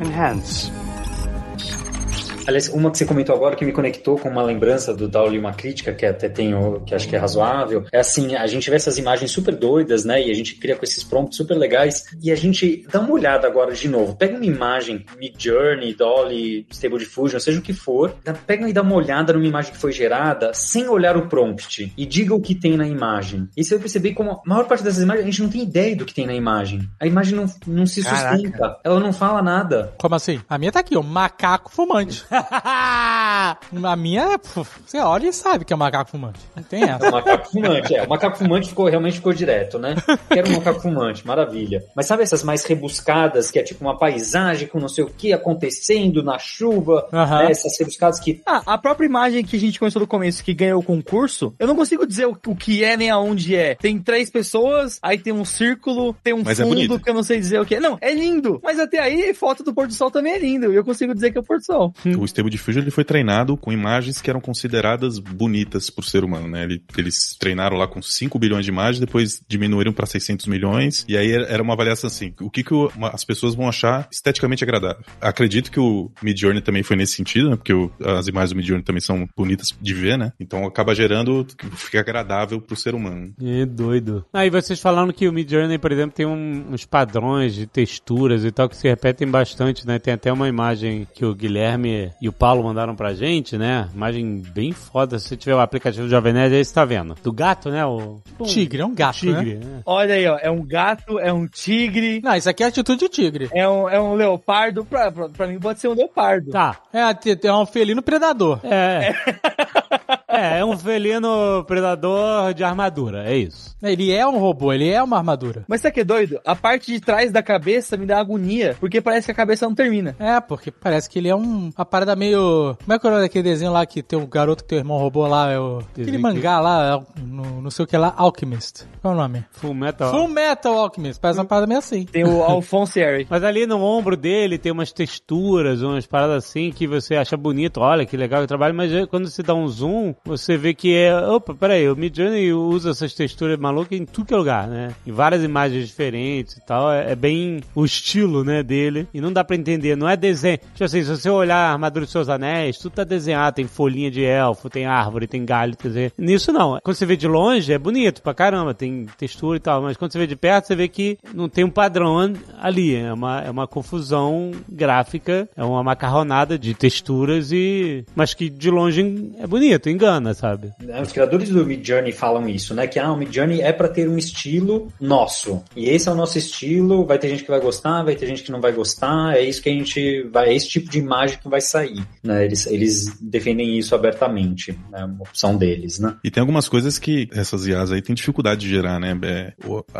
Enhance. 0.00 0.70
Aliás, 2.46 2.68
uma 2.68 2.90
que 2.90 2.98
você 2.98 3.06
comentou 3.06 3.34
agora 3.34 3.56
que 3.56 3.64
me 3.64 3.72
conectou 3.72 4.18
com 4.18 4.28
uma 4.28 4.42
lembrança 4.42 4.94
do 4.94 5.08
Dowley, 5.08 5.38
uma 5.38 5.52
crítica 5.52 5.92
que 5.92 6.04
até 6.04 6.28
tenho, 6.28 6.80
que 6.84 6.94
acho 6.94 7.08
que 7.08 7.16
é 7.16 7.18
razoável, 7.18 7.84
é 7.92 8.00
assim, 8.00 8.34
a 8.34 8.46
gente 8.46 8.68
vê 8.68 8.76
essas 8.76 8.98
imagens 8.98 9.30
super 9.30 9.54
doidas, 9.54 10.04
né, 10.04 10.22
e 10.22 10.30
a 10.30 10.34
gente 10.34 10.56
cria 10.56 10.76
com 10.76 10.84
esses 10.84 11.02
prompts 11.02 11.36
super 11.36 11.56
legais, 11.56 12.04
e 12.22 12.30
a 12.30 12.34
gente 12.34 12.86
dá 12.90 13.00
uma 13.00 13.12
olhada 13.12 13.46
agora 13.46 13.72
de 13.72 13.88
novo, 13.88 14.16
pega 14.16 14.36
uma 14.36 14.44
imagem, 14.44 15.04
Mid 15.18 15.34
Journey, 15.38 15.94
Dolly, 15.94 16.66
Stable 16.70 16.98
Diffusion, 16.98 17.38
seja 17.38 17.58
o 17.58 17.62
que 17.62 17.72
for, 17.72 18.14
pega 18.46 18.68
e 18.68 18.72
dá 18.72 18.82
uma 18.82 18.94
olhada 18.94 19.32
numa 19.32 19.46
imagem 19.46 19.72
que 19.72 19.78
foi 19.78 19.92
gerada, 19.92 20.52
sem 20.54 20.88
olhar 20.88 21.16
o 21.16 21.28
prompt, 21.28 21.92
e 21.96 22.06
diga 22.06 22.34
o 22.34 22.40
que 22.40 22.54
tem 22.54 22.76
na 22.76 22.86
imagem. 22.86 23.48
E 23.56 23.64
você 23.64 23.74
vai 23.74 23.82
perceber 23.82 24.12
como 24.12 24.32
a 24.32 24.40
maior 24.46 24.66
parte 24.66 24.84
dessas 24.84 25.02
imagens, 25.02 25.24
a 25.24 25.30
gente 25.30 25.42
não 25.42 25.48
tem 25.48 25.62
ideia 25.62 25.96
do 25.96 26.04
que 26.04 26.14
tem 26.14 26.26
na 26.26 26.34
imagem. 26.34 26.80
A 27.00 27.06
imagem 27.06 27.34
não, 27.36 27.46
não 27.66 27.86
se 27.86 28.02
Caraca. 28.02 28.36
sustenta, 28.36 28.78
ela 28.84 29.00
não 29.00 29.12
fala 29.12 29.42
nada. 29.42 29.94
Como 29.98 30.14
assim? 30.14 30.40
A 30.48 30.58
minha 30.58 30.72
tá 30.72 30.80
aqui, 30.80 30.96
ó, 30.96 31.02
macaco 31.02 31.70
fumante. 31.70 32.24
A 33.84 33.96
minha, 33.96 34.38
você 34.86 34.98
olha 34.98 35.28
e 35.28 35.32
sabe 35.32 35.64
que 35.64 35.72
é 35.72 35.76
um 35.76 35.78
macaco 35.78 36.10
fumante. 36.10 36.40
Não 36.56 36.62
tem 36.62 36.82
É 36.84 36.90
essa. 36.90 37.08
o 37.08 37.12
macaco 37.12 37.50
fumante, 37.50 37.94
é. 37.94 38.02
O 38.02 38.08
macaco 38.08 38.38
fumante 38.38 38.68
ficou, 38.68 38.86
realmente 38.88 39.16
ficou 39.16 39.32
direto, 39.32 39.78
né? 39.78 39.94
Quero 40.28 40.50
um 40.50 40.56
macaco 40.56 40.80
fumante, 40.80 41.26
maravilha. 41.26 41.84
Mas 41.94 42.06
sabe 42.06 42.22
essas 42.22 42.42
mais 42.42 42.64
rebuscadas, 42.64 43.50
que 43.50 43.58
é 43.58 43.62
tipo 43.62 43.84
uma 43.84 43.96
paisagem 43.98 44.68
com 44.68 44.78
não 44.80 44.88
sei 44.88 45.04
o 45.04 45.08
que 45.10 45.32
acontecendo 45.32 46.22
na 46.22 46.38
chuva? 46.38 47.06
Aham. 47.12 47.44
né? 47.44 47.50
Essas 47.50 47.78
rebuscadas 47.78 48.18
que. 48.20 48.40
Ah, 48.46 48.62
a 48.66 48.78
própria 48.78 49.06
imagem 49.06 49.44
que 49.44 49.56
a 49.56 49.60
gente 49.60 49.78
começou 49.78 50.00
no 50.00 50.06
começo, 50.08 50.42
que 50.44 50.54
ganhou 50.54 50.80
o 50.80 50.84
concurso, 50.84 51.54
eu 51.58 51.66
não 51.66 51.76
consigo 51.76 52.06
dizer 52.06 52.26
o, 52.26 52.36
o 52.46 52.56
que 52.56 52.82
é 52.84 52.96
nem 52.96 53.10
aonde 53.10 53.54
é. 53.56 53.74
Tem 53.74 53.98
três 53.98 54.30
pessoas, 54.30 54.98
aí 55.02 55.18
tem 55.18 55.32
um 55.32 55.44
círculo, 55.44 56.14
tem 56.22 56.32
um 56.34 56.42
Mas 56.44 56.58
é 56.60 56.64
fundo 56.64 56.74
bonito. 56.74 57.00
que 57.00 57.10
eu 57.10 57.14
não 57.14 57.22
sei 57.22 57.38
dizer 57.38 57.60
o 57.60 57.64
que 57.66 57.76
é. 57.76 57.80
Não, 57.80 57.98
é 58.00 58.12
lindo. 58.12 58.60
Mas 58.62 58.78
até 58.78 58.98
aí, 59.00 59.34
foto 59.34 59.62
do 59.62 59.74
pôr 59.74 59.86
do 59.86 59.92
sol 59.92 60.10
também 60.10 60.32
é 60.32 60.38
lindo. 60.38 60.72
E 60.72 60.76
eu 60.76 60.84
consigo 60.84 61.14
dizer 61.14 61.30
que 61.30 61.38
é 61.38 61.40
o 61.40 61.44
pôr 61.44 61.58
do 61.58 61.64
sol. 61.64 61.92
O 62.24 62.26
Stable 62.26 62.50
Diffusion 62.50 62.80
ele 62.82 62.90
foi 62.90 63.04
treinado 63.04 63.56
com 63.56 63.70
imagens 63.72 64.20
que 64.20 64.30
eram 64.30 64.40
consideradas 64.40 65.18
bonitas 65.18 65.90
por 65.90 66.04
ser 66.04 66.24
humano, 66.24 66.48
né? 66.48 66.64
Ele- 66.64 66.82
eles 66.96 67.36
treinaram 67.38 67.76
lá 67.76 67.86
com 67.86 68.00
5 68.00 68.38
bilhões 68.38 68.64
de 68.64 68.70
imagens, 68.70 68.98
depois 68.98 69.40
diminuíram 69.48 69.92
para 69.92 70.06
600 70.06 70.46
milhões, 70.46 71.04
e 71.08 71.16
aí 71.16 71.30
era 71.32 71.62
uma 71.62 71.74
avaliação 71.74 72.08
assim, 72.08 72.32
o 72.40 72.50
que, 72.50 72.64
que 72.64 72.74
as 73.12 73.24
pessoas 73.24 73.54
vão 73.54 73.68
achar 73.68 74.08
esteticamente 74.10 74.64
agradável. 74.64 75.02
Acredito 75.20 75.70
que 75.70 75.78
o 75.78 76.10
Midjourney 76.22 76.62
também 76.62 76.82
foi 76.82 76.96
nesse 76.96 77.14
sentido, 77.14 77.50
né? 77.50 77.56
Porque 77.56 77.72
o- 77.74 77.90
as 78.00 78.26
imagens 78.26 78.50
do 78.52 78.56
Midjourney 78.56 78.84
também 78.84 79.00
são 79.00 79.28
bonitas 79.36 79.68
de 79.80 79.94
ver, 79.94 80.16
né? 80.16 80.32
Então 80.40 80.64
acaba 80.66 80.94
gerando, 80.94 81.46
fica 81.76 82.00
agradável 82.00 82.60
pro 82.60 82.74
ser 82.76 82.94
humano. 82.94 83.34
É 83.42 83.66
doido. 83.66 84.24
Aí 84.32 84.48
vocês 84.48 84.80
falando 84.80 85.12
que 85.12 85.28
o 85.28 85.32
Mid 85.32 85.50
Journey, 85.50 85.78
por 85.78 85.92
exemplo, 85.92 86.16
tem 86.16 86.24
um- 86.26 86.72
uns 86.72 86.84
padrões 86.86 87.54
de 87.54 87.66
texturas 87.66 88.44
e 88.44 88.50
tal 88.50 88.68
que 88.68 88.76
se 88.76 88.88
repetem 88.88 89.28
bastante, 89.28 89.86
né? 89.86 89.98
Tem 89.98 90.14
até 90.14 90.32
uma 90.32 90.48
imagem 90.48 91.06
que 91.14 91.24
o 91.24 91.34
Guilherme 91.34 92.10
e 92.20 92.28
o 92.28 92.32
Paulo 92.32 92.62
mandaram 92.62 92.94
pra 92.94 93.14
gente, 93.14 93.56
né? 93.58 93.88
Imagem 93.94 94.42
bem 94.54 94.72
foda. 94.72 95.18
Se 95.18 95.28
você 95.28 95.36
tiver 95.36 95.54
o 95.54 95.60
aplicativo 95.60 96.04
do 96.06 96.10
Jovem 96.10 96.32
Nerd, 96.32 96.54
aí 96.54 96.64
você 96.64 96.74
tá 96.74 96.84
vendo. 96.84 97.14
Do 97.22 97.32
gato, 97.32 97.70
né? 97.70 97.84
O 97.84 98.20
tipo 98.24 98.44
Tigre, 98.44 98.82
é 98.82 98.86
um 98.86 98.94
gato, 98.94 99.18
tigre. 99.18 99.54
né? 99.56 99.64
né? 99.64 99.82
Olha 99.84 100.14
aí, 100.14 100.26
ó. 100.26 100.38
É 100.40 100.50
um 100.50 100.64
gato, 100.64 101.18
é 101.18 101.32
um 101.32 101.46
tigre, 101.46 102.20
Não, 102.22 102.34
isso 102.34 102.48
aqui 102.48 102.62
é 102.62 102.66
atitude 102.66 103.00
de 103.00 103.08
tigre. 103.08 103.48
é 103.52 103.68
um, 103.68 103.88
é 103.88 104.00
um 104.00 104.14
leopardo. 104.14 104.84
Pra, 104.84 105.10
pra, 105.10 105.28
pra 105.28 105.46
mim 105.46 105.58
pode 105.58 105.80
ser 105.80 105.88
um 105.88 105.94
leopardo. 105.94 106.50
Tá. 106.50 106.76
É, 106.92 107.46
é 107.46 107.52
um 107.52 107.66
felino 107.66 108.02
predador. 108.02 108.60
É. 108.64 108.74
É, 109.08 109.14
é 110.36 110.64
um 110.64 110.76
felino 110.76 111.64
predador 111.66 112.52
de 112.54 112.64
armadura, 112.64 113.24
é 113.28 113.36
isso. 113.36 113.74
Ele 113.82 114.12
é 114.12 114.26
um 114.26 114.38
robô, 114.38 114.72
ele 114.72 114.88
é 114.88 115.02
uma 115.02 115.16
armadura. 115.18 115.64
Mas 115.68 115.80
sabe 115.80 115.94
que 115.94 116.00
é 116.00 116.04
doido? 116.04 116.40
A 116.44 116.54
parte 116.56 116.92
de 116.92 117.00
trás 117.00 117.30
da 117.30 117.42
cabeça 117.42 117.96
me 117.96 118.06
dá 118.06 118.18
agonia, 118.18 118.76
porque 118.80 119.00
parece 119.00 119.26
que 119.26 119.32
a 119.32 119.34
cabeça 119.34 119.66
não 119.66 119.74
termina. 119.74 120.14
É, 120.18 120.40
porque 120.40 120.70
parece 120.70 121.08
que 121.08 121.18
ele 121.18 121.28
é 121.28 121.36
um, 121.36 121.70
uma 121.76 121.84
parada 121.84 122.16
meio... 122.16 122.76
Como 122.82 122.92
é 122.92 122.98
que 122.98 123.06
é 123.06 123.08
o 123.08 123.12
nome 123.12 123.24
daquele 123.24 123.44
desenho 123.44 123.72
lá 123.72 123.84
que 123.86 124.02
tem 124.02 124.18
o 124.18 124.26
garoto 124.26 124.62
que 124.62 124.68
tem 124.70 124.78
o 124.78 124.80
irmão 124.80 124.98
robô 124.98 125.26
lá? 125.26 125.50
É 125.50 125.58
o, 125.58 125.78
aquele 125.78 126.18
mangá 126.18 126.60
lá, 126.60 126.84
é 126.86 126.96
o- 126.96 127.04
no, 127.26 127.62
não 127.62 127.70
sei 127.70 127.84
o 127.84 127.88
que 127.88 127.96
lá, 127.96 128.12
Alchemist. 128.16 128.84
Qual 129.00 129.12
é 129.12 129.16
o 129.16 129.20
nome? 129.20 129.44
Full 129.52 129.74
Metal. 129.74 130.10
Full 130.10 130.28
Metal 130.28 130.78
Alchemist. 130.78 131.20
Parece 131.20 131.38
uma 131.40 131.44
parada 131.46 131.66
meio 131.66 131.78
assim. 131.78 132.04
Tem 132.06 132.24
o 132.24 132.42
Alphonse 132.42 133.00
Harry. 133.00 133.26
Mas 133.30 133.42
ali 133.44 133.66
no 133.66 133.82
ombro 133.82 134.16
dele 134.16 134.58
tem 134.58 134.72
umas 134.72 134.92
texturas, 134.92 135.82
umas 135.82 136.06
paradas 136.06 136.44
assim 136.44 136.70
que 136.70 136.86
você 136.86 137.16
acha 137.16 137.36
bonito. 137.36 137.80
Olha 137.80 138.04
que 138.06 138.16
legal 138.16 138.42
o 138.42 138.46
trabalho, 138.46 138.74
mas 138.74 138.90
quando 139.06 139.28
você 139.28 139.42
dá 139.42 139.54
um 139.54 139.66
zoom, 139.68 140.14
você 140.24 140.56
vê 140.56 140.72
que 140.72 140.94
é. 140.94 141.14
Opa, 141.14 141.54
peraí, 141.54 141.88
o 141.88 141.94
Midjourney 141.94 142.52
usa 142.52 142.90
essas 142.90 143.12
texturas 143.12 143.58
malucas 143.58 143.98
em 143.98 144.06
tudo 144.06 144.26
que 144.26 144.34
é 144.34 144.36
lugar, 144.36 144.66
né? 144.66 144.94
Em 145.06 145.12
várias 145.12 145.42
imagens 145.42 145.86
diferentes 145.86 146.56
e 146.56 146.60
tal. 146.64 146.90
É, 146.90 147.12
é 147.12 147.14
bem 147.14 147.60
o 147.74 147.84
estilo, 147.84 148.42
né, 148.42 148.62
dele. 148.62 149.06
E 149.12 149.20
não 149.20 149.30
dá 149.30 149.44
pra 149.44 149.54
entender, 149.54 149.96
não 149.96 150.08
é 150.08 150.16
desenho. 150.16 150.58
Tipo 150.72 150.84
assim, 150.84 151.02
se 151.02 151.10
você 151.10 151.28
olhar 151.28 151.56
a 151.56 151.72
armadura 151.72 152.06
dos 152.06 152.12
seus 152.12 152.30
anéis, 152.30 152.78
tudo 152.78 152.94
tá 152.94 153.04
desenhado. 153.04 153.56
Tem 153.56 153.66
folhinha 153.66 154.10
de 154.10 154.24
elfo, 154.24 154.70
tem 154.70 154.86
árvore, 154.86 155.26
tem 155.26 155.44
galho, 155.44 155.76
quer 155.76 155.88
dizer. 155.88 156.12
Nisso 156.16 156.50
não. 156.52 156.78
Quando 156.82 156.96
você 156.96 157.04
vê 157.04 157.16
de 157.16 157.28
longe, 157.28 157.70
é 157.70 157.78
bonito 157.78 158.22
pra 158.22 158.32
caramba, 158.32 158.72
tem 158.72 159.06
textura 159.18 159.58
e 159.58 159.60
tal. 159.60 159.82
Mas 159.82 159.98
quando 159.98 160.12
você 160.12 160.18
vê 160.18 160.26
de 160.26 160.36
perto, 160.36 160.68
você 160.68 160.74
vê 160.74 160.88
que 160.88 161.18
não 161.34 161.50
tem 161.50 161.64
um 161.64 161.70
padrão 161.70 162.32
ali. 162.58 162.96
É 162.96 163.12
uma, 163.12 163.42
é 163.42 163.50
uma 163.50 163.66
confusão 163.66 164.52
gráfica, 164.68 165.46
é 165.54 165.62
uma 165.62 165.82
macarronada 165.82 166.58
de 166.58 166.72
texturas 166.72 167.52
e. 167.52 168.06
Mas 168.16 168.32
que 168.32 168.48
de 168.48 168.70
longe 168.70 169.32
é 169.38 169.46
bonito, 169.46 169.90
engana, 169.90 170.13
sabe? 170.34 170.70
É, 170.88 171.00
Os 171.02 171.12
criadores 171.12 171.48
do 171.48 171.64
Midjourney 171.64 172.12
falam 172.12 172.48
isso, 172.48 172.74
né? 172.74 172.86
Que 172.86 172.98
ah, 172.98 173.12
o 173.12 173.16
Midjourney 173.16 173.60
é 173.60 173.72
para 173.72 173.88
ter 173.88 174.08
um 174.08 174.16
estilo 174.18 174.92
nosso. 175.00 175.62
E 175.76 175.88
esse 175.88 176.08
é 176.08 176.12
o 176.12 176.14
nosso 176.14 176.38
estilo, 176.38 177.04
vai 177.06 177.18
ter 177.18 177.28
gente 177.28 177.42
que 177.44 177.50
vai 177.50 177.60
gostar, 177.60 178.02
vai 178.02 178.14
ter 178.16 178.26
gente 178.26 178.42
que 178.42 178.52
não 178.52 178.60
vai 178.60 178.72
gostar, 178.72 179.36
é 179.36 179.42
isso 179.42 179.62
que 179.62 179.68
a 179.68 179.72
gente 179.72 180.22
vai, 180.32 180.48
é 180.50 180.54
esse 180.54 180.68
tipo 180.68 180.90
de 180.90 180.98
imagem 180.98 181.38
que 181.38 181.48
vai 181.48 181.60
sair, 181.60 182.02
né? 182.22 182.44
Eles, 182.44 182.66
eles 182.66 183.16
defendem 183.20 183.78
isso 183.78 183.94
abertamente, 183.94 184.76
é 184.92 185.04
uma 185.04 185.22
opção 185.22 185.56
deles, 185.56 185.98
né? 185.98 186.16
E 186.24 186.30
tem 186.30 186.40
algumas 186.40 186.68
coisas 186.68 186.98
que 186.98 187.28
essas 187.32 187.66
IAs 187.66 187.92
aí 187.92 188.02
tem 188.02 188.14
dificuldade 188.14 188.60
de 188.62 188.68
gerar, 188.68 188.98
né? 189.00 189.18
É, 189.22 189.52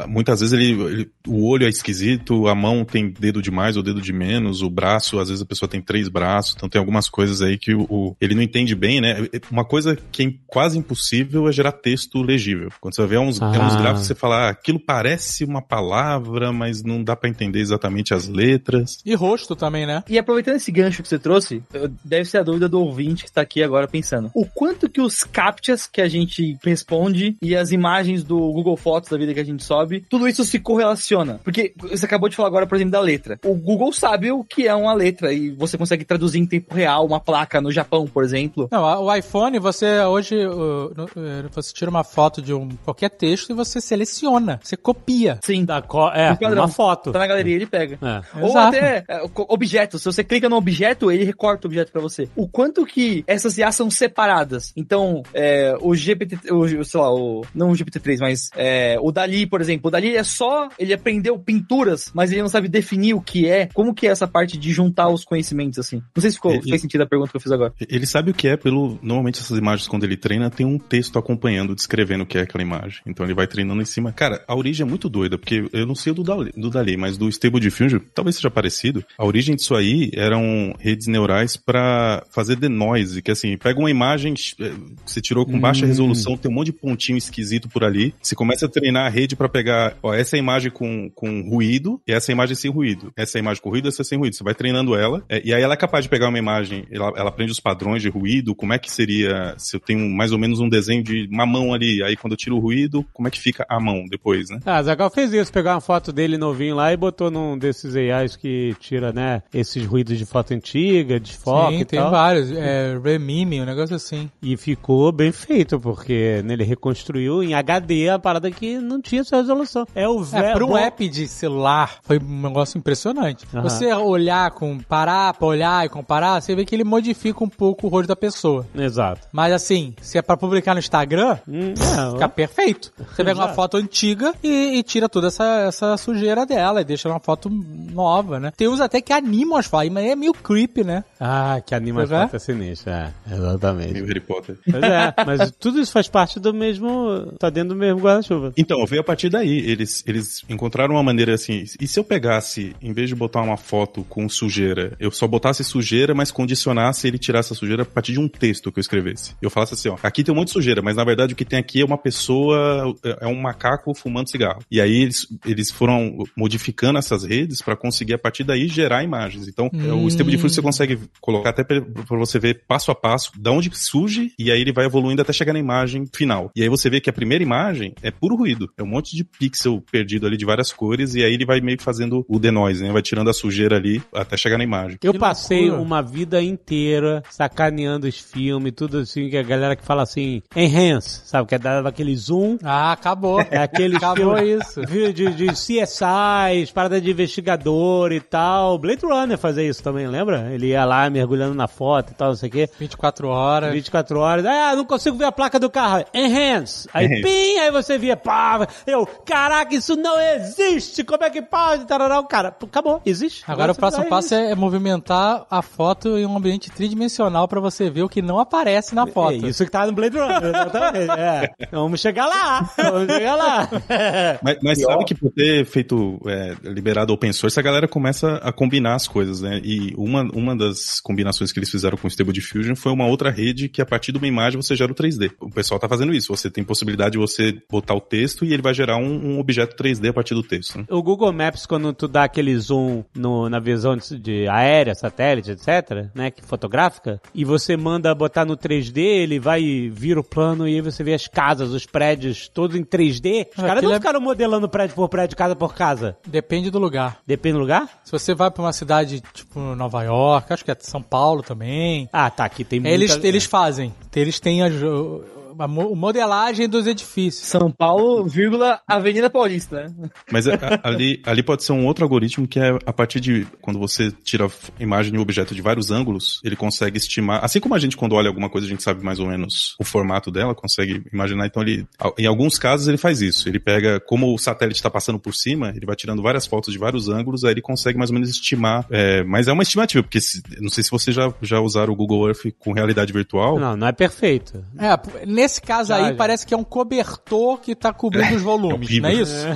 muitas 0.07 0.41
vezes 0.41 0.53
ele, 0.53 0.73
ele- 0.83 1.11
o 1.27 1.47
olho 1.49 1.67
é 1.67 1.69
esquisito, 1.69 2.47
a 2.49 2.55
mão 2.55 2.85
tem 2.85 3.11
dedo 3.11 3.41
de 3.43 3.51
mais 3.51 3.77
ou 3.77 3.83
dedo 3.83 4.01
de 4.01 4.13
menos, 4.13 4.63
o 4.63 4.71
braço, 4.71 5.19
às 5.19 5.29
vezes 5.29 5.43
a 5.43 5.47
pessoa 5.47 5.69
tem 5.69 5.81
três 5.81 6.09
braços, 6.09 6.55
então 6.57 6.69
tem 6.69 6.79
algumas 6.79 7.09
coisas 7.09 7.41
aí 7.43 7.59
que 7.59 7.75
o, 7.75 7.83
o- 7.89 8.17
ele 8.21 8.35
não 8.35 8.43
entende 8.43 8.75
bem, 8.75 9.01
né? 9.01 9.29
Uma 9.51 9.65
coisa 9.65 9.94
que 10.13 10.23
é 10.27 10.33
quase 10.47 10.79
impossível 10.79 11.49
é 11.49 11.53
gerar 11.53 11.73
texto 11.73 12.23
legível. 12.23 12.71
Quando 12.81 12.95
você 12.95 13.07
vê 13.07 13.19
uns, 13.19 13.41
Ah. 13.41 13.49
uns 13.49 13.77
gráficos, 13.77 14.07
você 14.07 14.15
fala, 14.15 14.47
ah, 14.47 14.49
aquilo 14.51 14.79
parece 14.79 15.45
uma 15.45 15.61
palavra, 15.63 16.53
mas 16.53 16.83
não 16.83 17.03
dá 17.03 17.17
pra 17.17 17.29
entender 17.29 17.61
exatamente 17.61 18.15
as 18.15 18.29
letras. 18.29 18.99
E 19.05 19.15
rosto 19.15 19.55
também, 19.57 19.87
né? 19.87 20.03
E 20.09 20.19
aproveitando 20.19 20.57
esse 20.57 20.71
gancho 20.73 21.03
que 21.03 21.09
você 21.09 21.19
trouxe, 21.19 21.63
deve 22.05 22.25
ser 22.29 22.39
a 22.39 22.43
dúvida 22.43 22.69
do 22.69 22.81
ouvinte 22.81 23.25
que 23.25 23.29
está 23.31 23.41
aqui 23.41 23.63
agora 23.63 23.87
pensando. 23.89 24.31
O 24.35 24.47
quanto 24.47 24.89
que 24.89 25.01
os 25.01 25.23
captchas 25.25 25.87
que 25.87 26.01
a 26.01 26.09
gente 26.09 26.57
responde 26.65 27.37
e 27.43 27.57
as 27.57 27.71
imagens 27.73 28.23
do 28.23 28.39
Google 28.53 28.77
Fotos 28.77 29.11
da 29.11 29.17
vida 29.19 29.35
que 29.35 29.41
a 29.41 29.45
gente 29.45 29.63
sobe, 29.65 30.05
tudo 30.09 30.29
isso 30.29 30.45
se 30.45 30.59
correlaciona? 30.59 31.41
Porque 31.43 31.73
você 31.79 32.05
acabou 32.07 32.29
de 32.29 32.37
falar 32.37 32.49
agora, 32.49 32.67
por 32.67 32.77
exemplo, 32.77 32.93
da 32.93 33.01
letra. 33.01 33.39
O 33.45 33.55
Google 33.55 33.93
sabe 33.93 34.31
o 34.31 34.45
que 34.45 34.67
é 34.67 34.75
uma 34.75 34.93
letra 34.95 35.33
e 35.33 35.51
você 35.51 35.77
consegue 35.77 36.05
traduzir 36.05 36.39
em 36.39 36.47
tempo 36.47 36.75
real 36.75 37.05
uma 37.07 37.21
placa 37.21 37.61
no 37.61 37.73
Japão, 37.73 38.07
por 38.07 38.25
exemplo. 38.25 38.69
Não, 38.71 38.83
o 39.05 39.15
iPhone, 39.15 39.59
você 39.59 39.84
hoje, 40.07 40.35
uh, 40.47 40.93
no- 40.97 41.05
uh, 41.05 41.49
você 41.53 41.73
tira 41.73 41.91
uma 41.91 42.05
foto 42.05 42.41
de 42.43 42.53
um 42.53 42.69
qualquer 42.85 43.11
texto 43.11 43.51
e 43.51 43.55
você 43.55 43.81
seleciona, 43.81 44.61
você 44.63 44.77
copia. 44.77 45.39
Sim, 45.43 45.65
Da 45.65 45.81
co 45.83 46.09
é, 46.11 46.33
Um 46.33 46.53
uma 46.55 46.69
foto. 46.69 47.13
tá 47.13 47.19
na 47.19 47.27
galeria 47.27 47.55
ele 47.57 47.67
pega. 47.67 47.99
É. 48.03 48.41
Ou 48.41 48.51
Exato. 48.51 48.77
até 48.77 49.05
é, 49.09 49.23
objetos. 49.49 50.03
Se 50.03 50.07
você 50.07 50.23
clica 50.25 50.49
no 50.49 50.57
objeto, 50.57 51.11
ele 51.11 51.25
recorta 51.25 51.67
o 51.67 51.69
objeto 51.69 51.91
pra 51.93 52.01
você. 52.01 52.29
O 52.37 52.47
quanto 52.49 52.85
que 52.87 53.25
essas 53.27 53.57
IAs 53.59 53.75
são 53.77 53.91
separadas. 53.91 54.73
Então, 54.77 55.23
é, 55.33 55.77
o 55.81 55.95
GPT, 55.95 56.53
o, 56.53 56.85
sei 56.85 57.01
lá, 57.01 57.13
o, 57.13 57.43
não 57.55 57.71
o 57.71 57.75
GPT-3, 57.75 58.19
mas 58.21 58.51
é, 58.57 58.97
o 59.01 59.11
Dali, 59.11 59.47
por 59.47 59.61
exemplo. 59.61 59.89
O 59.89 59.91
Dali 59.91 60.17
é 60.17 60.23
só, 60.23 60.69
ele 60.79 60.93
aprendeu 60.93 61.39
pinturas, 61.39 62.11
mas 62.15 62.31
ele 62.33 62.43
não 62.43 62.49
sabe 62.49 62.69
definir 62.69 63.15
o 63.15 63.21
que 63.21 63.49
é. 63.49 63.69
Como 63.73 63.95
que 63.95 64.07
é 64.07 64.11
essa 64.11 64.27
parte 64.29 64.57
de 64.59 64.73
juntar 64.73 65.09
os 65.09 65.25
conhecimentos, 65.25 65.79
assim? 65.79 66.03
Não 66.15 66.21
sei 66.21 66.31
se 66.31 66.37
ficou, 66.37 66.53
Ele- 66.53 66.63
fez 66.69 66.81
sentido 66.81 67.03
a 67.03 67.07
pergunta 67.07 67.31
que 67.31 67.37
eu 67.37 67.41
fiz 67.41 67.53
agora. 67.53 67.73
Ele 67.89 68.07
sabe 68.07 68.31
o 68.31 68.35
que 68.35 68.49
é 68.49 68.57
pelo. 68.57 68.99
Normalmente 69.03 69.41
essas 69.41 69.57
imagens, 69.59 69.74
quando 69.87 70.05
ele 70.05 70.17
treina, 70.17 70.51
tem 70.51 70.65
um 70.65 70.79
texto 70.79 71.19
acompanhando, 71.19 71.75
descrevendo 71.75 72.25
o 72.25 72.27
que 72.27 72.39
é 72.39 72.43
aquela 72.43 72.63
imagem. 72.63 73.01
Então 73.07 73.27
ele 73.27 73.35
vai 73.35 73.47
treinando 73.47 73.83
em 73.83 73.85
cima. 73.85 74.13
Cara, 74.13 74.43
a 74.47 74.55
origem 74.55 74.87
é 74.87 74.89
muito 74.89 75.09
doida, 75.09 75.37
porque 75.37 75.69
eu 75.73 75.87
não 75.87 75.95
sei 75.95 76.13
do 76.13 76.23
Dali, 76.23 76.51
do 76.57 76.71
Dali 76.71 76.95
mas 76.97 77.17
do 77.17 77.29
Stable 77.29 77.61
Diffusion, 77.61 78.01
talvez 78.15 78.37
seja 78.37 78.51
parecido. 78.51 79.05
A 79.19 79.25
origem 79.25 79.57
disso 79.57 79.75
aí 79.75 80.11
eram 80.15 80.75
redes 80.79 81.07
neurais 81.07 81.57
pra 81.57 82.25
fazer 82.31 82.57
denoise, 82.57 83.23
que 83.23 83.31
assim, 83.31 83.57
pega 83.57 83.79
uma 83.79 83.91
imagem 83.91 84.35
eh, 84.61 84.73
que 85.05 85.13
você 85.13 85.21
tirou 85.21 85.45
com 85.45 85.59
baixa 85.59 85.87
resolução, 85.87 86.37
tem 86.37 86.51
um 86.51 86.55
monte 86.55 86.67
de 86.67 86.73
pontinho 86.73 87.19
esquisito 87.19 87.69
por 87.69 87.85
ali. 87.85 88.15
Você 88.21 88.35
começa 88.35 88.67
a 88.67 88.69
treinar 88.69 89.07
a 89.07 89.09
rede 89.09 89.37
pra 89.37 89.49
pegar, 89.49 89.97
ó, 90.03 90.15
essa 90.15 90.37
é 90.37 90.39
imagem 90.39 90.71
com, 90.71 91.11
com 91.11 91.43
ruído 91.43 92.01
e 92.07 92.13
essa 92.13 92.31
é 92.31 92.33
imagem 92.33 92.55
sem 92.55 92.71
ruído. 92.71 93.13
Essa 93.17 93.39
é 93.39 93.41
imagem 93.41 93.63
com 93.63 93.71
ruído, 93.71 93.89
essa 93.89 94.03
é 94.03 94.05
sem 94.05 94.19
ruído. 94.19 94.37
Você 94.37 94.45
vai 94.45 94.55
treinando 94.55 94.95
ela, 94.95 95.25
eh, 95.29 95.43
e 95.45 95.55
aí 95.55 95.63
ela 95.63 95.75
é 95.75 95.77
capaz 95.77 96.05
de 96.05 96.09
pegar 96.09 96.29
uma 96.29 96.39
imagem, 96.39 96.87
ela, 96.91 97.13
ela 97.17 97.29
aprende 97.29 97.53
os 97.53 97.61
padrões 97.61 98.03
de 98.03 98.09
ruído, 98.09 98.55
como 98.55 98.73
é 98.73 98.79
que 98.79 98.91
seria 98.91 99.55
se 99.65 99.77
eu 99.77 99.81
tenho 99.81 100.09
mais 100.11 100.33
ou 100.33 100.39
menos 100.39 100.61
um 100.61 100.69
desenho 100.69 101.03
de 101.03 101.29
uma 101.31 101.47
mão 101.47 101.73
ali, 101.75 102.03
aí 102.03 102.17
quando 102.17 102.33
eu 102.33 102.37
tiro 102.37 102.57
o 102.57 102.61
ruído, 102.61 103.05
como 103.13 103.29
é 103.29 103.31
que 103.31 103.41
fica 103.41 103.65
a 103.69 103.81
mão 103.81 104.05
depois, 104.09 104.51
né? 104.51 104.61
Ah, 104.65 104.83
Zagal 104.83 105.11
fez 105.11 105.33
isso, 105.33 105.53
pegou 105.53 105.73
uma 105.73 105.81
foto 105.81 106.13
dele 106.13 106.37
novinho 106.39 106.75
lá 106.77 106.93
e 106.93 106.97
botou 106.97 107.31
num 107.31 107.57
desses 107.59 107.97
AIs 107.97 108.37
que 108.37 108.75
tira, 108.81 109.13
né, 109.13 109.43
esses 109.53 109.85
ruídos 109.87 110.19
de 110.19 110.25
foto 110.27 110.53
antiga, 110.55 111.19
de 111.19 111.33
foco 111.37 111.73
Sim, 111.73 111.81
e 111.81 111.85
tem 111.85 111.99
tal. 112.01 112.11
vários. 112.11 112.51
É, 112.53 112.99
Remime, 113.03 113.61
um 113.61 113.65
negócio 113.65 113.97
assim. 113.97 114.31
E 114.43 114.57
ficou 114.57 115.11
bem 115.13 115.33
feito, 115.33 115.79
porque 115.81 116.43
né, 116.45 116.55
ele 116.55 116.65
reconstruiu 116.65 117.43
em 117.43 117.55
HD 117.55 118.09
a 118.11 118.19
parada 118.19 118.51
que 118.51 118.79
não 118.79 119.01
tinha 119.01 119.21
essa 119.23 119.37
resolução. 119.37 119.87
É 119.95 120.09
o 120.09 120.21
É, 120.23 120.25
velho. 120.25 120.53
para 120.55 120.65
um 120.67 120.77
app 120.77 121.09
de 121.09 121.27
celular, 121.27 121.99
foi 122.03 122.19
um 122.19 122.43
negócio 122.43 122.79
impressionante. 122.79 123.47
Aham. 123.53 123.63
Você 123.63 123.93
olhar, 123.95 124.51
com, 124.53 124.79
parar 124.79 125.33
pra 125.35 125.47
olhar 125.47 125.85
e 125.87 125.89
comparar, 125.89 126.41
você 126.41 126.55
vê 126.55 126.65
que 126.65 126.75
ele 126.75 126.85
modifica 126.85 127.43
um 127.43 127.49
pouco 127.49 127.87
o 127.87 127.91
rosto 127.91 128.09
da 128.09 128.17
pessoa. 128.17 128.67
Exato. 128.75 129.27
Mas 129.33 129.53
assim, 129.55 129.95
se 130.01 130.19
é 130.19 130.23
pra 130.23 130.37
publicar 130.37 130.75
no 130.75 130.81
Instagram, 130.81 131.39
Hum, 131.49 131.75
fica 132.13 132.29
perfeito. 132.29 132.93
Você 133.15 133.25
pega 133.25 133.39
uma 133.39 133.49
foto 133.55 133.77
antiga 133.77 134.35
e, 134.43 134.79
e 134.79 134.83
tira 134.83 135.09
toda 135.09 135.29
essa, 135.29 135.45
essa 135.69 135.97
sujeira 135.97 136.45
dela 136.47 136.81
e 136.81 136.85
deixa 136.85 137.09
uma 137.09 137.21
foto 137.21 137.49
nova, 137.51 138.39
né? 138.41 138.53
Tem 138.57 138.69
uns 138.69 138.81
até 138.81 139.01
que 139.01 139.13
animam 139.13 139.59
as 139.59 139.67
fotos, 139.67 139.89
mas 139.91 140.05
é 140.07 140.17
meio 140.17 140.33
creepy, 140.33 140.85
né? 140.85 141.05
Ah, 141.21 141.61
que 141.65 141.75
anima 141.75 142.01
Pois 142.01 142.13
é. 142.13 142.23
foto 142.23 142.37
é 142.37 142.39
sinistro. 142.39 142.91
É, 142.91 143.13
exatamente. 143.31 143.93
Meio 143.93 144.07
Harry 144.07 144.21
Potter. 144.21 144.57
Pois 144.71 144.83
é, 144.83 145.15
mas 145.27 145.51
tudo 145.59 145.81
isso 145.81 145.93
faz 145.93 146.09
parte 146.09 146.39
do 146.41 146.53
mesmo. 146.53 147.33
tá 147.39 147.51
dentro 147.51 147.71
do 147.71 147.77
mesmo 147.77 148.01
guarda-chuva. 148.01 148.53
Então, 148.57 148.85
veio 148.87 149.01
a 149.01 149.05
partir 149.05 149.29
daí. 149.29 149.59
Eles, 149.59 150.03
eles 150.07 150.43
encontraram 150.49 150.95
uma 150.95 151.03
maneira 151.03 151.35
assim. 151.35 151.65
E 151.81 151.87
se 151.87 151.99
eu 151.99 152.05
pegasse, 152.05 152.75
em 152.83 152.93
vez 152.93 153.09
de 153.09 153.15
botar 153.15 153.43
uma 153.43 153.57
foto 153.57 154.05
com 154.09 154.29
sujeira, 154.29 154.97
eu 154.99 155.11
só 155.11 155.27
botasse 155.27 155.63
sujeira, 155.65 156.15
mas 156.15 156.31
condicionasse 156.31 157.07
ele 157.07 157.19
tirar 157.19 157.41
essa 157.41 157.55
sujeira 157.55 157.83
a 157.83 157.87
partir 157.87 158.13
de 158.13 158.21
um 158.21 158.29
texto 158.29 158.71
que 158.73 158.79
eu 158.79 158.81
escrevesse? 158.83 159.35
Eu 159.45 159.51
falasse 159.51 159.75
assim, 159.75 159.89
ó, 159.89 159.97
aqui 160.03 160.23
tem 160.25 160.33
um 160.35 160.37
monte 160.37 160.49
de 160.49 160.53
sujeira, 160.55 160.83
mas 160.83 160.97
na 160.97 161.05
verdade 161.05 161.35
o 161.35 161.37
que 161.37 161.45
tem 161.45 161.59
aqui 161.59 161.81
é 161.81 161.85
uma 161.85 161.99
pessoa, 161.99 162.95
é 163.21 163.27
um 163.27 163.41
macaco 163.41 163.95
fumando 163.95 164.31
cigarro. 164.31 164.61
E 164.71 164.81
aí 164.81 165.03
eles, 165.03 165.27
eles 165.47 165.71
foram 165.71 166.25
modificando 166.37 166.99
essas 166.99 167.25
redes 167.25 167.61
para 167.61 167.77
conseguir 167.77 168.15
a 168.15 168.19
partir 168.19 168.45
daí 168.45 168.69
gerar 168.69 169.03
imagens. 169.03 169.49
Então, 169.49 169.71
é, 169.73 169.93
o 169.93 170.09
Stable 170.09 170.33
Diffusion 170.33 170.55
você 170.55 170.63
consegue 170.63 170.99
colocar 171.21 171.51
até 171.51 171.65
para 171.65 171.83
você 172.19 172.39
ver 172.39 172.63
passo 172.67 172.91
a 172.91 172.95
passo 172.95 173.33
da 173.39 173.51
onde 173.51 173.71
surge 173.75 174.33
e 174.39 174.51
aí 174.51 174.61
ele 174.61 174.73
vai 174.73 174.87
evoluindo 174.87 175.23
até 175.23 175.33
chegar 175.33 175.53
na 175.53 175.59
imagem 175.59 176.07
final. 176.13 176.51
E 176.55 176.63
aí 176.63 176.69
você 176.69 176.89
vê 176.89 177.01
que 177.01 177.11
a 177.11 177.13
primeira 177.13 177.43
imagem 177.43 177.95
é 178.03 178.11
puro 178.11 178.37
ruído. 178.37 178.69
É 178.79 178.83
um 178.83 178.87
monte 178.87 179.17
de 179.17 179.25
pixel 179.25 179.83
perdido 179.91 180.27
ali 180.27 180.37
de 180.37 180.45
várias 180.45 180.73
cores 180.73 181.15
e 181.15 181.25
aí 181.25 181.35
ele 181.35 181.45
vai 181.45 181.61
meio 181.61 181.77
que 181.77 181.85
fazendo 181.85 182.25
o 182.29 182.39
denoise, 182.39 182.83
né? 182.83 182.93
Vai 182.93 183.03
tirando 183.03 183.31
a 183.31 183.33
sujeira 183.33 183.77
ali 183.77 184.03
até 184.13 184.37
chegar 184.37 184.59
na 184.59 184.65
imagem. 184.65 184.99
Eu 185.03 185.13
Que 185.13 185.19
passei 185.19 185.63
loucura. 185.63 185.83
uma 185.83 186.03
vida 186.03 186.43
inteira 186.43 187.23
sacaneando 187.31 188.07
os 188.07 188.19
filmes, 188.19 188.73
tudo 188.77 188.99
assim. 188.99 189.29
A 189.37 189.43
galera 189.43 189.77
que 189.77 189.85
fala 189.85 190.03
assim, 190.03 190.43
enhance, 190.55 191.23
sabe? 191.25 191.49
Que 191.49 191.55
é 191.55 191.59
dado 191.59 191.87
aquele 191.87 192.17
zoom. 192.17 192.59
Ah, 192.63 192.93
acabou. 192.93 193.41
É 193.51 193.59
aquele 193.59 193.97
Acabou 193.97 194.39
isso. 194.39 194.81
de, 194.87 195.13
de, 195.13 195.47
CSI, 195.53 196.73
parada 196.73 197.01
de 197.01 197.11
investigador 197.11 198.13
e 198.13 198.21
tal. 198.21 198.79
Blade 198.79 199.05
Runner 199.05 199.39
fazia 199.39 199.63
isso 199.63 199.83
também, 199.83 200.07
lembra? 200.07 200.51
Ele 200.53 200.69
ia 200.69 200.85
lá 200.85 201.09
mergulhando 201.09 201.55
na 201.55 201.69
foto 201.69 202.11
e 202.11 202.15
tal, 202.15 202.29
não 202.29 202.37
sei 202.37 202.49
o 202.49 202.53
quê. 202.53 202.69
24 202.79 203.29
horas. 203.29 203.73
24 203.73 204.19
horas. 204.19 204.47
Ah, 204.47 204.75
não 204.77 204.85
consigo 204.85 205.17
ver 205.17 205.25
a 205.25 205.33
placa 205.33 205.59
do 205.59 205.71
carro. 205.71 206.05
Enhance. 206.13 206.89
Aí, 206.93 207.07
Enhance. 207.07 207.23
pim, 207.23 207.59
aí 207.59 207.71
você 207.71 207.99
via, 207.99 208.17
pá. 208.17 208.67
Eu, 208.87 209.07
caraca, 209.25 209.75
isso 209.75 209.97
não 209.97 210.21
existe. 210.21 211.05
Como 211.05 211.23
é 211.25 211.31
que 211.31 211.43
pode? 211.43 211.85
Tarará, 211.87 212.19
o 212.19 212.25
cara, 212.25 212.49
acabou, 212.49 213.01
existe. 213.05 213.45
Agora 213.47 213.73
o 213.73 213.75
você 213.75 213.81
próximo 213.81 214.05
passo 214.07 214.35
é 214.35 214.55
movimentar 214.55 215.47
a 215.51 215.63
foto 215.63 216.17
em 216.19 216.27
um 216.27 216.37
ambiente 216.37 216.71
tridimensional 216.71 217.49
pra 217.49 217.61
você 217.61 217.89
ver 217.91 218.03
o 218.03 218.09
que 218.09 218.23
não 218.23 218.39
aparece 218.39 218.95
na 218.95 219.07
foto. 219.07 219.24
É 219.33 219.37
isso 219.37 219.65
que 219.65 219.71
tá 219.71 219.87
no 219.87 219.93
Blade 219.93 220.17
Runner, 220.19 220.45
exatamente. 220.45 221.11
é. 221.11 221.51
Vamos 221.71 222.01
chegar 222.01 222.27
lá. 222.27 222.71
Vamos 222.77 223.13
chegar 223.13 223.37
lá. 223.37 223.69
Mas, 224.43 224.59
mas 224.63 224.79
E, 224.79 224.85
ó, 224.87 224.93
sabe 224.93 225.05
que 225.05 225.15
por 225.15 225.31
ter 225.31 225.65
feito, 225.65 226.21
é, 226.27 226.55
liberado 226.65 227.13
open 227.13 227.33
source, 227.33 227.59
a 227.59 227.63
galera 227.63 227.87
começa 227.89 228.37
a 228.37 228.53
combinar 228.53 228.95
as 228.95 229.07
coisas, 229.09 229.41
né? 229.41 229.61
E 229.63 229.93
uma, 229.97 230.23
uma 230.33 230.57
das 230.57 231.01
combinações 231.01 231.53
que 231.53 231.59
eles 231.59 231.71
fizeram 231.71 231.97
com 231.97 232.07
o 232.07 232.11
Stable 232.11 232.33
Diffusion 232.33 232.75
foi 232.77 232.93
uma 232.93 233.07
outra 233.07 233.31
rede 233.31 233.69
que 233.69 233.81
a 233.83 233.87
partir 233.87 234.13
de 234.13 234.19
uma 234.19 234.27
imagem 234.27 234.61
você 234.61 234.75
gera 234.77 234.91
o 234.93 234.95
3D. 234.95 235.33
O 235.41 235.51
pessoal 235.51 235.79
tá 235.81 235.89
fazendo 235.89 236.13
isso. 236.15 236.35
Você 236.35 236.51
tem 236.51 236.65
possibilidade 236.65 237.13
de 237.13 237.19
você 237.19 237.57
botar 237.71 237.95
o 237.95 238.01
texto 238.01 238.45
e 238.45 238.53
ele 238.53 238.63
vai 238.63 238.75
gerar 238.75 238.97
um, 238.97 239.35
um 239.35 239.39
objeto 239.39 239.77
3D 239.83 240.09
a 240.09 240.13
partir 240.13 240.35
do 240.35 240.43
texto. 240.43 240.79
Né? 240.79 240.85
O 240.91 241.03
Google 241.03 241.33
Maps, 241.33 241.67
quando 241.67 241.93
tu 241.93 242.09
dá 242.09 242.25
aquele 242.25 242.57
zoom 242.59 243.05
no- 243.15 243.49
na 243.49 243.59
visão 243.61 243.97
de, 243.97 244.19
de 244.19 244.49
aérea, 244.49 244.95
satélite, 244.95 245.51
etc., 245.53 246.07
né, 246.15 246.31
que 246.31 246.43
fotográfica, 246.45 247.21
e 247.35 247.45
você 247.45 247.77
manda 247.77 248.15
botar 248.15 248.45
no 248.45 248.57
3D, 248.57 249.04
ele 249.05 249.39
vai 249.39 249.91
vir 249.93 250.19
o 250.19 250.25
plano 250.25 250.67
e 250.69 250.75
aí 250.75 250.81
você 250.81 251.03
vê 251.05 251.15
as 251.15 251.27
casas, 251.27 251.71
os 251.71 251.87
prédios, 251.87 252.49
todos 252.49 252.77
em 252.77 252.85
3D. 252.85 253.49
Os 253.57 253.63
caras 253.63 253.83
não 253.83 253.93
é- 253.93 253.97
ficaram 253.97 254.21
modelando 254.21 254.69
prédio 254.69 254.95
por 254.97 255.09
prédio, 255.09 255.37
casa 255.37 255.55
por 255.57 255.75
casa. 255.75 256.17
Depende 256.27 256.71
do 256.71 256.79
lugar. 256.79 257.19
Depende 257.27 257.55
do 257.55 257.61
lugar? 257.61 257.89
Se 258.05 258.13
você 258.13 258.35
vai 258.35 258.51
pra 258.51 258.63
uma 258.63 258.73
cidade 258.73 259.23
tipo 259.33 259.59
Nova 259.61 260.03
York, 260.03 260.53
acho 260.53 260.65
que 260.65 260.71
é 260.71 260.77
São 260.81 261.03
Paulo 261.03 261.43
também, 261.43 262.09
Ah, 262.13 262.31
tá, 262.31 262.45
aqui 262.45 262.65
tem 262.65 262.81
muita... 262.81 262.95
eles, 262.95 263.19
eles 263.23 263.45
fazem. 263.45 263.93
Eles 264.15 264.39
têm 264.41 264.63
a, 264.63 264.69
jo- 264.69 265.23
a 265.59 265.69
mo- 265.69 265.95
modelagem 265.95 266.69
dos 266.69 266.87
edifícios. 266.87 267.47
São 267.47 267.71
Paulo, 267.71 268.25
vírgula, 268.27 268.81
Avenida 268.87 269.29
Paulista, 269.31 269.89
né? 269.89 270.11
Mas 270.31 270.47
é- 270.47 270.55
a- 270.55 270.81
ali, 270.89 271.21
ali 271.25 271.43
pode 271.43 271.65
ser 271.65 271.73
um 271.73 271.87
outro 271.87 272.05
algoritmo 272.05 272.47
que 272.47 272.59
é 272.59 272.77
a 272.87 272.93
partir 272.93 273.21
de 273.21 273.47
quando 273.61 273.79
você 273.79 274.11
tira 274.23 274.45
f- 274.47 274.73
imagem 274.79 275.15
e 275.15 275.19
objeto 275.19 275.55
de 275.55 275.63
vários 275.63 275.91
ângulos, 275.91 276.41
ele 276.45 276.57
consegue 276.57 276.97
estimar. 276.99 277.45
Assim 277.45 277.61
como 277.61 277.75
a 277.75 277.79
gente, 277.79 277.97
quando 277.97 278.15
olha 278.15 278.29
alguma 278.29 278.49
coisa, 278.51 278.67
a 278.67 278.71
gente 278.71 278.83
sabe 278.83 279.03
mais 279.05 279.19
ou 279.19 279.27
menos 279.27 279.75
o 279.79 279.85
formato 279.85 280.31
dela, 280.31 280.55
consegue 280.55 281.03
imaginar. 281.13 281.47
Então, 281.47 281.63
ele, 281.63 281.87
em 282.19 282.27
alguns 282.27 282.59
casos, 282.59 282.89
ele 282.89 282.97
faz 282.99 283.21
isso. 283.21 283.49
Ele 283.49 283.59
pega, 283.61 284.01
como 284.01 284.35
o 284.35 284.39
satélite 284.39 284.79
está 284.79 284.91
passando 284.91 285.19
por 285.19 285.35
cima, 285.35 285.71
ele 285.77 285.87
vai 285.87 285.97
tirando 285.97 286.23
várias 286.23 286.47
fotos 286.47 286.73
de 286.73 286.79
vários 286.79 287.09
ângulos, 287.09 287.45
aí 287.45 287.53
ele 287.53 287.63
consegue 287.63 287.99
mais 287.99 288.11
ou 288.11 288.15
menos 288.15 288.29
estimar. 288.31 288.87
é, 288.91 289.23
mas 289.25 289.49
é 289.49 289.53
uma 289.53 289.63
estimativa, 289.63 290.03
porque 290.03 290.21
se- 290.21 290.43
não 290.61 290.69
sei 290.69 290.83
se 290.85 290.91
vocês 290.91 291.15
já, 291.15 291.33
já 291.43 291.61
usaram 291.61 291.93
o 291.93 291.97
Google 291.97 292.27
Earth 292.29 292.53
com 292.59 292.73
realidade 292.73 293.13
virtual. 293.13 293.59
Não, 293.59 293.77
não 293.77 293.87
é 293.87 293.93
perfeito. 293.93 294.65
É, 294.79 294.97
p- 294.97 295.27
nesse 295.45 295.61
caso 295.61 295.89
Já, 295.89 295.97
aí 295.97 296.05
já. 296.09 296.15
parece 296.15 296.47
que 296.47 296.55
é 296.55 296.57
um 296.57 296.65
cobertor 296.65 297.59
que 297.61 297.75
tá 297.75 297.93
cobrindo 297.93 298.35
os 298.35 298.43
volumes, 298.43 298.89
horrível. 298.89 299.03
não 299.03 299.09
é 299.11 299.15
isso? 299.15 299.47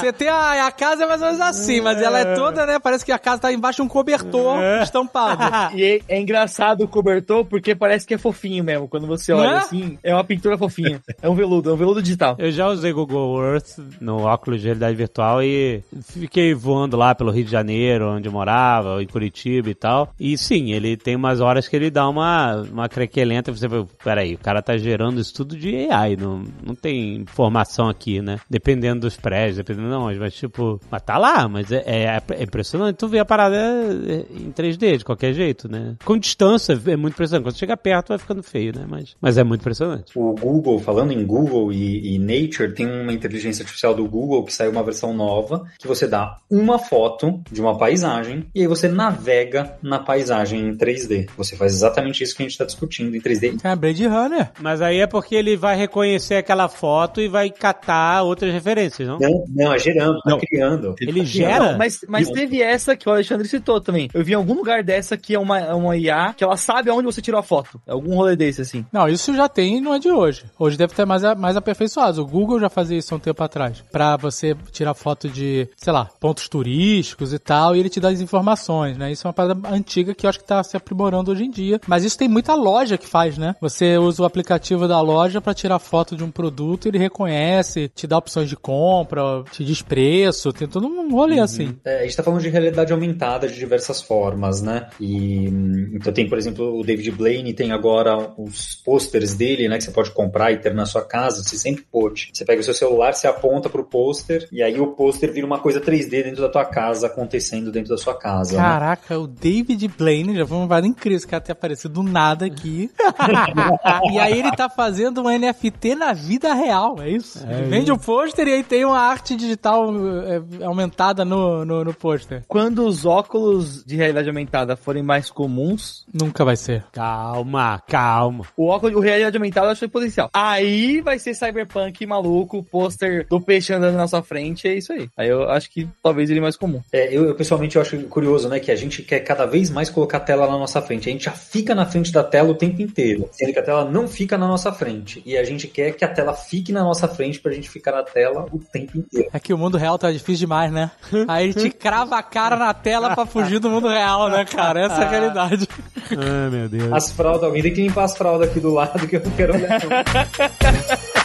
Você 0.00 0.12
tem 0.12 0.28
a, 0.28 0.66
a 0.66 0.72
casa 0.72 1.04
é 1.04 1.06
mais 1.06 1.20
ou 1.20 1.28
menos 1.28 1.40
assim, 1.40 1.80
mas 1.80 2.00
ela 2.02 2.18
é 2.18 2.34
toda, 2.34 2.66
né? 2.66 2.78
Parece 2.78 3.04
que 3.04 3.12
a 3.12 3.18
casa 3.18 3.42
tá 3.42 3.52
embaixo 3.52 3.76
de 3.76 3.82
um 3.82 3.88
cobertor 3.88 4.58
estampado. 4.82 5.40
E 5.74 5.84
é, 5.84 6.00
é 6.16 6.20
engraçado 6.20 6.82
o 6.82 6.88
cobertor 6.88 7.44
porque 7.44 7.74
parece 7.74 8.06
que 8.06 8.14
é 8.14 8.18
fofinho 8.18 8.64
mesmo. 8.64 8.88
Quando 8.88 9.06
você 9.06 9.32
olha 9.32 9.50
Não 9.50 9.54
é? 9.56 9.58
assim, 9.58 9.98
é 10.02 10.12
uma 10.12 10.24
pintura 10.24 10.58
fofinha. 10.58 11.00
É 11.22 11.28
um 11.28 11.34
veludo, 11.34 11.70
é 11.70 11.72
um 11.74 11.76
veludo 11.76 12.02
digital. 12.02 12.34
Eu 12.38 12.50
já 12.50 12.66
usei 12.66 12.92
Google 12.92 13.40
Earth 13.44 13.78
no 14.00 14.22
óculos 14.22 14.60
de 14.60 14.66
realidade 14.66 14.96
virtual 14.96 15.42
e 15.42 15.82
fiquei 16.02 16.54
voando 16.54 16.96
lá 16.96 17.14
pelo 17.14 17.30
Rio 17.30 17.44
de 17.44 17.50
Janeiro, 17.50 18.10
onde 18.10 18.28
eu 18.28 18.32
morava, 18.32 19.02
em 19.02 19.06
Curitiba 19.06 19.70
e 19.70 19.74
tal. 19.74 20.12
E 20.18 20.36
sim, 20.36 20.72
ele 20.72 20.96
tem 20.96 21.14
umas 21.14 21.40
horas 21.40 21.68
que 21.68 21.76
ele 21.76 21.90
dá 21.90 22.08
uma, 22.08 22.56
uma 22.62 22.88
crequelenta 22.88 23.50
e 23.50 23.56
você 23.56 23.68
fala, 23.68 23.86
peraí, 24.02 24.34
o 24.34 24.38
cara 24.38 24.62
tá 24.62 24.76
gerando 24.80 25.20
isso 25.20 25.32
tudo 25.34 25.56
de 25.56 25.88
AI, 25.90 26.16
não, 26.16 26.44
não 26.64 26.74
tem 26.74 27.16
informação 27.16 27.88
aqui, 27.88 28.20
né? 28.20 28.38
Dependendo 28.48 29.00
dos 29.02 29.16
prédios, 29.16 29.56
dependendo 29.56 29.88
de 29.88 29.94
onde, 29.94 30.18
mas 30.18 30.34
tipo, 30.34 30.80
mas 30.90 31.02
tá 31.02 31.16
lá, 31.18 31.48
mas 31.48 31.70
é, 31.70 31.82
é- 31.86 32.22
é 32.30 32.42
impressionante 32.42 32.96
tu 32.96 33.08
ver 33.08 33.20
a 33.20 33.24
parada 33.24 33.56
é, 33.56 34.24
em 34.34 34.50
3D, 34.52 34.98
de 34.98 35.04
qualquer 35.04 35.32
jeito, 35.32 35.70
né? 35.70 35.96
Com 36.04 36.16
distância 36.18 36.72
é 36.86 36.96
muito 36.96 37.14
impressionante, 37.14 37.44
quando 37.44 37.58
chega 37.58 37.76
perto 37.76 38.08
vai 38.08 38.18
ficando 38.18 38.42
feio, 38.42 38.72
né? 38.76 38.84
Mas, 38.88 39.14
mas 39.20 39.38
é 39.38 39.44
muito 39.44 39.60
impressionante. 39.60 40.12
O 40.16 40.34
Google, 40.34 40.78
falando 40.78 41.12
em 41.12 41.24
Google 41.24 41.72
e, 41.72 42.14
e 42.14 42.18
Nature, 42.18 42.72
tem 42.74 42.86
uma 42.86 43.12
inteligência 43.12 43.62
artificial 43.62 43.94
do 43.94 44.04
Google 44.06 44.44
que 44.44 44.52
saiu 44.52 44.70
uma 44.70 44.82
versão 44.82 45.12
nova, 45.14 45.64
que 45.78 45.86
você 45.86 46.06
dá 46.06 46.38
uma 46.50 46.78
foto 46.78 47.40
de 47.50 47.60
uma 47.60 47.76
paisagem 47.76 48.46
e 48.54 48.60
aí 48.62 48.66
você 48.66 48.88
navega 48.88 49.74
na 49.82 49.98
paisagem 49.98 50.60
em 50.68 50.76
3D. 50.76 51.28
Você 51.36 51.56
faz 51.56 51.72
exatamente 51.72 52.22
isso 52.22 52.34
que 52.36 52.42
a 52.42 52.44
gente 52.44 52.52
está 52.52 52.64
discutindo 52.64 53.14
em 53.16 53.20
3D. 53.20 53.58
É 53.64 53.74
Blade 53.76 54.06
Runner. 54.06 54.50
Mas 54.60 54.69
aí 54.80 55.00
é 55.00 55.06
porque 55.06 55.34
ele 55.34 55.56
vai 55.56 55.76
reconhecer 55.76 56.34
aquela 56.36 56.68
foto 56.68 57.20
e 57.20 57.28
vai 57.28 57.50
catar 57.50 58.22
outras 58.22 58.52
referências, 58.52 59.08
não? 59.08 59.18
Não, 59.18 59.44
não, 59.48 59.72
é 59.74 59.78
gerando, 59.78 60.20
tá 60.20 60.30
Não. 60.30 60.38
criando. 60.38 60.94
Ele 61.00 61.24
gera? 61.24 61.72
Não, 61.72 61.78
mas, 61.78 62.00
mas 62.08 62.28
teve 62.30 62.60
essa 62.62 62.94
que 62.96 63.08
o 63.08 63.12
Alexandre 63.12 63.48
citou 63.48 63.80
também. 63.80 64.08
Eu 64.12 64.24
vi 64.24 64.32
em 64.32 64.36
algum 64.36 64.54
lugar 64.54 64.82
dessa 64.82 65.16
que 65.16 65.34
é 65.34 65.38
uma, 65.38 65.58
é 65.58 65.74
uma 65.74 65.96
IA 65.96 66.34
que 66.36 66.44
ela 66.44 66.56
sabe 66.56 66.90
aonde 66.90 67.06
você 67.06 67.22
tirou 67.22 67.40
a 67.40 67.42
foto. 67.42 67.80
É 67.86 67.92
algum 67.92 68.14
rolê 68.14 68.36
desse, 68.36 68.60
assim. 68.60 68.84
Não, 68.92 69.08
isso 69.08 69.34
já 69.34 69.48
tem 69.48 69.78
e 69.78 69.80
não 69.80 69.94
é 69.94 69.98
de 69.98 70.10
hoje. 70.10 70.44
Hoje 70.58 70.76
deve 70.76 70.94
ter 70.94 71.04
mais, 71.04 71.22
mais 71.36 71.56
aperfeiçoado. 71.56 72.22
O 72.22 72.26
Google 72.26 72.60
já 72.60 72.68
fazia 72.68 72.98
isso 72.98 73.14
há 73.14 73.16
um 73.16 73.20
tempo 73.20 73.42
atrás. 73.42 73.82
Pra 73.90 74.16
você 74.16 74.54
tirar 74.70 74.94
foto 74.94 75.28
de, 75.28 75.68
sei 75.76 75.92
lá, 75.92 76.08
pontos 76.20 76.48
turísticos 76.48 77.32
e 77.32 77.38
tal, 77.38 77.74
e 77.74 77.80
ele 77.80 77.88
te 77.88 78.00
dá 78.00 78.08
as 78.08 78.20
informações, 78.20 78.96
né? 78.96 79.10
Isso 79.10 79.26
é 79.26 79.28
uma 79.28 79.34
parada 79.34 79.68
antiga 79.68 80.14
que 80.14 80.26
eu 80.26 80.30
acho 80.30 80.38
que 80.38 80.46
tá 80.46 80.62
se 80.62 80.76
aprimorando 80.76 81.30
hoje 81.30 81.44
em 81.44 81.50
dia. 81.50 81.80
Mas 81.86 82.04
isso 82.04 82.18
tem 82.18 82.28
muita 82.28 82.54
loja 82.54 82.98
que 82.98 83.06
faz, 83.06 83.38
né? 83.38 83.54
Você 83.60 83.96
usa 83.98 84.22
o 84.22 84.26
aplicativo 84.26 84.59
da 84.88 85.00
loja 85.00 85.40
pra 85.40 85.54
tirar 85.54 85.78
foto 85.78 86.16
de 86.16 86.24
um 86.24 86.30
produto, 86.30 86.86
ele 86.86 86.98
reconhece, 86.98 87.88
te 87.94 88.06
dá 88.06 88.18
opções 88.18 88.48
de 88.48 88.56
compra, 88.56 89.42
te 89.50 89.64
diz 89.64 89.82
preço, 89.82 90.52
tem 90.52 90.68
todo 90.68 90.86
um 90.86 91.10
rolê 91.10 91.40
assim. 91.40 91.76
É, 91.84 92.00
a 92.00 92.02
gente 92.02 92.16
tá 92.16 92.22
falando 92.22 92.40
de 92.40 92.48
realidade 92.48 92.92
aumentada 92.92 93.48
de 93.48 93.54
diversas 93.54 94.00
formas, 94.02 94.62
né? 94.62 94.88
E 95.00 95.46
então 95.94 96.12
tem, 96.12 96.28
por 96.28 96.38
exemplo, 96.38 96.78
o 96.78 96.84
David 96.84 97.10
Blaine 97.12 97.52
tem 97.52 97.72
agora 97.72 98.32
os 98.38 98.74
posters 98.74 99.34
dele, 99.34 99.68
né? 99.68 99.78
Que 99.78 99.84
você 99.84 99.90
pode 99.90 100.10
comprar 100.12 100.52
e 100.52 100.58
ter 100.58 100.74
na 100.74 100.86
sua 100.86 101.02
casa. 101.02 101.42
Você 101.42 101.56
sempre 101.56 101.84
pode. 101.90 102.30
Você 102.32 102.44
pega 102.44 102.60
o 102.60 102.64
seu 102.64 102.74
celular, 102.74 103.14
você 103.14 103.26
aponta 103.26 103.68
pro 103.68 103.84
pôster 103.84 104.48
e 104.52 104.62
aí 104.62 104.80
o 104.80 104.88
pôster 104.88 105.32
vira 105.32 105.46
uma 105.46 105.58
coisa 105.58 105.80
3D 105.80 106.10
dentro 106.24 106.42
da 106.42 106.48
tua 106.48 106.64
casa, 106.64 107.06
acontecendo 107.06 107.72
dentro 107.72 107.90
da 107.90 107.98
sua 107.98 108.14
casa. 108.14 108.56
né? 108.56 108.62
Caraca, 108.62 109.18
o 109.18 109.26
David 109.26 109.88
Blaine 109.88 110.36
já 110.36 110.46
foi 110.46 110.56
uma 110.56 110.68
parada 110.68 110.86
incrível, 110.86 111.16
esse 111.16 111.26
cara 111.26 111.42
ter 111.42 111.52
aparecido 111.52 111.94
do 111.94 112.02
nada 112.02 112.46
aqui. 112.46 112.90
e 114.12 114.18
aí 114.18 114.38
ele 114.38 114.49
tá 114.50 114.68
fazendo 114.68 115.22
um 115.22 115.28
NFT 115.28 115.94
na 115.94 116.12
vida 116.12 116.52
real, 116.54 116.96
é 117.00 117.10
isso? 117.10 117.44
Ele 117.48 117.62
vende 117.62 117.92
o 117.92 117.98
pôster 117.98 118.46
e 118.48 118.52
aí 118.52 118.62
tem 118.62 118.84
uma 118.84 118.98
arte 118.98 119.36
digital 119.36 119.90
é, 120.24 120.64
aumentada 120.64 121.24
no, 121.24 121.64
no, 121.64 121.84
no 121.84 121.94
pôster. 121.94 122.42
Quando 122.48 122.86
os 122.86 123.04
óculos 123.04 123.84
de 123.84 123.96
realidade 123.96 124.28
aumentada 124.28 124.76
forem 124.76 125.02
mais 125.02 125.30
comuns, 125.30 126.04
Nunca 126.12 126.44
vai 126.44 126.56
ser. 126.56 126.84
Calma, 126.92 127.82
calma. 127.86 128.44
o 128.56 128.66
óculos 128.66 129.00
de 129.00 129.06
realidade 129.06 129.36
aumentada 129.36 129.66
eu 129.66 129.70
acho 129.70 129.80
que 129.80 129.86
tem 129.86 129.92
potencial. 129.92 130.30
Aí 130.32 131.00
vai 131.00 131.18
ser 131.18 131.34
cyberpunk 131.34 132.04
maluco, 132.06 132.62
pôster 132.62 133.26
do 133.28 133.40
peixe 133.40 133.72
andando 133.72 133.96
na 133.96 134.08
sua 134.08 134.22
frente, 134.22 134.68
é 134.68 134.74
isso 134.74 134.92
aí. 134.92 135.08
Aí 135.16 135.28
eu 135.28 135.48
acho 135.50 135.70
que 135.70 135.88
talvez 136.02 136.30
ele 136.30 136.38
é 136.38 136.42
mais 136.42 136.56
comum. 136.56 136.80
É, 136.92 137.14
eu, 137.14 137.26
eu, 137.26 137.34
pessoalmente 137.34 137.76
eu 137.76 137.82
acho 137.82 137.98
curioso, 138.04 138.48
né? 138.48 138.60
Que 138.60 138.70
a 138.70 138.76
gente 138.76 139.02
quer 139.02 139.20
cada 139.20 139.46
vez 139.46 139.70
mais 139.70 139.90
colocar 139.90 140.18
a 140.18 140.20
tela 140.20 140.46
na 140.46 140.58
nossa 140.58 140.80
frente. 140.82 141.08
A 141.08 141.12
gente 141.12 141.24
já 141.24 141.32
fica 141.32 141.74
na 141.74 141.86
frente 141.86 142.12
da 142.12 142.24
tela 142.24 142.50
o 142.50 142.54
tempo 142.54 142.82
inteiro, 142.82 143.28
sendo 143.32 143.52
que 143.52 143.58
a 143.58 143.62
tela 143.62 143.84
não 143.84 144.08
fica 144.08 144.36
na 144.40 144.48
nossa 144.48 144.72
frente. 144.72 145.22
E 145.24 145.36
a 145.36 145.44
gente 145.44 145.68
quer 145.68 145.92
que 145.92 146.04
a 146.04 146.08
tela 146.08 146.32
fique 146.34 146.72
na 146.72 146.82
nossa 146.82 147.06
frente 147.06 147.38
pra 147.38 147.52
gente 147.52 147.68
ficar 147.68 147.92
na 147.92 148.02
tela 148.02 148.46
o 148.50 148.58
tempo 148.58 148.98
inteiro. 148.98 149.28
É 149.32 149.38
que 149.38 149.52
o 149.52 149.58
mundo 149.58 149.76
real 149.76 149.98
tá 149.98 150.10
difícil 150.10 150.46
demais, 150.46 150.72
né? 150.72 150.90
Aí 151.28 151.44
ele 151.44 151.54
te 151.54 151.70
crava 151.70 152.16
a 152.16 152.22
cara 152.22 152.56
na 152.56 152.74
tela 152.74 153.14
pra 153.14 153.26
fugir 153.26 153.58
do 153.58 153.70
mundo 153.70 153.88
real, 153.88 154.28
né, 154.28 154.44
cara? 154.44 154.80
Essa 154.80 155.02
é 155.02 155.04
a 155.04 155.08
realidade. 155.08 155.68
Ai, 156.10 156.50
meu 156.50 156.68
Deus. 156.68 156.92
As 156.92 157.12
fraldas, 157.12 157.44
alguém 157.44 157.62
tem 157.62 157.72
que 157.72 157.82
limpar 157.82 158.04
as 158.04 158.16
fraldas 158.16 158.48
aqui 158.48 158.58
do 158.58 158.72
lado 158.72 159.06
que 159.06 159.16
eu 159.16 159.22
não 159.24 159.30
quero 159.32 159.54
olhar. 159.54 159.80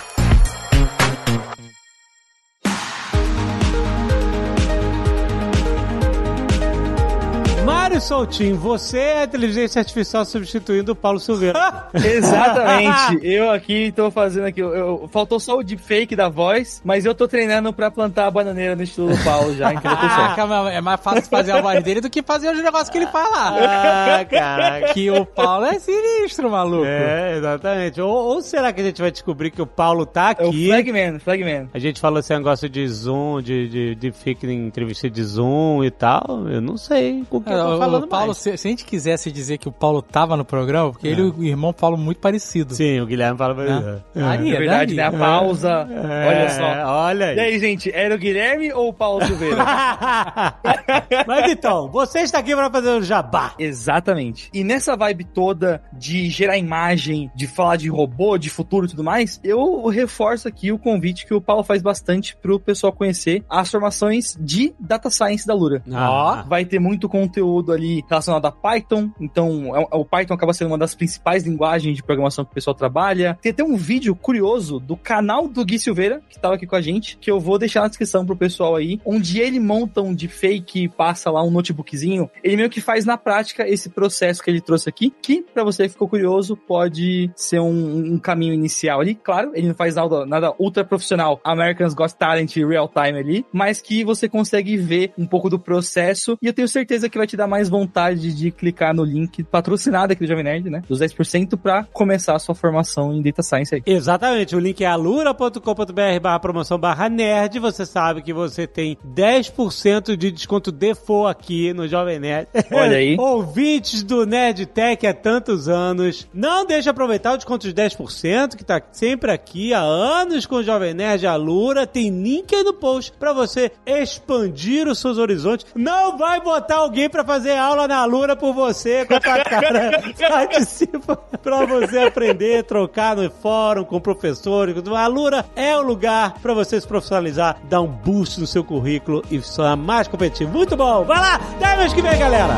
não. 7.95 7.99
Mário 7.99 8.01
sou 8.01 8.21
o 8.21 8.25
Tim. 8.25 8.53
Você 8.53 8.97
é 8.99 9.21
a 9.21 9.23
inteligência 9.25 9.79
artificial 9.79 10.25
substituindo 10.25 10.91
o 10.91 10.95
Paulo 10.95 11.19
Silveira. 11.19 11.87
Exatamente. 11.93 13.19
eu 13.25 13.51
aqui 13.51 13.91
tô 13.95 14.11
fazendo 14.11 14.45
aqui. 14.45 14.59
Eu, 14.61 14.73
eu- 14.75 15.09
faltou 15.11 15.39
só 15.39 15.57
o 15.57 15.63
deepfake 15.63 16.15
da 16.15 16.27
voz, 16.29 16.81
mas 16.83 17.05
eu 17.05 17.13
tô 17.15 17.27
treinando 17.27 17.71
pra 17.73 17.89
plantar 17.91 18.27
a 18.27 18.31
bananeira 18.31 18.75
no 18.75 18.83
estilo 18.83 19.09
do 19.09 19.23
Paulo 19.23 19.55
já, 19.55 19.73
então 19.73 19.91
eu 19.91 19.97
tô 19.97 20.03
certo. 20.07 20.15
Caraca, 20.15 20.45
mas 20.47 20.73
é 20.73 20.81
mais 20.81 20.99
fácil 21.01 21.29
fazer 21.29 21.51
a 21.51 21.61
voz 21.61 21.83
dele 21.83 22.01
do 22.01 22.09
que 22.09 22.21
fazer 22.21 22.49
os 22.53 22.61
negócios 22.63 22.89
que 22.89 22.97
ele 22.97 23.07
fala. 23.07 24.19
ah, 24.19 24.25
cara. 24.25 24.93
Que 24.93 25.09
o 25.11 25.25
Paulo 25.25 25.65
é 25.65 25.79
sinistro, 25.79 26.49
maluco. 26.49 26.85
É, 26.85 27.37
exatamente. 27.37 28.01
Ou, 28.01 28.09
ou 28.11 28.41
será 28.41 28.71
que 28.73 28.81
a 28.81 28.83
gente 28.83 29.01
vai 29.01 29.11
descobrir 29.11 29.51
que 29.51 29.61
o 29.61 29.67
Paulo 29.67 30.05
tá 30.05 30.35
É 30.37 30.43
o 30.45 30.49
aqui? 30.49 30.67
Flagman, 30.67 31.19
Flagman. 31.19 31.69
A 31.73 31.79
gente 31.79 31.99
falou 31.99 32.19
esse 32.19 32.33
negócio 32.33 32.67
de 32.69 32.87
Zoom, 32.87 33.41
de, 33.41 33.67
de, 33.69 33.95
de 33.95 34.13
em 34.43 34.67
entrevista 34.67 35.09
de 35.09 35.23
Zoom 35.23 35.83
e 35.83 35.91
tal. 35.91 36.47
Eu 36.49 36.61
não 36.61 36.77
sei 36.77 37.23
com 37.29 37.37
o 37.37 37.41
que 37.41 37.49
eu 37.51 37.57
É, 37.57 37.61
tô 37.61 37.75
o- 37.75 37.79
falando 37.85 38.03
o 38.03 38.07
Paulo, 38.07 38.27
mais. 38.27 38.37
se, 38.37 38.57
se 38.57 38.67
a 38.67 38.69
gente 38.71 38.85
quisesse 38.85 39.31
dizer 39.31 39.57
que 39.57 39.67
o 39.67 39.71
Paulo 39.71 40.01
tava 40.01 40.35
no 40.37 40.45
programa, 40.45 40.91
porque 40.91 41.07
ele 41.07 41.21
e 41.21 41.25
o 41.25 41.43
irmão 41.43 41.73
falam 41.75 41.97
muito 41.97 42.19
parecido. 42.19 42.73
Sim, 42.75 42.99
o 43.01 43.05
Guilherme 43.05 43.37
fala 43.37 43.55
pra 43.55 43.63
ele. 43.63 43.73
É. 44.15 44.19
Daria, 44.19 44.55
É 44.55 44.57
verdade, 44.57 44.95
né? 44.95 45.03
A 45.03 45.11
pausa. 45.11 45.87
Olha 45.89 46.49
só. 46.49 46.91
Olha 47.05 47.33
E 47.33 47.39
aí. 47.39 47.53
aí, 47.53 47.59
gente, 47.59 47.91
era 47.93 48.13
o 48.13 48.17
Guilherme 48.17 48.71
ou 48.73 48.89
o 48.89 48.93
Paulo 48.93 49.25
Silveira? 49.25 49.57
Mas 51.27 51.51
então, 51.51 51.89
você 51.89 52.19
está 52.21 52.39
aqui 52.39 52.55
pra 52.55 52.69
fazer 52.69 52.89
o 52.89 53.01
jabá. 53.01 53.53
Exatamente. 53.59 54.49
E 54.53 54.63
nessa 54.63 54.95
vibe 54.95 55.23
toda 55.25 55.81
de 55.97 56.29
gerar 56.29 56.57
imagem, 56.57 57.31
de 57.35 57.47
falar 57.47 57.75
de 57.77 57.89
robô, 57.89 58.37
de 58.37 58.49
futuro 58.49 58.85
e 58.85 58.89
tudo 58.89 59.03
mais, 59.03 59.39
eu 59.43 59.87
reforço 59.87 60.47
aqui 60.47 60.71
o 60.71 60.79
convite 60.79 61.25
que 61.25 61.33
o 61.33 61.41
Paulo 61.41 61.63
faz 61.63 61.81
bastante 61.81 62.35
pro 62.37 62.59
pessoal 62.59 62.93
conhecer 62.93 63.43
as 63.49 63.69
formações 63.69 64.37
de 64.39 64.73
Data 64.79 65.09
Science 65.09 65.45
da 65.45 65.53
Lura. 65.53 65.83
Ah. 65.91 66.45
Vai 66.47 66.65
ter 66.65 66.79
muito 66.79 67.07
conteúdo 67.09 67.71
ali 67.71 68.03
relacionado 68.09 68.45
a 68.45 68.51
Python, 68.51 69.09
então 69.19 69.75
é- 69.75 69.87
o 69.95 70.05
Python 70.05 70.33
acaba 70.33 70.53
sendo 70.53 70.67
uma 70.69 70.77
das 70.77 70.95
principais 70.95 71.43
linguagens 71.43 71.95
de 71.95 72.03
programação 72.03 72.45
que 72.45 72.51
o 72.51 72.55
pessoal 72.55 72.75
trabalha. 72.75 73.37
Tem 73.41 73.51
até 73.51 73.63
um 73.63 73.75
vídeo 73.75 74.15
curioso 74.15 74.79
do 74.79 74.95
canal 74.97 75.47
do 75.47 75.63
Gui 75.65 75.79
Silveira, 75.79 76.21
que 76.29 76.35
estava 76.35 76.55
aqui 76.55 76.65
com 76.65 76.75
a 76.75 76.81
gente, 76.81 77.17
que 77.17 77.29
eu 77.29 77.39
vou 77.39 77.57
deixar 77.57 77.81
na 77.81 77.87
descrição 77.87 78.25
pro 78.25 78.35
pessoal 78.35 78.75
aí, 78.75 78.99
onde 79.05 79.39
ele 79.39 79.59
monta 79.59 80.01
um 80.01 80.13
deepfake 80.13 80.83
e 80.83 80.89
passa 80.89 81.29
lá 81.31 81.43
um 81.43 81.51
notebookzinho. 81.51 82.29
Ele 82.43 82.57
meio 82.57 82.69
que 82.69 82.81
faz 82.81 83.05
na 83.05 83.17
prática 83.17 83.67
esse 83.67 83.89
processo 83.89 84.43
que 84.43 84.49
ele 84.49 84.61
trouxe 84.61 84.89
aqui, 84.89 85.13
que 85.21 85.41
pra 85.53 85.63
você 85.63 85.84
ficou 85.89 86.07
curioso, 86.07 86.55
pode 86.55 87.29
ser 87.35 87.59
um, 87.59 88.13
um 88.13 88.19
caminho 88.19 88.53
inicial 88.53 89.01
ali. 89.01 89.15
Claro, 89.15 89.51
ele 89.53 89.67
não 89.67 89.75
faz 89.75 89.95
nada, 89.95 90.25
nada 90.25 90.53
ultra 90.59 90.83
profissional, 90.83 91.39
Americans 91.43 91.93
Got 91.93 92.15
Talent 92.15 92.55
real 92.55 92.87
time 92.87 93.19
ali, 93.19 93.45
mas 93.51 93.81
que 93.81 94.03
você 94.03 94.27
consegue 94.27 94.77
ver 94.77 95.13
um 95.17 95.25
pouco 95.25 95.49
do 95.49 95.59
processo 95.59 96.37
e 96.41 96.47
eu 96.47 96.53
tenho 96.53 96.67
certeza 96.67 97.09
que 97.09 97.17
vai 97.17 97.27
te 97.27 97.37
dar 97.37 97.47
mais 97.47 97.69
vontade 97.69 98.33
de 98.33 98.51
clicar 98.51 98.93
no 98.93 99.03
link 99.03 99.43
patrocinado 99.43 100.13
aqui 100.13 100.23
do 100.23 100.27
Jovem 100.27 100.43
Nerd, 100.43 100.69
né? 100.69 100.81
Dos 100.87 100.99
10% 100.99 101.57
pra 101.57 101.83
começar 101.91 102.35
a 102.35 102.39
sua 102.39 102.55
formação 102.55 103.13
em 103.13 103.21
Data 103.21 103.41
Science 103.41 103.75
aí. 103.75 103.81
Exatamente, 103.85 104.55
o 104.55 104.59
link 104.59 104.83
é 104.83 104.87
alura.com.br 104.87 106.19
barra 106.21 106.39
promoção 106.39 106.77
barra 106.77 107.09
nerd. 107.09 107.59
Você 107.59 107.85
sabe 107.85 108.21
que 108.21 108.33
você 108.33 108.67
tem 108.67 108.97
10% 109.05 110.15
de 110.15 110.31
desconto 110.31 110.71
default 110.71 111.31
aqui 111.31 111.73
no 111.73 111.87
Jovem 111.87 112.19
Nerd. 112.19 112.47
Olha 112.71 112.97
aí. 112.97 113.15
Ouvintes 113.19 114.03
do 114.03 114.25
Nerd 114.25 114.65
Tech 114.65 115.05
há 115.05 115.13
tantos 115.13 115.67
anos. 115.67 115.74
Não 116.33 116.65
deixe 116.65 116.83
de 116.83 116.89
aproveitar 116.89 117.33
o 117.33 117.37
desconto 117.37 117.67
de 117.67 117.73
10%, 117.73 118.55
que 118.55 118.63
tá 118.63 118.81
sempre 118.91 119.31
aqui 119.31 119.73
há 119.73 119.81
anos 119.81 120.45
com 120.45 120.55
o 120.55 120.63
Jovem 120.63 120.93
Nerd 120.93 121.25
Alura. 121.25 121.85
Tem 121.85 122.09
link 122.09 122.53
aí 122.53 122.63
no 122.63 122.73
post 122.73 123.11
pra 123.19 123.33
você 123.33 123.71
expandir 123.85 124.87
os 124.87 124.99
seus 124.99 125.17
horizontes. 125.17 125.65
Não 125.75 126.17
vai 126.17 126.39
botar 126.41 126.77
alguém 126.77 127.09
pra 127.09 127.23
fazer 127.23 127.57
aula 127.57 127.87
na 127.87 127.97
Alura 127.97 128.35
por 128.35 128.53
você 128.53 129.05
com 129.05 129.15
a 129.15 129.19
tua 129.19 129.43
cara. 129.43 130.03
Participa 130.29 131.15
pra 131.15 131.65
você 131.65 131.99
aprender, 131.99 132.63
trocar 132.63 133.15
no 133.15 133.29
fórum 133.29 133.83
com 133.83 133.99
professores. 133.99 134.75
A 134.87 135.03
Alura 135.03 135.45
é 135.55 135.75
o 135.75 135.81
lugar 135.81 136.39
pra 136.41 136.53
você 136.53 136.79
se 136.79 136.87
profissionalizar, 136.87 137.57
dar 137.69 137.81
um 137.81 137.87
boost 137.87 138.39
no 138.39 138.47
seu 138.47 138.63
currículo 138.63 139.23
e 139.29 139.41
ser 139.41 139.75
mais 139.75 140.07
competitivo. 140.07 140.51
Muito 140.51 140.75
bom! 140.75 141.03
Vai 141.03 141.19
lá! 141.19 141.35
Até 141.35 141.77
mês 141.77 141.93
que 141.93 142.01
vem, 142.01 142.17
galera! 142.17 142.57